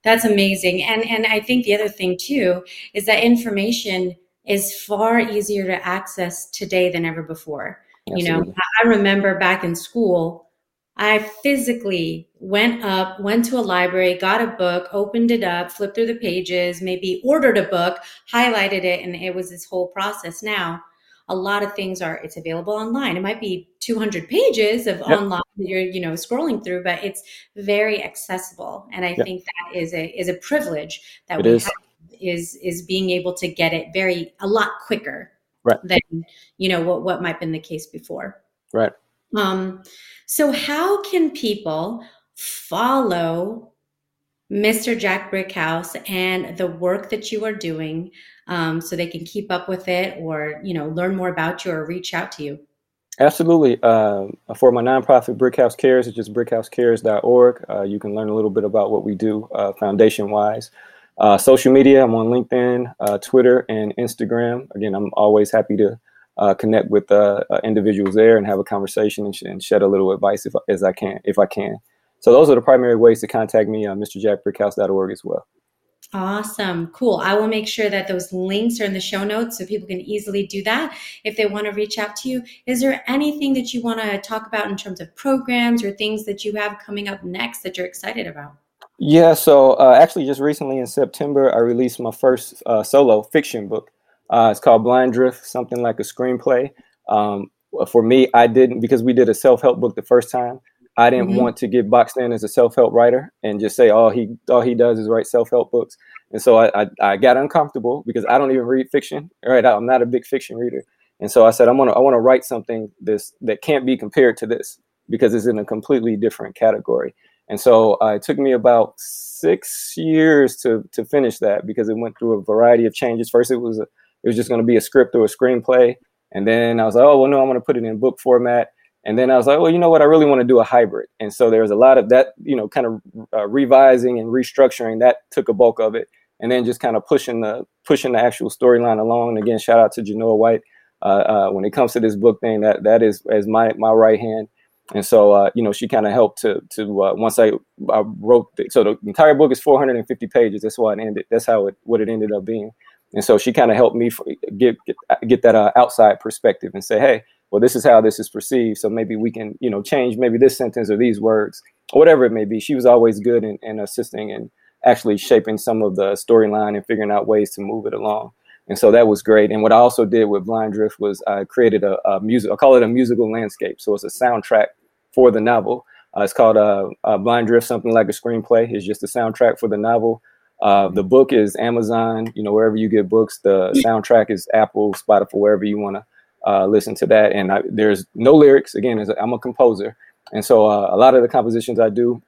That's 0.05 0.25
amazing. 0.25 0.83
And 0.83 1.05
and 1.05 1.27
I 1.27 1.41
think 1.41 1.65
the 1.65 1.75
other 1.75 1.89
thing 1.89 2.17
too 2.19 2.65
is 2.95 3.07
that 3.07 3.23
information 3.23 4.17
is 4.47 4.81
far 4.83 5.19
easier 5.21 5.67
to 5.67 5.87
access 5.87 6.49
today 6.51 6.91
than 6.91 7.05
ever 7.05 7.23
before. 7.23 7.83
Absolutely. 8.07 8.25
You 8.25 8.47
know, 8.47 8.55
I 8.83 8.89
remember 8.89 9.39
back 9.39 9.65
in 9.65 9.75
school, 9.75 10.49
I 10.97 11.19
physically 11.43 12.29
went 12.41 12.83
up, 12.83 13.21
went 13.21 13.45
to 13.47 13.59
a 13.59 13.61
library, 13.61 14.15
got 14.15 14.41
a 14.41 14.57
book, 14.57 14.89
opened 14.93 15.31
it 15.31 15.45
up, 15.45 15.71
flipped 15.71 15.95
through 15.95 16.07
the 16.07 16.15
pages, 16.15 16.81
maybe 16.81 17.21
ordered 17.25 17.59
a 17.59 17.65
book, 17.65 17.99
highlighted 18.33 18.85
it, 18.85 19.05
and 19.05 19.15
it 19.15 19.35
was 19.35 19.51
this 19.51 19.65
whole 19.65 19.89
process. 19.89 20.43
Now, 20.43 20.83
a 21.29 21.37
lot 21.37 21.63
of 21.63 21.75
things 21.75 22.01
are 22.01 22.17
it's 22.17 22.37
available 22.37 22.73
online 22.73 23.17
it 23.17 23.23
might 23.23 23.41
be 23.41 23.69
200 23.81 24.29
pages 24.29 24.87
of 24.87 24.99
yep. 24.99 25.09
online 25.09 25.43
that 25.57 25.69
you're 25.69 25.81
you 25.81 26.01
know 26.01 26.13
scrolling 26.13 26.63
through 26.63 26.83
but 26.83 27.03
it's 27.05 27.23
very 27.57 28.03
accessible 28.03 28.89
and 28.93 29.05
i 29.05 29.11
yep. 29.11 29.25
think 29.25 29.45
that 29.45 29.79
is 29.79 29.93
a 29.95 30.07
is 30.19 30.29
a 30.29 30.35
privilege 30.35 31.23
that 31.29 31.41
it 31.41 31.47
we 31.47 31.53
is. 31.53 31.65
have 31.65 31.73
is 32.21 32.59
is 32.63 32.83
being 32.83 33.11
able 33.11 33.33
to 33.33 33.49
get 33.49 33.73
it 33.73 33.89
very 33.93 34.33
a 34.41 34.47
lot 34.47 34.71
quicker 34.87 35.33
right. 35.65 35.79
than 35.85 36.25
you 36.57 36.69
know 36.69 36.81
what 36.81 37.03
what 37.03 37.23
might 37.23 37.33
have 37.33 37.41
been 37.41 37.53
the 37.53 37.59
case 37.59 37.87
before 37.87 38.43
right 38.73 38.93
um 39.37 39.83
so 40.27 40.51
how 40.51 41.03
can 41.03 41.31
people 41.31 42.05
follow 42.35 43.73
Mr. 44.51 44.99
Jack 44.99 45.31
Brickhouse 45.31 46.01
and 46.09 46.57
the 46.57 46.67
work 46.67 47.11
that 47.11 47.31
you 47.31 47.45
are 47.45 47.53
doing 47.53 48.11
um, 48.47 48.81
so 48.81 48.97
they 48.97 49.07
can 49.07 49.25
keep 49.25 49.51
up 49.53 49.69
with 49.69 49.89
it 49.89 50.17
or, 50.21 50.61
you 50.65 50.73
know, 50.73 50.89
learn 50.89 51.15
more 51.15 51.29
about 51.29 51.65
you 51.65 51.73
or 51.73 51.85
reach 51.85 52.15
out 52.15 52.33
to 52.33 52.43
you? 52.43 52.59
Absolutely. 53.21 53.79
Uh, 53.83 54.29
for 54.57 54.71
my 54.71 54.81
nonprofit 54.81 55.37
Brickhouse 55.37 55.77
Cares, 55.77 56.07
it's 56.07 56.17
just 56.17 56.33
brickhousecares.org. 56.33 57.65
Uh, 57.69 57.83
you 57.83 57.99
can 57.99 58.15
learn 58.15 58.29
a 58.29 58.35
little 58.35 58.51
bit 58.51 58.65
about 58.65 58.91
what 58.91 59.05
we 59.05 59.15
do 59.15 59.49
uh, 59.55 59.73
foundation 59.75 60.31
wise. 60.31 60.71
Uh, 61.19 61.37
social 61.37 61.73
media, 61.73 62.05
I'm 62.05 62.15
on 62.15 62.27
LinkedIn, 62.29 62.95
uh, 63.01 63.19
Twitter, 63.19 63.67
and 63.69 63.93
Instagram. 63.97 64.69
Again, 64.77 64.95
I'm 64.95 65.11
always 65.15 65.51
happy 65.51 65.77
to 65.77 65.99
uh, 66.37 66.55
connect 66.55 66.91
with 66.91 67.11
individuals 67.65 68.15
there 68.15 68.37
and 68.37 68.47
have 68.47 68.61
a 68.61 68.65
conversation 68.65 69.27
and, 69.27 69.35
sh- 69.35 69.43
and, 69.43 69.61
shed 69.61 69.83
a 69.83 69.89
little 69.89 70.13
advice 70.13 70.47
if, 70.47 70.55
as 70.69 70.85
I 70.85 70.93
can, 70.93 71.19
if 71.25 71.41
I 71.41 71.47
can. 71.47 71.79
So 72.21 72.33
those 72.33 72.51
are 72.51 72.55
the 72.55 72.61
primary 72.61 72.97
ways 72.97 73.21
to 73.21 73.27
contact 73.27 73.69
me 73.69 73.87
on 73.87 74.01
mrjackbrickhouse.org 74.01 75.13
as 75.13 75.23
well. 75.25 75.47
Awesome. 76.15 76.87
Cool. 76.89 77.21
I 77.23 77.35
will 77.35 77.49
make 77.49 77.69
sure 77.69 77.91
that 77.91 78.09
those 78.09 78.33
links 78.33 78.81
are 78.81 78.85
in 78.85 78.95
the 78.95 79.01
show 79.01 79.25
notes 79.25 79.59
so 79.59 79.67
people 79.67 79.87
can 79.87 80.01
easily 80.01 80.47
do 80.47 80.63
that 80.63 80.97
if 81.25 81.37
they 81.37 81.45
want 81.45 81.67
to 81.67 81.73
reach 81.73 81.99
out 81.99 82.17
to 82.17 82.31
you. 82.31 82.43
Is 82.67 82.81
there 82.81 83.05
anything 83.07 83.53
that 83.55 83.75
you 83.75 83.83
want 83.83 84.01
to 84.01 84.19
talk 84.19 84.47
about 84.47 84.71
in 84.71 84.77
terms 84.77 85.01
of 85.01 85.15
programs 85.17 85.85
or 85.85 85.93
things 85.93 86.25
that 86.25 86.45
you 86.45 86.55
have 86.55 86.79
coming 86.79 87.09
up 87.09 87.23
next 87.25 87.63
that 87.63 87.77
you're 87.77 87.87
excited 87.87 88.27
about? 88.27 88.55
Yeah, 88.99 89.35
so 89.35 89.75
uh, 89.75 89.97
actually, 90.01 90.27
just 90.27 90.41
recently 90.41 90.79
in 90.79 90.87
September, 90.87 91.55
I 91.55 91.59
released 91.59 92.01
my 92.01 92.11
first 92.11 92.63
uh, 92.67 92.83
solo 92.83 93.23
fiction 93.23 93.69
book. 93.69 93.91
Uh, 94.31 94.49
it's 94.51 94.61
called 94.61 94.83
Blind 94.83 95.13
Drift, 95.13 95.47
something 95.47 95.83
like 95.83 96.01
a 96.01 96.03
screenplay. 96.03 96.71
Um, 97.09 97.51
for 97.87 98.03
me, 98.03 98.29
I 98.35 98.47
didn't 98.47 98.81
because 98.81 99.03
we 99.03 99.13
did 99.13 99.29
a 99.29 99.35
self 99.35 99.63
help 99.63 99.79
book 99.79 99.95
the 99.95 100.03
first 100.03 100.31
time. 100.31 100.61
I 100.99 101.11
didn't 101.11 101.29
mm-hmm. 101.29 101.37
want 101.37 101.57
to 101.59 101.69
get 101.69 101.89
boxed 101.89 102.17
in 102.17 102.33
as 102.33 102.43
a 102.43 102.49
self-help 102.49 102.93
writer 102.93 103.33
and 103.45 103.61
just 103.61 103.77
say 103.77 103.89
all 103.89 104.11
he 104.11 104.37
all 104.51 104.63
he 104.63 104.75
does 104.75 104.99
is 104.99 105.09
write 105.09 105.29
self-help 105.29 105.71
books. 105.71 105.97
And 106.33 106.43
so 106.43 106.59
I, 106.59 106.83
I, 106.83 106.87
I 107.01 107.17
got 107.17 107.37
uncomfortable 107.37 108.03
because 108.05 108.27
I 108.29 108.37
don't 108.37 108.51
even 108.51 108.67
read 108.67 108.91
fiction. 108.91 109.31
Right, 109.47 109.65
I'm 109.65 109.87
not 109.87 110.03
a 110.03 110.07
big 110.07 110.27
fiction 110.27 110.57
reader. 110.57 110.83
And 111.21 111.31
so 111.31 111.47
I 111.47 111.53
said 111.53 111.69
I'm 111.69 111.77
gonna 111.77 111.93
I 111.93 112.01
want 112.01 112.15
to 112.15 112.21
write 112.21 112.45
something 112.45 112.91
this 113.01 113.33
that 113.43 113.63
can't 113.63 113.87
be 113.87 113.97
compared 113.97 114.37
to 114.39 114.47
this 114.47 114.81
because 115.09 115.35
it's 115.35 115.47
in 115.47 115.59
a 115.59 115.65
completely 115.65 116.17
different 116.17 116.57
category. 116.57 117.15
And 117.49 117.61
so 117.61 117.97
uh, 118.03 118.15
it 118.17 118.23
took 118.23 118.39
me 118.39 118.53
about 118.53 118.95
six 118.97 119.95
years 119.97 120.57
to 120.57 120.83
to 120.93 121.05
finish 121.05 121.39
that 121.39 121.65
because 121.65 121.89
it 121.89 121.97
went 121.97 122.19
through 122.19 122.33
a 122.33 122.43
variety 122.43 122.87
of 122.87 122.95
changes. 122.95 123.31
First, 123.31 123.53
it 123.53 123.57
was 123.59 123.79
a, 123.79 123.87
it 124.25 124.29
was 124.29 124.37
just 124.37 124.49
going 124.49 124.61
to 124.61 124.67
be 124.67 124.77
a 124.77 124.81
script 124.81 125.15
or 125.15 125.25
a 125.25 125.29
screenplay, 125.29 125.95
and 126.33 126.47
then 126.47 126.81
I 126.81 126.85
was 126.85 126.97
like, 126.97 127.05
oh 127.05 127.21
well, 127.21 127.31
no, 127.31 127.41
I'm 127.41 127.47
going 127.47 127.55
to 127.55 127.65
put 127.65 127.77
it 127.77 127.85
in 127.85 127.99
book 127.99 128.19
format. 128.21 128.73
And 129.09 129.19
then 129.19 129.31
I 129.31 129.39
was 129.39 129.47
like, 129.47 129.59
well, 129.59 129.71
you 129.71 129.79
know 129.79 129.89
what? 129.89 130.03
I 130.03 130.05
really 130.05 130.27
want 130.27 130.43
to 130.43 130.47
do 130.47 130.61
a 130.61 130.65
hybrid. 130.65 131.09
And 131.19 131.33
so 131.33 131.49
there 131.49 131.63
was 131.63 131.71
a 131.71 131.77
lot 131.77 131.97
of 131.97 132.11
that, 132.11 132.35
you 132.43 132.55
know, 132.55 132.69
kind 132.69 132.87
of 132.87 133.01
uh, 133.33 133.49
revising 133.49 134.19
and 134.19 134.29
restructuring 134.29 135.01
that 135.01 135.17
took 135.31 135.49
a 135.49 135.55
bulk 135.55 135.81
of 135.81 135.95
it. 135.95 136.09
And 136.41 136.53
then 136.53 136.67
just 136.67 136.79
kind 136.79 136.95
of 136.95 137.07
pushing 137.07 137.41
the 137.41 137.65
pushing 137.87 138.13
the 138.13 138.19
actual 138.19 138.51
storyline 138.51 139.01
along. 139.01 139.31
And 139.31 139.39
again, 139.39 139.59
shout 139.59 139.79
out 139.79 139.93
to 139.93 140.03
Genoa 140.03 140.37
White. 140.37 140.61
Uh, 141.01 141.25
uh, 141.27 141.51
when 141.53 141.65
it 141.65 141.71
comes 141.71 141.95
to 141.95 142.01
this 142.01 142.17
book 142.17 142.39
thing, 142.43 142.61
that 142.61 142.83
that 142.83 143.03
is 143.03 143.25
as 143.33 143.47
my 143.47 143.73
my 143.79 143.93
right 143.93 144.21
hand. 144.21 144.49
And 144.95 145.07
so, 145.07 145.33
uh, 145.33 145.51
you 145.55 145.63
know, 145.63 145.73
she 145.73 145.89
kind 145.89 146.07
of 146.07 146.13
helped 146.13 146.43
to 146.43 146.61
to 146.75 147.03
uh, 147.03 147.15
once 147.15 147.39
I, 147.39 147.53
I 147.89 148.03
wrote 148.21 148.55
the, 148.57 148.69
so 148.69 148.85
the 148.85 148.99
entire 149.07 149.35
book 149.35 149.53
is 149.53 149.61
450 149.61 150.27
pages. 150.27 150.61
That's 150.61 150.77
why 150.77 150.93
it 150.93 151.01
ended. 151.01 151.25
That's 151.31 151.47
how 151.47 151.67
it 151.67 151.77
what 151.85 152.03
it 152.03 152.11
ended 152.11 152.31
up 152.31 152.45
being. 152.45 152.73
And 153.15 153.25
so 153.25 153.39
she 153.39 153.55
kind 153.55 153.71
of 153.71 153.77
helped 153.79 153.97
me 153.97 154.11
get 154.59 154.77
get, 154.87 154.97
get 155.27 155.43
that 155.43 155.55
uh, 155.55 155.73
outside 155.77 156.21
perspective 156.21 156.73
and 156.75 156.85
say, 156.85 157.01
hey, 157.01 157.25
well, 157.51 157.61
this 157.61 157.77
is 157.77 157.85
how 157.85 158.01
this 158.01 158.19
is 158.19 158.29
perceived. 158.29 158.79
So 158.79 158.89
maybe 158.89 159.17
we 159.17 159.31
can, 159.31 159.57
you 159.61 159.71
know, 159.71 159.83
change 159.83 160.17
maybe 160.17 160.39
this 160.39 160.57
sentence 160.57 160.91
or 160.91 160.97
these 160.97 161.21
words, 161.21 161.63
or 161.93 161.99
whatever 161.99 162.25
it 162.25 162.33
may 162.33 162.45
be. 162.45 162.61
She 162.61 162.75
was 162.75 162.87
always 162.87 163.21
good 163.21 163.45
in, 163.45 163.59
in 163.63 163.81
assisting 163.81 164.33
and 164.33 164.51
actually 164.85 165.17
shaping 165.17 165.59
some 165.59 165.83
of 165.83 165.97
the 165.97 166.13
storyline 166.13 166.77
and 166.77 166.87
figuring 166.87 167.11
out 167.11 167.27
ways 167.27 167.51
to 167.53 167.61
move 167.61 167.87
it 167.87 167.95
along. 167.95 168.33
And 168.69 168.79
so 168.79 168.91
that 168.91 169.09
was 169.09 169.23
great. 169.23 169.51
And 169.51 169.63
what 169.63 169.73
I 169.73 169.77
also 169.77 170.05
did 170.05 170.27
with 170.27 170.45
Blind 170.45 170.75
Drift 170.75 171.01
was 171.01 171.23
I 171.27 171.45
created 171.45 171.85
a, 171.85 171.99
a 172.07 172.21
music, 172.21 172.51
I 172.53 172.57
call 172.57 172.77
it 172.77 172.83
a 172.83 172.89
musical 172.89 173.31
landscape. 173.33 173.81
So 173.81 173.95
it's 173.95 174.05
a 174.05 174.09
soundtrack 174.09 174.67
for 175.15 175.31
the 175.31 175.41
novel. 175.41 175.87
Uh, 176.17 176.23
it's 176.23 176.35
called 176.35 176.59
uh, 176.59 176.89
uh, 177.05 177.17
Blind 177.17 177.47
Drift, 177.47 177.67
something 177.67 177.93
like 177.93 178.09
a 178.09 178.13
screenplay. 178.13 178.71
It's 178.71 178.87
just 178.87 179.03
a 179.03 179.07
soundtrack 179.07 179.59
for 179.59 179.69
the 179.69 179.79
novel. 179.79 180.23
Uh, 180.61 180.89
the 180.89 181.05
book 181.05 181.33
is 181.33 181.57
Amazon, 181.57 182.33
you 182.35 182.43
know, 182.43 182.53
wherever 182.53 182.77
you 182.77 182.89
get 182.89 183.09
books. 183.09 183.39
The 183.39 183.71
soundtrack 183.85 184.31
is 184.31 184.47
Apple, 184.53 184.93
Spotify, 184.95 185.35
wherever 185.35 185.65
you 185.65 185.79
want 185.79 185.97
to 185.97 186.05
uh, 186.47 186.67
listen 186.67 186.95
to 186.97 187.07
that. 187.07 187.33
And 187.33 187.53
I, 187.53 187.63
there's 187.69 188.07
no 188.15 188.35
lyrics. 188.35 188.75
Again, 188.75 189.05
I'm 189.21 189.33
a 189.33 189.39
composer, 189.39 189.97
and 190.33 190.45
so 190.45 190.67
uh, 190.67 190.89
a 190.91 190.97
lot 190.97 191.15
of 191.15 191.23
the 191.23 191.29
compositions 191.29 191.81
I 191.81 191.91
do, 191.91 192.23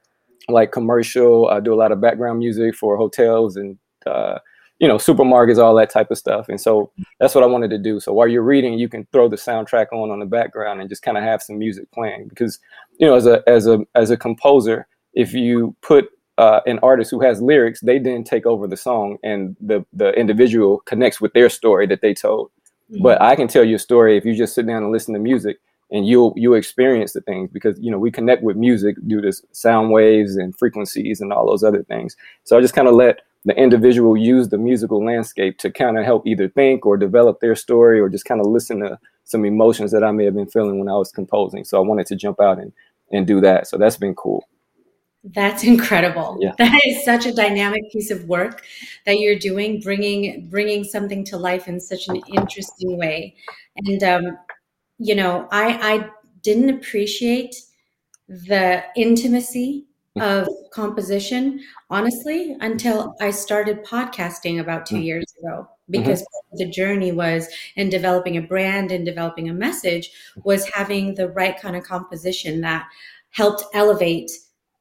like 0.49 0.73
commercial, 0.73 1.49
I 1.49 1.61
do 1.61 1.75
a 1.75 1.77
lot 1.77 1.93
of 1.93 2.01
background 2.01 2.39
music 2.39 2.75
for 2.75 2.97
hotels 2.97 3.57
and 3.57 3.79
uh, 4.07 4.39
you 4.79 4.89
know 4.89 4.97
supermarkets, 4.97 5.59
all 5.59 5.75
that 5.77 5.91
type 5.91 6.11
of 6.11 6.19
stuff. 6.19 6.49
And 6.49 6.61
so 6.61 6.91
that's 7.21 7.35
what 7.35 7.45
I 7.45 7.47
wanted 7.47 7.71
to 7.71 7.79
do. 7.79 8.01
So 8.01 8.13
while 8.13 8.27
you're 8.27 8.43
reading, 8.43 8.79
you 8.79 8.89
can 8.89 9.07
throw 9.13 9.29
the 9.29 9.37
soundtrack 9.37 9.87
on 9.93 10.11
on 10.11 10.19
the 10.19 10.27
background 10.27 10.81
and 10.81 10.89
just 10.89 11.03
kind 11.03 11.19
of 11.19 11.23
have 11.23 11.43
some 11.43 11.59
music 11.59 11.91
playing 11.93 12.29
because 12.29 12.59
you 12.99 13.07
know 13.07 13.15
as 13.15 13.27
a 13.27 13.43
as 13.47 13.67
a 13.67 13.81
as 13.95 14.11
a 14.11 14.17
composer, 14.17 14.87
if 15.13 15.33
you 15.35 15.77
put 15.83 16.09
uh, 16.39 16.61
an 16.65 16.79
artist 16.83 17.11
who 17.11 17.21
has 17.21 17.43
lyrics, 17.43 17.81
they 17.81 17.99
then 17.99 18.25
take 18.25 18.47
over 18.47 18.67
the 18.67 18.77
song, 18.77 19.19
and 19.23 19.55
the 19.61 19.85
the 19.93 20.11
individual 20.13 20.79
connects 20.87 21.21
with 21.21 21.35
their 21.35 21.51
story 21.51 21.87
that 21.87 22.01
they 22.01 22.15
told. 22.15 22.51
But 23.03 23.19
mm-hmm. 23.19 23.25
I 23.25 23.37
can 23.37 23.49
tell 23.49 23.65
you 23.65 23.77
a 23.77 23.79
story 23.79 24.17
if 24.17 24.25
you 24.25 24.35
just 24.35 24.55
sit 24.55 24.67
down 24.67 24.83
and 24.83 24.93
listen 24.93 25.15
to 25.15 25.21
music 25.21 25.59
and 25.91 26.07
you'll 26.07 26.33
you'll 26.37 26.55
experience 26.55 27.13
the 27.13 27.21
things 27.21 27.51
because 27.53 27.79
you 27.81 27.91
know 27.91 27.99
we 27.99 28.11
connect 28.11 28.43
with 28.43 28.57
music 28.57 28.97
due 29.07 29.21
to 29.21 29.33
sound 29.53 29.91
waves 29.91 30.37
and 30.37 30.57
frequencies 30.57 31.21
and 31.21 31.33
all 31.33 31.47
those 31.47 31.65
other 31.65 31.83
things. 31.83 32.17
So 32.45 32.57
I 32.57 32.61
just 32.61 32.75
kind 32.75 32.89
of 32.89 32.95
let 32.95 33.21
the 33.45 33.57
individual 33.57 34.17
use 34.17 34.49
the 34.49 34.59
musical 34.59 35.05
landscape 35.05 35.59
to 35.59 35.71
kind 35.71 35.99
of 35.99 36.05
help 36.05 36.27
either 36.27 36.49
think 36.49 36.85
or 36.85 36.97
develop 36.97 37.41
their 37.41 37.55
story 37.55 37.99
or 37.99 38.09
just 38.09 38.27
kind 38.27 38.41
of 38.41 38.47
listen 38.47 38.81
to 38.81 38.99
some 39.25 39.45
emotions 39.45 39.93
that 39.93 40.05
I 40.05 40.11
may 40.11 40.25
have 40.25 40.35
been 40.35 40.51
feeling 40.51 40.79
when 40.79 40.89
I 40.89 40.97
was 40.97 41.11
composing. 41.11 41.65
So 41.65 41.79
I 41.79 41.87
wanted 41.87 42.07
to 42.07 42.17
jump 42.17 42.41
out 42.41 42.59
and 42.59 42.73
and 43.13 43.27
do 43.27 43.41
that. 43.41 43.67
So 43.67 43.77
that's 43.77 43.97
been 43.97 44.15
cool. 44.15 44.47
That's 45.23 45.65
incredible. 45.65 46.39
Yeah. 46.41 46.53
That 46.59 46.81
is 46.87 47.05
such 47.05 47.27
a 47.27 47.33
dynamic 47.33 47.91
piece 47.93 48.11
of 48.11 48.25
work 48.25 48.63
that 49.07 49.19
you're 49.21 49.39
doing, 49.39 49.81
bringing 49.81 50.49
bringing 50.49 50.85
something 50.85 51.25
to 51.27 51.37
life 51.37 51.69
in 51.69 51.81
such 51.81 52.09
an 52.09 52.21
interesting 52.33 52.97
way. 52.97 53.37
And 53.77 54.03
um, 54.03 54.39
you 54.99 55.15
know, 55.15 55.47
I 55.51 55.95
I 55.95 56.11
didn't 56.43 56.71
appreciate 56.71 57.57
the 58.29 58.85
intimacy 58.97 59.87
of 60.21 60.49
composition 60.73 61.61
honestly 61.89 62.57
until 62.61 63.15
I 63.21 63.31
started 63.31 63.85
podcasting 63.85 64.61
about 64.61 64.87
two 64.87 64.97
mm. 64.97 65.05
years 65.05 65.25
ago 65.39 65.69
because 65.89 66.23
mm-hmm. 66.23 66.57
the 66.59 66.71
journey 66.71 67.13
was 67.13 67.49
in 67.77 67.91
developing 67.91 68.37
a 68.37 68.43
brand 68.43 68.91
and 68.91 69.05
developing 69.05 69.49
a 69.49 69.55
message 69.55 70.11
was 70.45 70.69
having 70.71 71.15
the 71.15 71.29
right 71.29 71.61
kind 71.61 71.77
of 71.77 71.85
composition 71.85 72.61
that 72.63 72.89
helped 73.31 73.65
elevate 73.73 74.31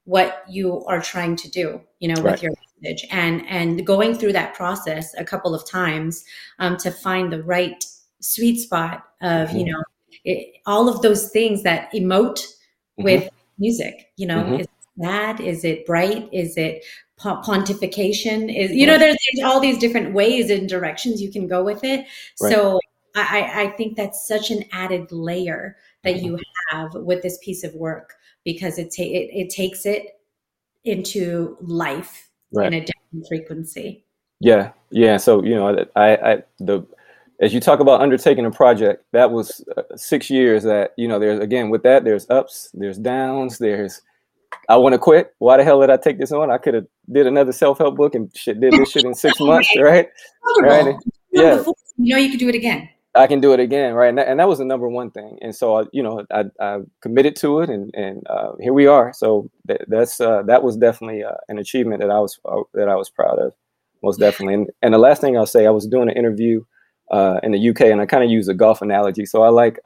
what 0.09 0.43
you 0.49 0.83
are 0.85 1.01
trying 1.01 1.35
to 1.35 1.47
do 1.51 1.79
you 1.99 2.07
know 2.07 2.19
right. 2.23 2.31
with 2.31 2.43
your 2.43 2.51
message 2.81 3.05
and 3.11 3.45
and 3.47 3.85
going 3.85 4.15
through 4.15 4.33
that 4.33 4.55
process 4.55 5.13
a 5.19 5.23
couple 5.23 5.53
of 5.53 5.69
times 5.69 6.25
um, 6.57 6.75
to 6.77 6.89
find 6.89 7.31
the 7.31 7.43
right 7.43 7.85
sweet 8.19 8.57
spot 8.59 9.05
of 9.21 9.49
mm-hmm. 9.49 9.57
you 9.59 9.65
know 9.65 9.83
it, 10.25 10.55
all 10.65 10.89
of 10.89 11.03
those 11.03 11.29
things 11.29 11.61
that 11.61 11.93
emote 11.93 12.39
mm-hmm. 12.39 13.03
with 13.03 13.29
music 13.59 14.07
you 14.17 14.25
know 14.25 14.41
mm-hmm. 14.41 14.55
is 14.55 14.65
it 14.65 14.69
sad 14.99 15.39
is 15.39 15.63
it 15.63 15.85
bright 15.85 16.27
is 16.33 16.57
it 16.57 16.83
pontification 17.19 18.53
is 18.53 18.71
you 18.71 18.87
know 18.87 18.97
there's, 18.97 19.17
there's, 19.33 19.45
all 19.45 19.59
these 19.59 19.77
different 19.77 20.13
ways 20.13 20.49
and 20.49 20.67
directions 20.67 21.21
you 21.21 21.31
can 21.31 21.47
go 21.47 21.63
with 21.63 21.83
it 21.83 22.07
right. 22.41 22.51
so 22.51 22.79
I, 23.15 23.63
I 23.63 23.67
think 23.71 23.97
that's 23.97 24.27
such 24.27 24.49
an 24.49 24.63
added 24.71 25.11
layer 25.11 25.77
that 26.03 26.15
mm-hmm. 26.15 26.25
you 26.25 26.39
have 26.71 26.93
with 26.93 27.21
this 27.21 27.37
piece 27.43 27.63
of 27.63 27.73
work 27.75 28.15
because 28.53 28.79
it, 28.79 28.91
ta- 28.95 29.03
it, 29.03 29.29
it 29.31 29.49
takes 29.51 29.85
it 29.85 30.19
into 30.83 31.55
life 31.61 32.29
right. 32.51 32.73
in 32.73 32.73
a 32.73 32.85
different 32.85 33.27
frequency. 33.27 34.03
Yeah, 34.39 34.71
yeah. 34.89 35.17
So 35.17 35.43
you 35.43 35.53
know, 35.53 35.85
I, 35.95 36.15
I, 36.15 36.43
the 36.59 36.83
as 37.41 37.53
you 37.53 37.59
talk 37.59 37.79
about 37.79 38.01
undertaking 38.01 38.45
a 38.45 38.51
project, 38.51 39.05
that 39.11 39.29
was 39.31 39.63
uh, 39.77 39.83
six 39.95 40.29
years. 40.29 40.63
That 40.63 40.93
you 40.97 41.07
know, 41.07 41.19
there's 41.19 41.39
again 41.39 41.69
with 41.69 41.83
that, 41.83 42.03
there's 42.05 42.27
ups, 42.29 42.71
there's 42.73 42.97
downs, 42.97 43.59
there's 43.59 44.01
I 44.67 44.77
want 44.77 44.93
to 44.93 44.99
quit. 44.99 45.35
Why 45.37 45.57
the 45.57 45.63
hell 45.63 45.79
did 45.81 45.91
I 45.91 45.97
take 45.97 46.17
this 46.17 46.31
on? 46.31 46.49
I 46.49 46.57
could 46.57 46.73
have 46.73 46.87
did 47.11 47.27
another 47.27 47.51
self 47.51 47.77
help 47.77 47.97
book 47.97 48.15
and 48.15 48.35
shit, 48.35 48.59
did 48.59 48.73
this 48.73 48.91
shit 48.91 49.05
in 49.05 49.13
six 49.13 49.39
months, 49.41 49.69
right? 49.77 50.09
Right? 50.61 50.95
Yeah. 51.31 51.63
You 51.97 52.15
know, 52.15 52.17
you 52.17 52.31
could 52.31 52.39
do 52.39 52.49
it 52.49 52.55
again. 52.55 52.89
I 53.19 53.27
can 53.27 53.41
do 53.41 53.53
it 53.53 53.59
again, 53.59 53.93
right? 53.93 54.09
And 54.09 54.17
that, 54.17 54.27
and 54.27 54.39
that 54.39 54.47
was 54.47 54.59
the 54.59 54.65
number 54.65 54.87
one 54.87 55.11
thing. 55.11 55.37
And 55.41 55.53
so, 55.53 55.75
uh, 55.75 55.85
you 55.91 56.01
know, 56.01 56.25
I, 56.31 56.45
I 56.61 56.79
committed 57.01 57.35
to 57.37 57.59
it, 57.59 57.69
and 57.69 57.93
and 57.93 58.25
uh, 58.27 58.53
here 58.59 58.73
we 58.73 58.87
are. 58.87 59.11
So 59.13 59.49
th- 59.67 59.81
that's 59.87 60.21
uh, 60.21 60.43
that 60.43 60.63
was 60.63 60.77
definitely 60.77 61.23
uh, 61.23 61.35
an 61.49 61.59
achievement 61.59 62.01
that 62.01 62.09
I 62.09 62.19
was 62.19 62.39
uh, 62.45 62.61
that 62.73 62.87
I 62.87 62.95
was 62.95 63.09
proud 63.09 63.37
of, 63.37 63.53
most 64.01 64.19
definitely. 64.19 64.53
And 64.53 64.69
and 64.81 64.93
the 64.93 64.97
last 64.97 65.21
thing 65.21 65.37
I'll 65.37 65.45
say, 65.45 65.67
I 65.67 65.71
was 65.71 65.85
doing 65.85 66.09
an 66.09 66.15
interview 66.15 66.63
uh, 67.11 67.39
in 67.43 67.51
the 67.51 67.69
UK, 67.69 67.81
and 67.81 67.99
I 67.99 68.05
kind 68.05 68.23
of 68.23 68.29
use 68.29 68.47
a 68.47 68.53
golf 68.53 68.81
analogy. 68.81 69.25
So 69.25 69.43
I 69.43 69.49
like 69.49 69.79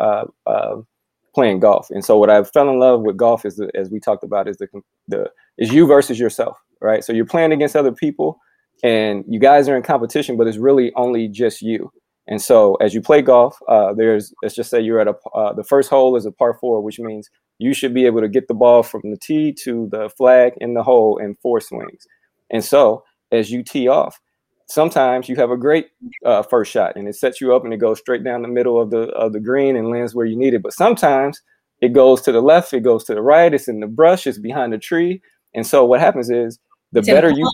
playing 1.34 1.60
golf, 1.60 1.90
and 1.90 2.06
so 2.06 2.18
what 2.20 2.30
I 2.30 2.44
fell 2.44 2.70
in 2.70 2.80
love 2.80 3.02
with 3.02 3.18
golf 3.18 3.46
is, 3.46 3.56
the, 3.56 3.72
as 3.74 3.90
we 3.90 4.00
talked 4.00 4.24
about, 4.24 4.48
is 4.48 4.58
the 4.58 4.68
the 5.08 5.32
is 5.58 5.74
you 5.74 5.88
versus 5.88 6.20
yourself, 6.20 6.58
right? 6.82 7.04
So 7.04 7.12
you're 7.14 7.26
playing 7.26 7.52
against 7.52 7.76
other 7.76 7.92
people, 7.92 8.40
and 8.84 9.26
you 9.28 9.40
guys 9.40 9.68
are 9.68 9.76
in 9.76 9.82
competition, 9.82 10.38
but 10.38 10.48
it's 10.48 10.58
really 10.58 10.94
only 10.96 11.28
just 11.28 11.64
you 11.64 11.92
and 12.28 12.42
so 12.42 12.76
as 12.76 12.94
you 12.94 13.02
play 13.02 13.22
golf, 13.22 13.58
uh, 13.68 13.94
there's 13.94 14.34
let's 14.42 14.56
just 14.56 14.70
say 14.70 14.80
you're 14.80 15.00
at 15.00 15.08
a 15.08 15.16
uh, 15.34 15.54
the 15.54 15.64
first 15.64 15.90
hole 15.90 16.16
is 16.16 16.26
a 16.26 16.32
par 16.32 16.58
four, 16.60 16.82
which 16.82 17.00
means 17.00 17.30
you 17.60 17.74
should 17.74 17.94
be 17.94 18.06
able 18.06 18.22
to 18.22 18.30
get 18.30 18.48
the 18.48 18.54
ball 18.54 18.84
from 18.84 19.02
the 19.04 19.18
tee 19.18 19.52
to 19.52 19.88
the 19.92 20.10
flag 20.10 20.54
in 20.58 20.74
the 20.74 20.84
hole 20.84 21.18
in 21.18 21.36
four 21.36 21.60
swings. 21.60 22.08
And 22.50 22.64
so 22.64 23.04
as 23.32 23.52
you 23.52 23.64
tee 23.64 23.88
off, 23.88 24.20
sometimes 24.68 25.28
you 25.28 25.36
have 25.36 25.52
a 25.52 25.58
great 25.58 25.88
uh, 26.26 26.44
first 26.44 26.72
shot 26.72 26.96
and 26.96 27.08
it 27.08 27.16
sets 27.16 27.42
you 27.42 27.54
up 27.54 27.64
and 27.66 27.74
it 27.74 27.78
goes 27.78 28.00
straight 28.00 28.24
down 28.24 28.42
the 28.42 28.48
middle 28.48 28.82
of 28.82 28.90
the 28.90 29.10
of 29.10 29.34
the 29.34 29.40
green 29.40 29.76
and 29.76 29.90
lands 29.90 30.16
where 30.16 30.26
you 30.26 30.38
need 30.38 30.54
it. 30.54 30.64
But 30.64 30.74
sometimes 30.74 31.42
it 31.82 31.92
goes 31.92 32.22
to 32.22 32.32
the 32.32 32.42
left, 32.42 32.74
it 32.74 32.82
goes 32.82 33.04
to 33.06 33.14
the 33.14 33.22
right, 33.22 33.54
it's 33.54 33.68
in 33.68 33.82
the 33.82 33.88
brush, 33.88 34.26
it's 34.26 34.38
behind 34.38 34.74
a 34.74 34.80
tree. 34.80 35.22
And 35.54 35.68
so 35.68 35.84
what 35.84 36.00
happens 36.00 36.30
is 36.30 36.58
the 36.94 37.00
it's 37.00 37.10
better 37.10 37.30
you 37.30 37.52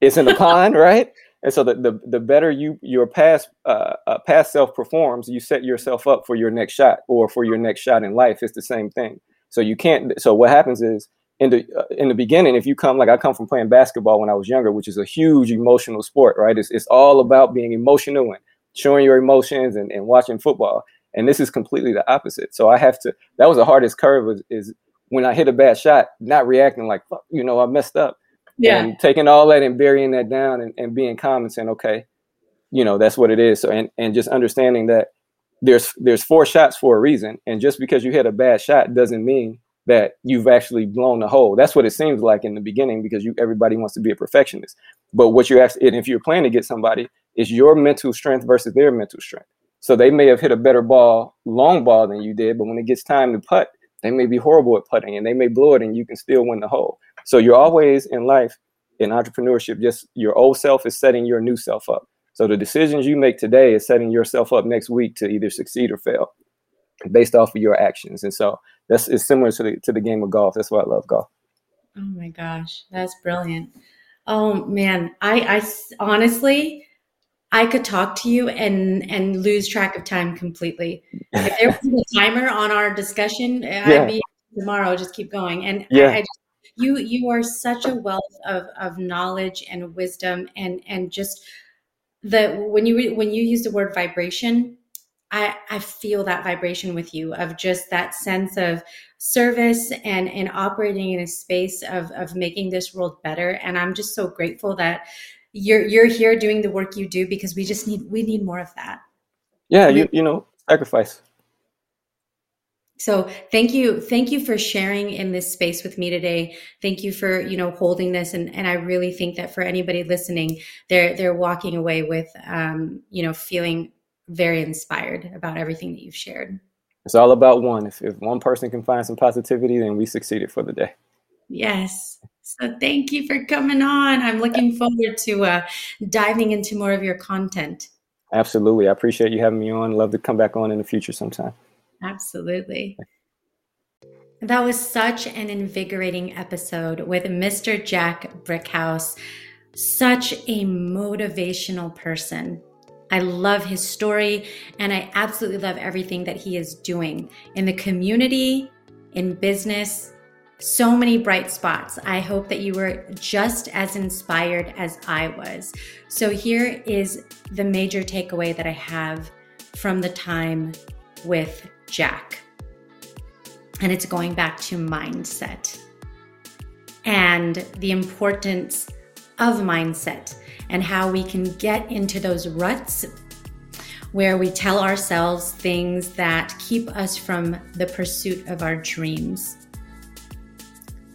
it's 0.00 0.16
in 0.16 0.24
the 0.24 0.34
pond, 0.34 0.74
right? 0.76 1.12
And 1.42 1.52
so 1.52 1.62
the, 1.62 1.74
the, 1.74 2.00
the 2.04 2.20
better 2.20 2.50
you 2.50 2.78
your 2.82 3.06
past 3.06 3.48
uh, 3.64 3.94
uh, 4.06 4.18
past 4.26 4.52
self 4.52 4.74
performs, 4.74 5.28
you 5.28 5.40
set 5.40 5.62
yourself 5.62 6.06
up 6.06 6.24
for 6.26 6.34
your 6.34 6.50
next 6.50 6.72
shot 6.72 7.00
or 7.08 7.28
for 7.28 7.44
your 7.44 7.56
next 7.56 7.80
shot 7.80 8.02
in 8.02 8.14
life. 8.14 8.38
It's 8.42 8.54
the 8.54 8.62
same 8.62 8.90
thing. 8.90 9.20
So 9.50 9.60
you 9.60 9.76
can't. 9.76 10.20
So 10.20 10.34
what 10.34 10.50
happens 10.50 10.82
is 10.82 11.08
in 11.38 11.50
the 11.50 11.64
uh, 11.76 11.84
in 11.96 12.08
the 12.08 12.14
beginning, 12.14 12.56
if 12.56 12.66
you 12.66 12.74
come 12.74 12.98
like 12.98 13.08
I 13.08 13.16
come 13.16 13.34
from 13.34 13.46
playing 13.46 13.68
basketball 13.68 14.20
when 14.20 14.30
I 14.30 14.34
was 14.34 14.48
younger, 14.48 14.72
which 14.72 14.88
is 14.88 14.98
a 14.98 15.04
huge 15.04 15.52
emotional 15.52 16.02
sport, 16.02 16.36
right? 16.36 16.58
It's 16.58 16.70
it's 16.70 16.86
all 16.88 17.20
about 17.20 17.54
being 17.54 17.72
emotional 17.72 18.24
and 18.32 18.42
showing 18.74 19.04
your 19.04 19.16
emotions 19.16 19.76
and, 19.76 19.92
and 19.92 20.06
watching 20.06 20.38
football. 20.38 20.84
And 21.14 21.28
this 21.28 21.40
is 21.40 21.50
completely 21.50 21.92
the 21.92 22.08
opposite. 22.12 22.54
So 22.54 22.68
I 22.68 22.78
have 22.78 22.98
to. 23.00 23.14
That 23.38 23.48
was 23.48 23.56
the 23.56 23.64
hardest 23.64 23.98
curve. 23.98 24.28
Is, 24.28 24.42
is 24.50 24.74
when 25.08 25.24
I 25.24 25.34
hit 25.34 25.48
a 25.48 25.52
bad 25.52 25.78
shot, 25.78 26.08
not 26.18 26.48
reacting 26.48 26.88
like 26.88 27.02
you 27.30 27.44
know 27.44 27.60
I 27.60 27.66
messed 27.66 27.94
up 27.94 28.18
yeah. 28.58 28.82
and 28.82 28.98
taking 28.98 29.28
all 29.28 29.46
that 29.48 29.62
and 29.62 29.78
burying 29.78 30.10
that 30.12 30.28
down 30.28 30.60
and, 30.60 30.74
and 30.76 30.94
being 30.94 31.16
calm 31.16 31.42
and 31.42 31.52
saying, 31.52 31.68
okay, 31.70 32.06
you 32.70 32.84
know, 32.84 32.98
that's 32.98 33.16
what 33.16 33.30
it 33.30 33.38
is. 33.38 33.60
So 33.60 33.70
and, 33.70 33.90
and 33.96 34.14
just 34.14 34.28
understanding 34.28 34.86
that 34.86 35.08
there's 35.62 35.92
there's 35.96 36.22
four 36.22 36.44
shots 36.44 36.76
for 36.76 36.96
a 36.96 37.00
reason. 37.00 37.38
And 37.46 37.60
just 37.60 37.78
because 37.78 38.04
you 38.04 38.12
hit 38.12 38.26
a 38.26 38.32
bad 38.32 38.60
shot 38.60 38.94
doesn't 38.94 39.24
mean 39.24 39.58
that 39.86 40.12
you've 40.22 40.46
actually 40.46 40.84
blown 40.84 41.20
the 41.20 41.28
hole. 41.28 41.56
That's 41.56 41.74
what 41.74 41.86
it 41.86 41.92
seems 41.92 42.20
like 42.20 42.44
in 42.44 42.54
the 42.54 42.60
beginning 42.60 43.02
because 43.02 43.24
you 43.24 43.34
everybody 43.38 43.76
wants 43.76 43.94
to 43.94 44.00
be 44.00 44.10
a 44.10 44.16
perfectionist. 44.16 44.76
But 45.14 45.30
what 45.30 45.48
you're 45.48 45.62
actually, 45.62 45.86
if 45.86 46.06
you're 46.06 46.20
playing 46.20 46.44
to 46.44 46.50
get 46.50 46.64
somebody, 46.64 47.08
is 47.36 47.50
your 47.50 47.74
mental 47.74 48.12
strength 48.12 48.46
versus 48.46 48.74
their 48.74 48.92
mental 48.92 49.20
strength. 49.20 49.48
So 49.80 49.96
they 49.96 50.10
may 50.10 50.26
have 50.26 50.40
hit 50.40 50.50
a 50.50 50.56
better 50.56 50.82
ball, 50.82 51.36
long 51.44 51.84
ball 51.84 52.06
than 52.08 52.20
you 52.20 52.34
did, 52.34 52.58
but 52.58 52.66
when 52.66 52.78
it 52.78 52.86
gets 52.86 53.02
time 53.02 53.32
to 53.32 53.38
putt, 53.38 53.68
they 54.02 54.10
may 54.10 54.26
be 54.26 54.36
horrible 54.36 54.76
at 54.76 54.86
putting 54.90 55.16
and 55.16 55.26
they 55.26 55.32
may 55.32 55.48
blow 55.48 55.74
it 55.74 55.82
and 55.82 55.96
you 55.96 56.04
can 56.04 56.16
still 56.16 56.46
win 56.46 56.60
the 56.60 56.68
hole. 56.68 56.98
So 57.24 57.38
you're 57.38 57.56
always 57.56 58.06
in 58.06 58.24
life, 58.24 58.56
in 58.98 59.10
entrepreneurship, 59.10 59.80
just 59.80 60.06
your 60.14 60.36
old 60.36 60.58
self 60.58 60.86
is 60.86 60.96
setting 60.96 61.26
your 61.26 61.40
new 61.40 61.56
self 61.56 61.88
up. 61.88 62.08
So 62.34 62.46
the 62.46 62.56
decisions 62.56 63.06
you 63.06 63.16
make 63.16 63.38
today 63.38 63.74
is 63.74 63.86
setting 63.86 64.10
yourself 64.10 64.52
up 64.52 64.64
next 64.64 64.88
week 64.88 65.16
to 65.16 65.28
either 65.28 65.50
succeed 65.50 65.90
or 65.90 65.96
fail 65.96 66.32
based 67.10 67.34
off 67.34 67.54
of 67.54 67.60
your 67.60 67.80
actions. 67.80 68.22
And 68.22 68.32
so 68.32 68.58
that's 68.88 69.08
is 69.08 69.26
similar 69.26 69.50
to 69.52 69.62
the 69.62 69.76
to 69.84 69.92
the 69.92 70.00
game 70.00 70.22
of 70.22 70.30
golf. 70.30 70.54
That's 70.54 70.70
why 70.70 70.80
I 70.80 70.86
love 70.86 71.06
golf. 71.06 71.28
Oh 71.96 72.00
my 72.00 72.28
gosh, 72.28 72.84
that's 72.90 73.14
brilliant. 73.22 73.70
Oh 74.26 74.64
man, 74.66 75.14
I 75.20 75.58
I 75.58 75.62
honestly 76.00 76.86
I 77.50 77.66
could 77.66 77.84
talk 77.84 78.14
to 78.22 78.30
you 78.30 78.48
and 78.48 79.10
and 79.10 79.42
lose 79.42 79.68
track 79.68 79.96
of 79.96 80.04
time 80.04 80.36
completely. 80.36 81.02
If 81.32 81.58
there 81.58 81.68
was 81.68 82.04
a 82.06 82.18
timer 82.18 82.48
on 82.48 82.70
our 82.70 82.94
discussion, 82.94 83.62
yeah. 83.62 84.02
I'd 84.02 84.08
be 84.08 84.22
tomorrow. 84.56 84.96
Just 84.96 85.14
keep 85.14 85.30
going. 85.30 85.66
And 85.66 85.86
yeah. 85.90 86.10
I, 86.10 86.16
I 86.16 86.20
just 86.20 86.40
you 86.78 86.98
you 86.98 87.28
are 87.28 87.42
such 87.42 87.84
a 87.86 87.94
wealth 87.94 88.36
of 88.46 88.64
of 88.78 88.98
knowledge 88.98 89.64
and 89.70 89.94
wisdom 89.94 90.48
and 90.56 90.80
and 90.86 91.10
just 91.10 91.44
the 92.22 92.48
when 92.68 92.86
you 92.86 93.14
when 93.14 93.32
you 93.32 93.42
use 93.42 93.62
the 93.62 93.70
word 93.70 93.94
vibration 93.94 94.76
I, 95.30 95.56
I 95.68 95.78
feel 95.78 96.24
that 96.24 96.42
vibration 96.42 96.94
with 96.94 97.12
you 97.12 97.34
of 97.34 97.56
just 97.56 97.90
that 97.90 98.14
sense 98.14 98.56
of 98.56 98.82
service 99.18 99.92
and 100.04 100.30
and 100.30 100.50
operating 100.54 101.12
in 101.12 101.20
a 101.20 101.26
space 101.26 101.82
of 101.82 102.10
of 102.12 102.34
making 102.34 102.70
this 102.70 102.94
world 102.94 103.22
better. 103.22 103.50
And 103.62 103.78
i'm 103.78 103.94
just 103.94 104.14
so 104.14 104.28
grateful 104.28 104.74
that 104.76 105.06
you're 105.52 105.86
you're 105.86 106.06
here 106.06 106.38
doing 106.38 106.62
the 106.62 106.70
work 106.70 106.96
you 106.96 107.08
do 107.08 107.26
because 107.28 107.54
we 107.54 107.64
just 107.64 107.86
need 107.86 108.02
we 108.10 108.22
need 108.22 108.44
more 108.44 108.58
of 108.58 108.74
that. 108.76 109.00
Yeah 109.68 109.88
you 109.88 110.08
you 110.12 110.22
know 110.22 110.46
sacrifice 110.68 111.22
so 112.98 113.30
thank 113.52 113.72
you 113.72 114.00
thank 114.00 114.30
you 114.30 114.44
for 114.44 114.58
sharing 114.58 115.10
in 115.10 115.30
this 115.30 115.52
space 115.52 115.84
with 115.84 115.98
me 115.98 116.10
today. 116.10 116.56
Thank 116.82 117.04
you 117.04 117.12
for 117.12 117.40
you 117.40 117.56
know 117.56 117.70
holding 117.70 118.12
this 118.12 118.34
and 118.34 118.54
and 118.54 118.66
i 118.66 118.72
really 118.72 119.12
think 119.12 119.36
that 119.36 119.54
for 119.54 119.62
anybody 119.62 120.02
listening 120.02 120.60
they're 120.88 121.16
they're 121.16 121.34
walking 121.34 121.76
away 121.76 122.02
with 122.02 122.28
um 122.46 123.00
you 123.10 123.22
know 123.22 123.32
feeling 123.32 123.92
very 124.28 124.62
inspired 124.62 125.30
about 125.34 125.56
everything 125.56 125.92
that 125.92 126.02
you've 126.02 126.14
shared. 126.14 126.60
It's 127.06 127.14
all 127.14 127.30
about 127.30 127.62
one. 127.62 127.86
If, 127.86 128.02
if 128.02 128.18
one 128.18 128.40
person 128.40 128.70
can 128.70 128.82
find 128.82 129.06
some 129.06 129.16
positivity 129.16 129.78
then 129.78 129.96
we 129.96 130.04
succeeded 130.04 130.50
for 130.50 130.62
the 130.62 130.72
day. 130.72 130.94
Yes. 131.48 132.18
So 132.42 132.76
thank 132.80 133.12
you 133.12 133.26
for 133.26 133.44
coming 133.44 133.80
on. 133.80 134.20
I'm 134.22 134.40
looking 134.40 134.74
forward 134.76 135.16
to 135.18 135.44
uh 135.44 135.66
diving 136.08 136.50
into 136.50 136.76
more 136.76 136.92
of 136.92 137.04
your 137.04 137.16
content. 137.16 137.90
Absolutely. 138.32 138.88
I 138.88 138.90
appreciate 138.90 139.32
you 139.32 139.40
having 139.40 139.60
me 139.60 139.70
on. 139.70 139.92
Love 139.92 140.10
to 140.10 140.18
come 140.18 140.36
back 140.36 140.56
on 140.56 140.72
in 140.72 140.78
the 140.78 140.84
future 140.84 141.12
sometime 141.12 141.54
Absolutely. 142.02 142.96
That 144.40 144.64
was 144.64 144.78
such 144.78 145.26
an 145.26 145.50
invigorating 145.50 146.36
episode 146.36 147.00
with 147.00 147.24
Mr. 147.24 147.84
Jack 147.84 148.44
Brickhouse. 148.44 149.18
Such 149.74 150.32
a 150.32 150.64
motivational 150.64 151.94
person. 151.94 152.62
I 153.10 153.20
love 153.20 153.64
his 153.64 153.86
story 153.86 154.46
and 154.78 154.92
I 154.92 155.10
absolutely 155.14 155.58
love 155.58 155.76
everything 155.76 156.24
that 156.24 156.36
he 156.36 156.56
is 156.56 156.74
doing 156.76 157.30
in 157.56 157.64
the 157.64 157.72
community, 157.72 158.70
in 159.14 159.34
business. 159.34 160.12
So 160.60 160.96
many 160.96 161.18
bright 161.18 161.50
spots. 161.50 161.98
I 162.04 162.20
hope 162.20 162.48
that 162.48 162.60
you 162.60 162.74
were 162.74 163.06
just 163.14 163.68
as 163.68 163.96
inspired 163.96 164.74
as 164.76 164.98
I 165.06 165.28
was. 165.28 165.72
So, 166.08 166.30
here 166.30 166.82
is 166.84 167.24
the 167.52 167.62
major 167.62 168.02
takeaway 168.02 168.56
that 168.56 168.66
I 168.66 168.72
have 168.72 169.30
from 169.76 170.00
the 170.00 170.08
time 170.08 170.72
with 171.24 171.68
Jack. 171.88 172.40
And 173.80 173.92
it's 173.92 174.06
going 174.06 174.34
back 174.34 174.58
to 174.62 174.76
mindset 174.76 175.78
and 177.04 177.56
the 177.78 177.90
importance 177.90 178.88
of 179.38 179.56
mindset 179.56 180.36
and 180.68 180.82
how 180.82 181.10
we 181.10 181.22
can 181.22 181.44
get 181.56 181.90
into 181.90 182.20
those 182.20 182.48
ruts 182.48 183.06
where 184.12 184.36
we 184.36 184.50
tell 184.50 184.78
ourselves 184.78 185.52
things 185.52 186.12
that 186.12 186.54
keep 186.58 186.88
us 186.96 187.16
from 187.16 187.56
the 187.74 187.86
pursuit 187.86 188.46
of 188.48 188.62
our 188.62 188.76
dreams. 188.76 189.68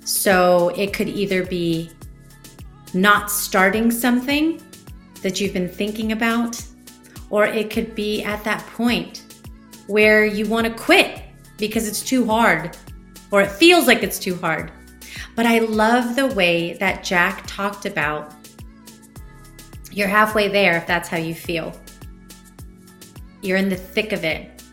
So 0.05 0.69
it 0.69 0.93
could 0.93 1.09
either 1.09 1.45
be 1.45 1.91
not 2.93 3.31
starting 3.31 3.89
something 3.89 4.61
that 5.21 5.41
you've 5.41 5.53
been 5.53 5.69
thinking 5.69 6.11
about, 6.11 6.63
or 7.29 7.45
it 7.45 7.71
could 7.71 7.95
be 7.95 8.23
at 8.23 8.43
that 8.43 8.65
point 8.67 9.22
where 9.87 10.25
you 10.25 10.45
want 10.47 10.67
to 10.67 10.73
quit 10.73 11.21
because 11.57 11.87
it's 11.87 12.01
too 12.01 12.25
hard 12.25 12.77
or 13.31 13.41
it 13.41 13.51
feels 13.51 13.87
like 13.87 14.03
it's 14.03 14.19
too 14.19 14.35
hard. 14.35 14.71
But 15.35 15.45
I 15.45 15.59
love 15.59 16.15
the 16.15 16.27
way 16.27 16.73
that 16.73 17.03
Jack 17.03 17.43
talked 17.47 17.85
about 17.85 18.33
you're 19.93 20.07
halfway 20.07 20.47
there 20.47 20.75
if 20.75 20.87
that's 20.87 21.07
how 21.07 21.17
you 21.17 21.35
feel. 21.35 21.71
You're 23.41 23.57
in 23.57 23.69
the 23.69 23.75
thick 23.75 24.11
of 24.11 24.23
it. 24.23 24.63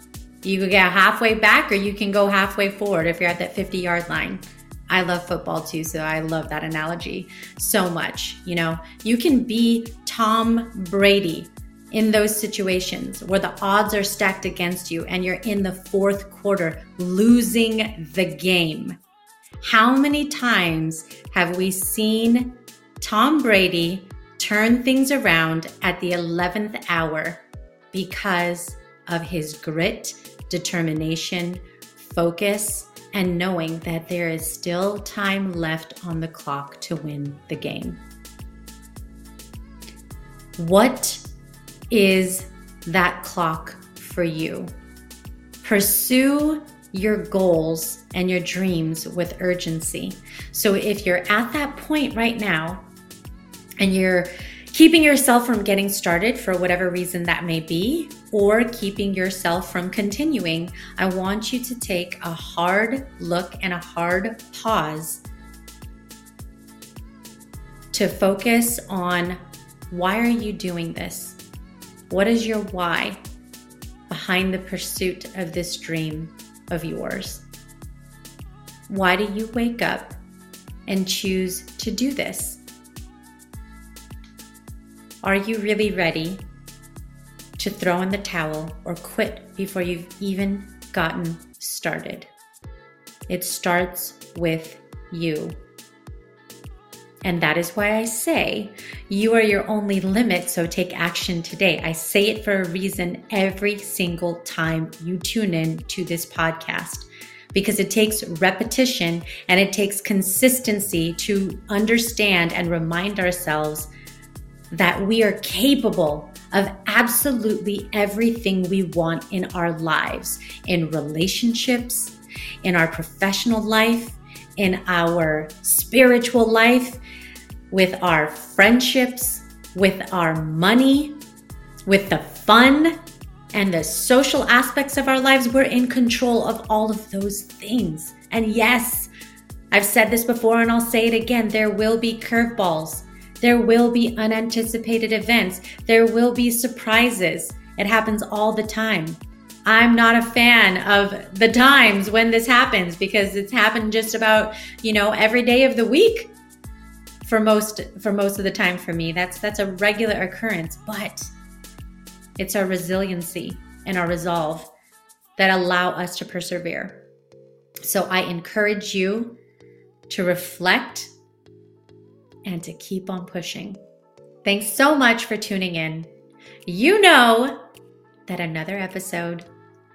You 0.42 0.58
can 0.60 0.70
get 0.70 0.90
halfway 0.90 1.34
back 1.34 1.70
or 1.70 1.74
you 1.74 1.92
can 1.92 2.10
go 2.10 2.26
halfway 2.26 2.70
forward 2.70 3.06
if 3.06 3.20
you're 3.20 3.28
at 3.28 3.38
that 3.38 3.54
50 3.54 3.78
yard 3.78 4.08
line. 4.08 4.40
I 4.88 5.02
love 5.02 5.26
football 5.26 5.62
too, 5.62 5.84
so 5.84 6.00
I 6.00 6.20
love 6.20 6.48
that 6.48 6.64
analogy 6.64 7.28
so 7.58 7.90
much. 7.90 8.36
You 8.46 8.54
know, 8.54 8.78
you 9.04 9.16
can 9.18 9.44
be 9.44 9.86
Tom 10.06 10.70
Brady 10.90 11.46
in 11.92 12.10
those 12.10 12.38
situations 12.38 13.22
where 13.24 13.40
the 13.40 13.58
odds 13.60 13.94
are 13.94 14.04
stacked 14.04 14.44
against 14.44 14.90
you 14.90 15.04
and 15.06 15.24
you're 15.24 15.36
in 15.36 15.62
the 15.62 15.72
fourth 15.72 16.30
quarter 16.30 16.82
losing 16.98 18.08
the 18.14 18.24
game. 18.24 18.98
How 19.64 19.96
many 19.96 20.28
times 20.28 21.06
have 21.34 21.56
we 21.56 21.70
seen 21.70 22.56
Tom 23.00 23.42
Brady 23.42 24.06
turn 24.38 24.82
things 24.82 25.10
around 25.10 25.72
at 25.82 26.00
the 26.00 26.12
11th 26.12 26.84
hour 26.88 27.38
because 27.92 28.76
of 29.08 29.22
his 29.22 29.54
grit, 29.54 30.14
determination, 30.48 31.60
focus, 32.14 32.86
and 33.12 33.36
knowing 33.36 33.78
that 33.80 34.08
there 34.08 34.28
is 34.28 34.50
still 34.50 34.98
time 35.00 35.52
left 35.52 36.06
on 36.06 36.20
the 36.20 36.28
clock 36.28 36.80
to 36.80 36.96
win 36.96 37.36
the 37.48 37.56
game. 37.56 37.98
What 40.58 41.26
is 41.90 42.46
that 42.86 43.22
clock 43.24 43.76
for 43.94 44.24
you? 44.24 44.66
Pursue 45.62 46.62
your 46.92 47.24
goals 47.26 48.04
and 48.14 48.28
your 48.28 48.40
dreams 48.40 49.06
with 49.08 49.36
urgency. 49.40 50.12
So 50.52 50.74
if 50.74 51.06
you're 51.06 51.24
at 51.30 51.52
that 51.52 51.76
point 51.76 52.16
right 52.16 52.38
now 52.38 52.82
and 53.78 53.94
you're 53.94 54.26
keeping 54.66 55.02
yourself 55.02 55.46
from 55.46 55.62
getting 55.62 55.88
started 55.88 56.38
for 56.38 56.56
whatever 56.56 56.90
reason 56.90 57.22
that 57.24 57.44
may 57.44 57.60
be, 57.60 58.08
or 58.32 58.64
keeping 58.64 59.12
yourself 59.14 59.72
from 59.72 59.90
continuing, 59.90 60.70
I 60.98 61.06
want 61.06 61.52
you 61.52 61.62
to 61.64 61.78
take 61.78 62.18
a 62.24 62.32
hard 62.32 63.06
look 63.20 63.54
and 63.62 63.72
a 63.72 63.78
hard 63.78 64.42
pause 64.62 65.22
to 67.92 68.08
focus 68.08 68.78
on 68.88 69.36
why 69.90 70.18
are 70.20 70.28
you 70.28 70.52
doing 70.52 70.92
this? 70.92 71.29
What 72.10 72.26
is 72.26 72.44
your 72.44 72.58
why 72.58 73.16
behind 74.08 74.52
the 74.52 74.58
pursuit 74.58 75.36
of 75.36 75.52
this 75.52 75.76
dream 75.76 76.28
of 76.72 76.84
yours? 76.84 77.42
Why 78.88 79.14
do 79.14 79.24
you 79.32 79.46
wake 79.54 79.80
up 79.80 80.12
and 80.88 81.06
choose 81.06 81.62
to 81.78 81.92
do 81.92 82.12
this? 82.12 82.58
Are 85.22 85.36
you 85.36 85.58
really 85.58 85.92
ready 85.92 86.36
to 87.58 87.70
throw 87.70 88.02
in 88.02 88.08
the 88.08 88.18
towel 88.18 88.74
or 88.84 88.96
quit 88.96 89.54
before 89.54 89.82
you've 89.82 90.08
even 90.20 90.66
gotten 90.92 91.38
started? 91.60 92.26
It 93.28 93.44
starts 93.44 94.14
with 94.34 94.76
you. 95.12 95.48
And 97.24 97.42
that 97.42 97.58
is 97.58 97.70
why 97.72 97.96
I 97.96 98.04
say 98.04 98.70
you 99.08 99.34
are 99.34 99.42
your 99.42 99.68
only 99.68 100.00
limit, 100.00 100.48
so 100.48 100.66
take 100.66 100.98
action 100.98 101.42
today. 101.42 101.80
I 101.80 101.92
say 101.92 102.28
it 102.28 102.44
for 102.44 102.62
a 102.62 102.68
reason 102.68 103.22
every 103.30 103.78
single 103.78 104.36
time 104.36 104.90
you 105.04 105.18
tune 105.18 105.52
in 105.52 105.78
to 105.78 106.04
this 106.04 106.24
podcast 106.24 107.04
because 107.52 107.80
it 107.80 107.90
takes 107.90 108.24
repetition 108.24 109.22
and 109.48 109.60
it 109.60 109.72
takes 109.72 110.00
consistency 110.00 111.12
to 111.14 111.60
understand 111.68 112.52
and 112.52 112.70
remind 112.70 113.20
ourselves 113.20 113.88
that 114.72 115.04
we 115.04 115.22
are 115.22 115.32
capable 115.40 116.30
of 116.52 116.70
absolutely 116.86 117.88
everything 117.92 118.68
we 118.68 118.84
want 118.84 119.24
in 119.32 119.44
our 119.54 119.72
lives, 119.78 120.38
in 120.66 120.90
relationships, 120.90 122.16
in 122.62 122.76
our 122.76 122.88
professional 122.88 123.60
life, 123.60 124.10
in 124.56 124.80
our 124.86 125.48
spiritual 125.62 126.50
life, 126.50 126.98
with 127.70 128.00
our 128.02 128.28
friendships, 128.28 129.42
with 129.74 130.12
our 130.12 130.34
money, 130.42 131.14
with 131.86 132.08
the 132.08 132.18
fun 132.18 132.98
and 133.54 133.72
the 133.72 133.82
social 133.82 134.44
aspects 134.48 134.96
of 134.96 135.08
our 135.08 135.20
lives. 135.20 135.48
We're 135.48 135.62
in 135.62 135.88
control 135.88 136.46
of 136.46 136.66
all 136.70 136.90
of 136.90 137.10
those 137.10 137.42
things. 137.42 138.14
And 138.30 138.46
yes, 138.46 139.08
I've 139.72 139.84
said 139.84 140.10
this 140.10 140.24
before 140.24 140.60
and 140.60 140.70
I'll 140.70 140.80
say 140.80 141.06
it 141.06 141.14
again 141.14 141.48
there 141.48 141.70
will 141.70 141.98
be 141.98 142.18
curveballs. 142.18 143.02
There 143.40 143.58
will 143.58 143.90
be 143.90 144.16
unanticipated 144.18 145.12
events. 145.12 145.60
There 145.86 146.06
will 146.06 146.32
be 146.32 146.50
surprises. 146.50 147.52
It 147.78 147.86
happens 147.86 148.22
all 148.22 148.52
the 148.52 148.62
time. 148.62 149.16
I'm 149.66 149.94
not 149.94 150.16
a 150.16 150.22
fan 150.22 150.78
of 150.88 151.38
the 151.38 151.50
times 151.50 152.10
when 152.10 152.30
this 152.30 152.46
happens 152.46 152.96
because 152.96 153.36
it's 153.36 153.52
happened 153.52 153.92
just 153.92 154.14
about, 154.14 154.54
you 154.82 154.92
know, 154.92 155.12
every 155.12 155.42
day 155.42 155.64
of 155.64 155.76
the 155.76 155.84
week 155.84 156.30
for 157.30 157.38
most 157.38 157.80
for 158.00 158.12
most 158.12 158.38
of 158.38 158.44
the 158.44 158.50
time 158.50 158.76
for 158.76 158.92
me. 158.92 159.12
That's 159.12 159.38
that's 159.38 159.60
a 159.60 159.72
regular 159.74 160.22
occurrence, 160.22 160.78
but 160.84 161.22
it's 162.40 162.56
our 162.56 162.66
resiliency 162.66 163.56
and 163.86 163.96
our 163.96 164.08
resolve 164.08 164.68
that 165.38 165.50
allow 165.50 165.90
us 165.90 166.18
to 166.18 166.24
persevere. 166.24 167.06
So 167.82 168.02
I 168.10 168.22
encourage 168.22 168.96
you 168.96 169.38
to 170.08 170.24
reflect 170.24 171.08
and 172.44 172.60
to 172.64 172.72
keep 172.74 173.08
on 173.08 173.26
pushing. 173.26 173.76
Thanks 174.44 174.72
so 174.72 174.96
much 174.96 175.26
for 175.26 175.36
tuning 175.36 175.76
in. 175.76 176.04
You 176.66 177.00
know 177.00 177.60
that 178.26 178.40
another 178.40 178.76
episode 178.76 179.44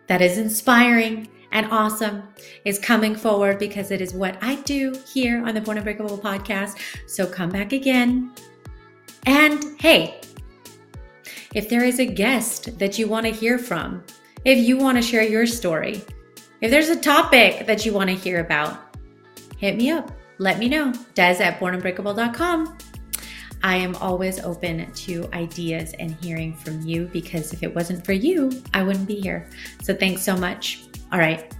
that 0.07 0.21
is 0.21 0.37
inspiring 0.37 1.27
and 1.51 1.67
awesome 1.72 2.23
is 2.63 2.80
coming 2.80 3.15
forward 3.15 3.59
because 3.59 3.91
it 3.91 4.01
is 4.01 4.13
what 4.13 4.38
I 4.41 4.55
do 4.63 4.95
here 5.11 5.45
on 5.45 5.53
the 5.53 5.61
Born 5.61 5.77
Unbreakable 5.77 6.17
podcast. 6.17 6.80
So 7.07 7.26
come 7.26 7.49
back 7.49 7.73
again. 7.73 8.34
And 9.26 9.63
hey, 9.80 10.22
if 11.53 11.69
there 11.69 11.84
is 11.84 11.99
a 11.99 12.05
guest 12.05 12.77
that 12.80 12.99
you 12.99 13.07
want 13.07 13.26
to 13.26 13.31
hear 13.31 13.57
from, 13.57 14.03
if 14.43 14.59
you 14.59 14.77
want 14.77 14.97
to 14.97 15.01
share 15.01 15.23
your 15.23 15.47
story, 15.47 16.03
if 16.61 16.72
there's 16.72 16.89
a 16.89 16.99
topic 16.99 17.65
that 17.65 17.85
you 17.85 17.93
want 17.93 18.09
to 18.09 18.15
hear 18.15 18.39
about, 18.39 18.97
hit 19.57 19.76
me 19.76 19.89
up 19.89 20.11
let 20.38 20.59
me 20.59 20.67
know. 20.67 20.93
Des 21.13 21.41
at 21.41 21.59
bornunbreakable.com. 21.59 22.77
I 23.63 23.77
am 23.77 23.95
always 23.95 24.39
open 24.41 24.91
to 24.91 25.30
ideas 25.34 25.93
and 25.97 26.11
hearing 26.22 26.53
from 26.53 26.81
you 26.85 27.09
because 27.11 27.53
if 27.53 27.63
it 27.63 27.73
wasn't 27.73 28.05
for 28.05 28.13
you, 28.13 28.61
I 28.73 28.84
wouldn't 28.84 29.07
be 29.07 29.19
here. 29.19 29.49
So 29.81 29.95
thanks 29.95 30.22
so 30.22 30.35
much. 30.35 30.84
All 31.11 31.19
right. 31.19 31.53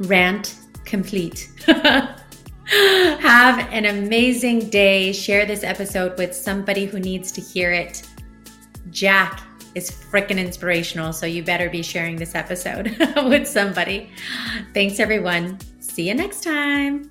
Rant 0.00 0.56
complete. 0.84 1.50
Have 1.66 3.58
an 3.72 3.86
amazing 3.86 4.70
day. 4.70 5.12
Share 5.12 5.44
this 5.44 5.64
episode 5.64 6.16
with 6.18 6.34
somebody 6.34 6.86
who 6.86 7.00
needs 7.00 7.32
to 7.32 7.40
hear 7.40 7.72
it. 7.72 8.08
Jack 8.90 9.42
is 9.74 9.90
freaking 9.90 10.38
inspirational, 10.38 11.12
so 11.12 11.26
you 11.26 11.42
better 11.42 11.68
be 11.68 11.82
sharing 11.82 12.16
this 12.16 12.34
episode 12.34 12.96
with 13.24 13.46
somebody. 13.46 14.10
Thanks, 14.74 14.98
everyone. 14.98 15.58
See 15.80 16.08
you 16.08 16.14
next 16.14 16.42
time. 16.42 17.09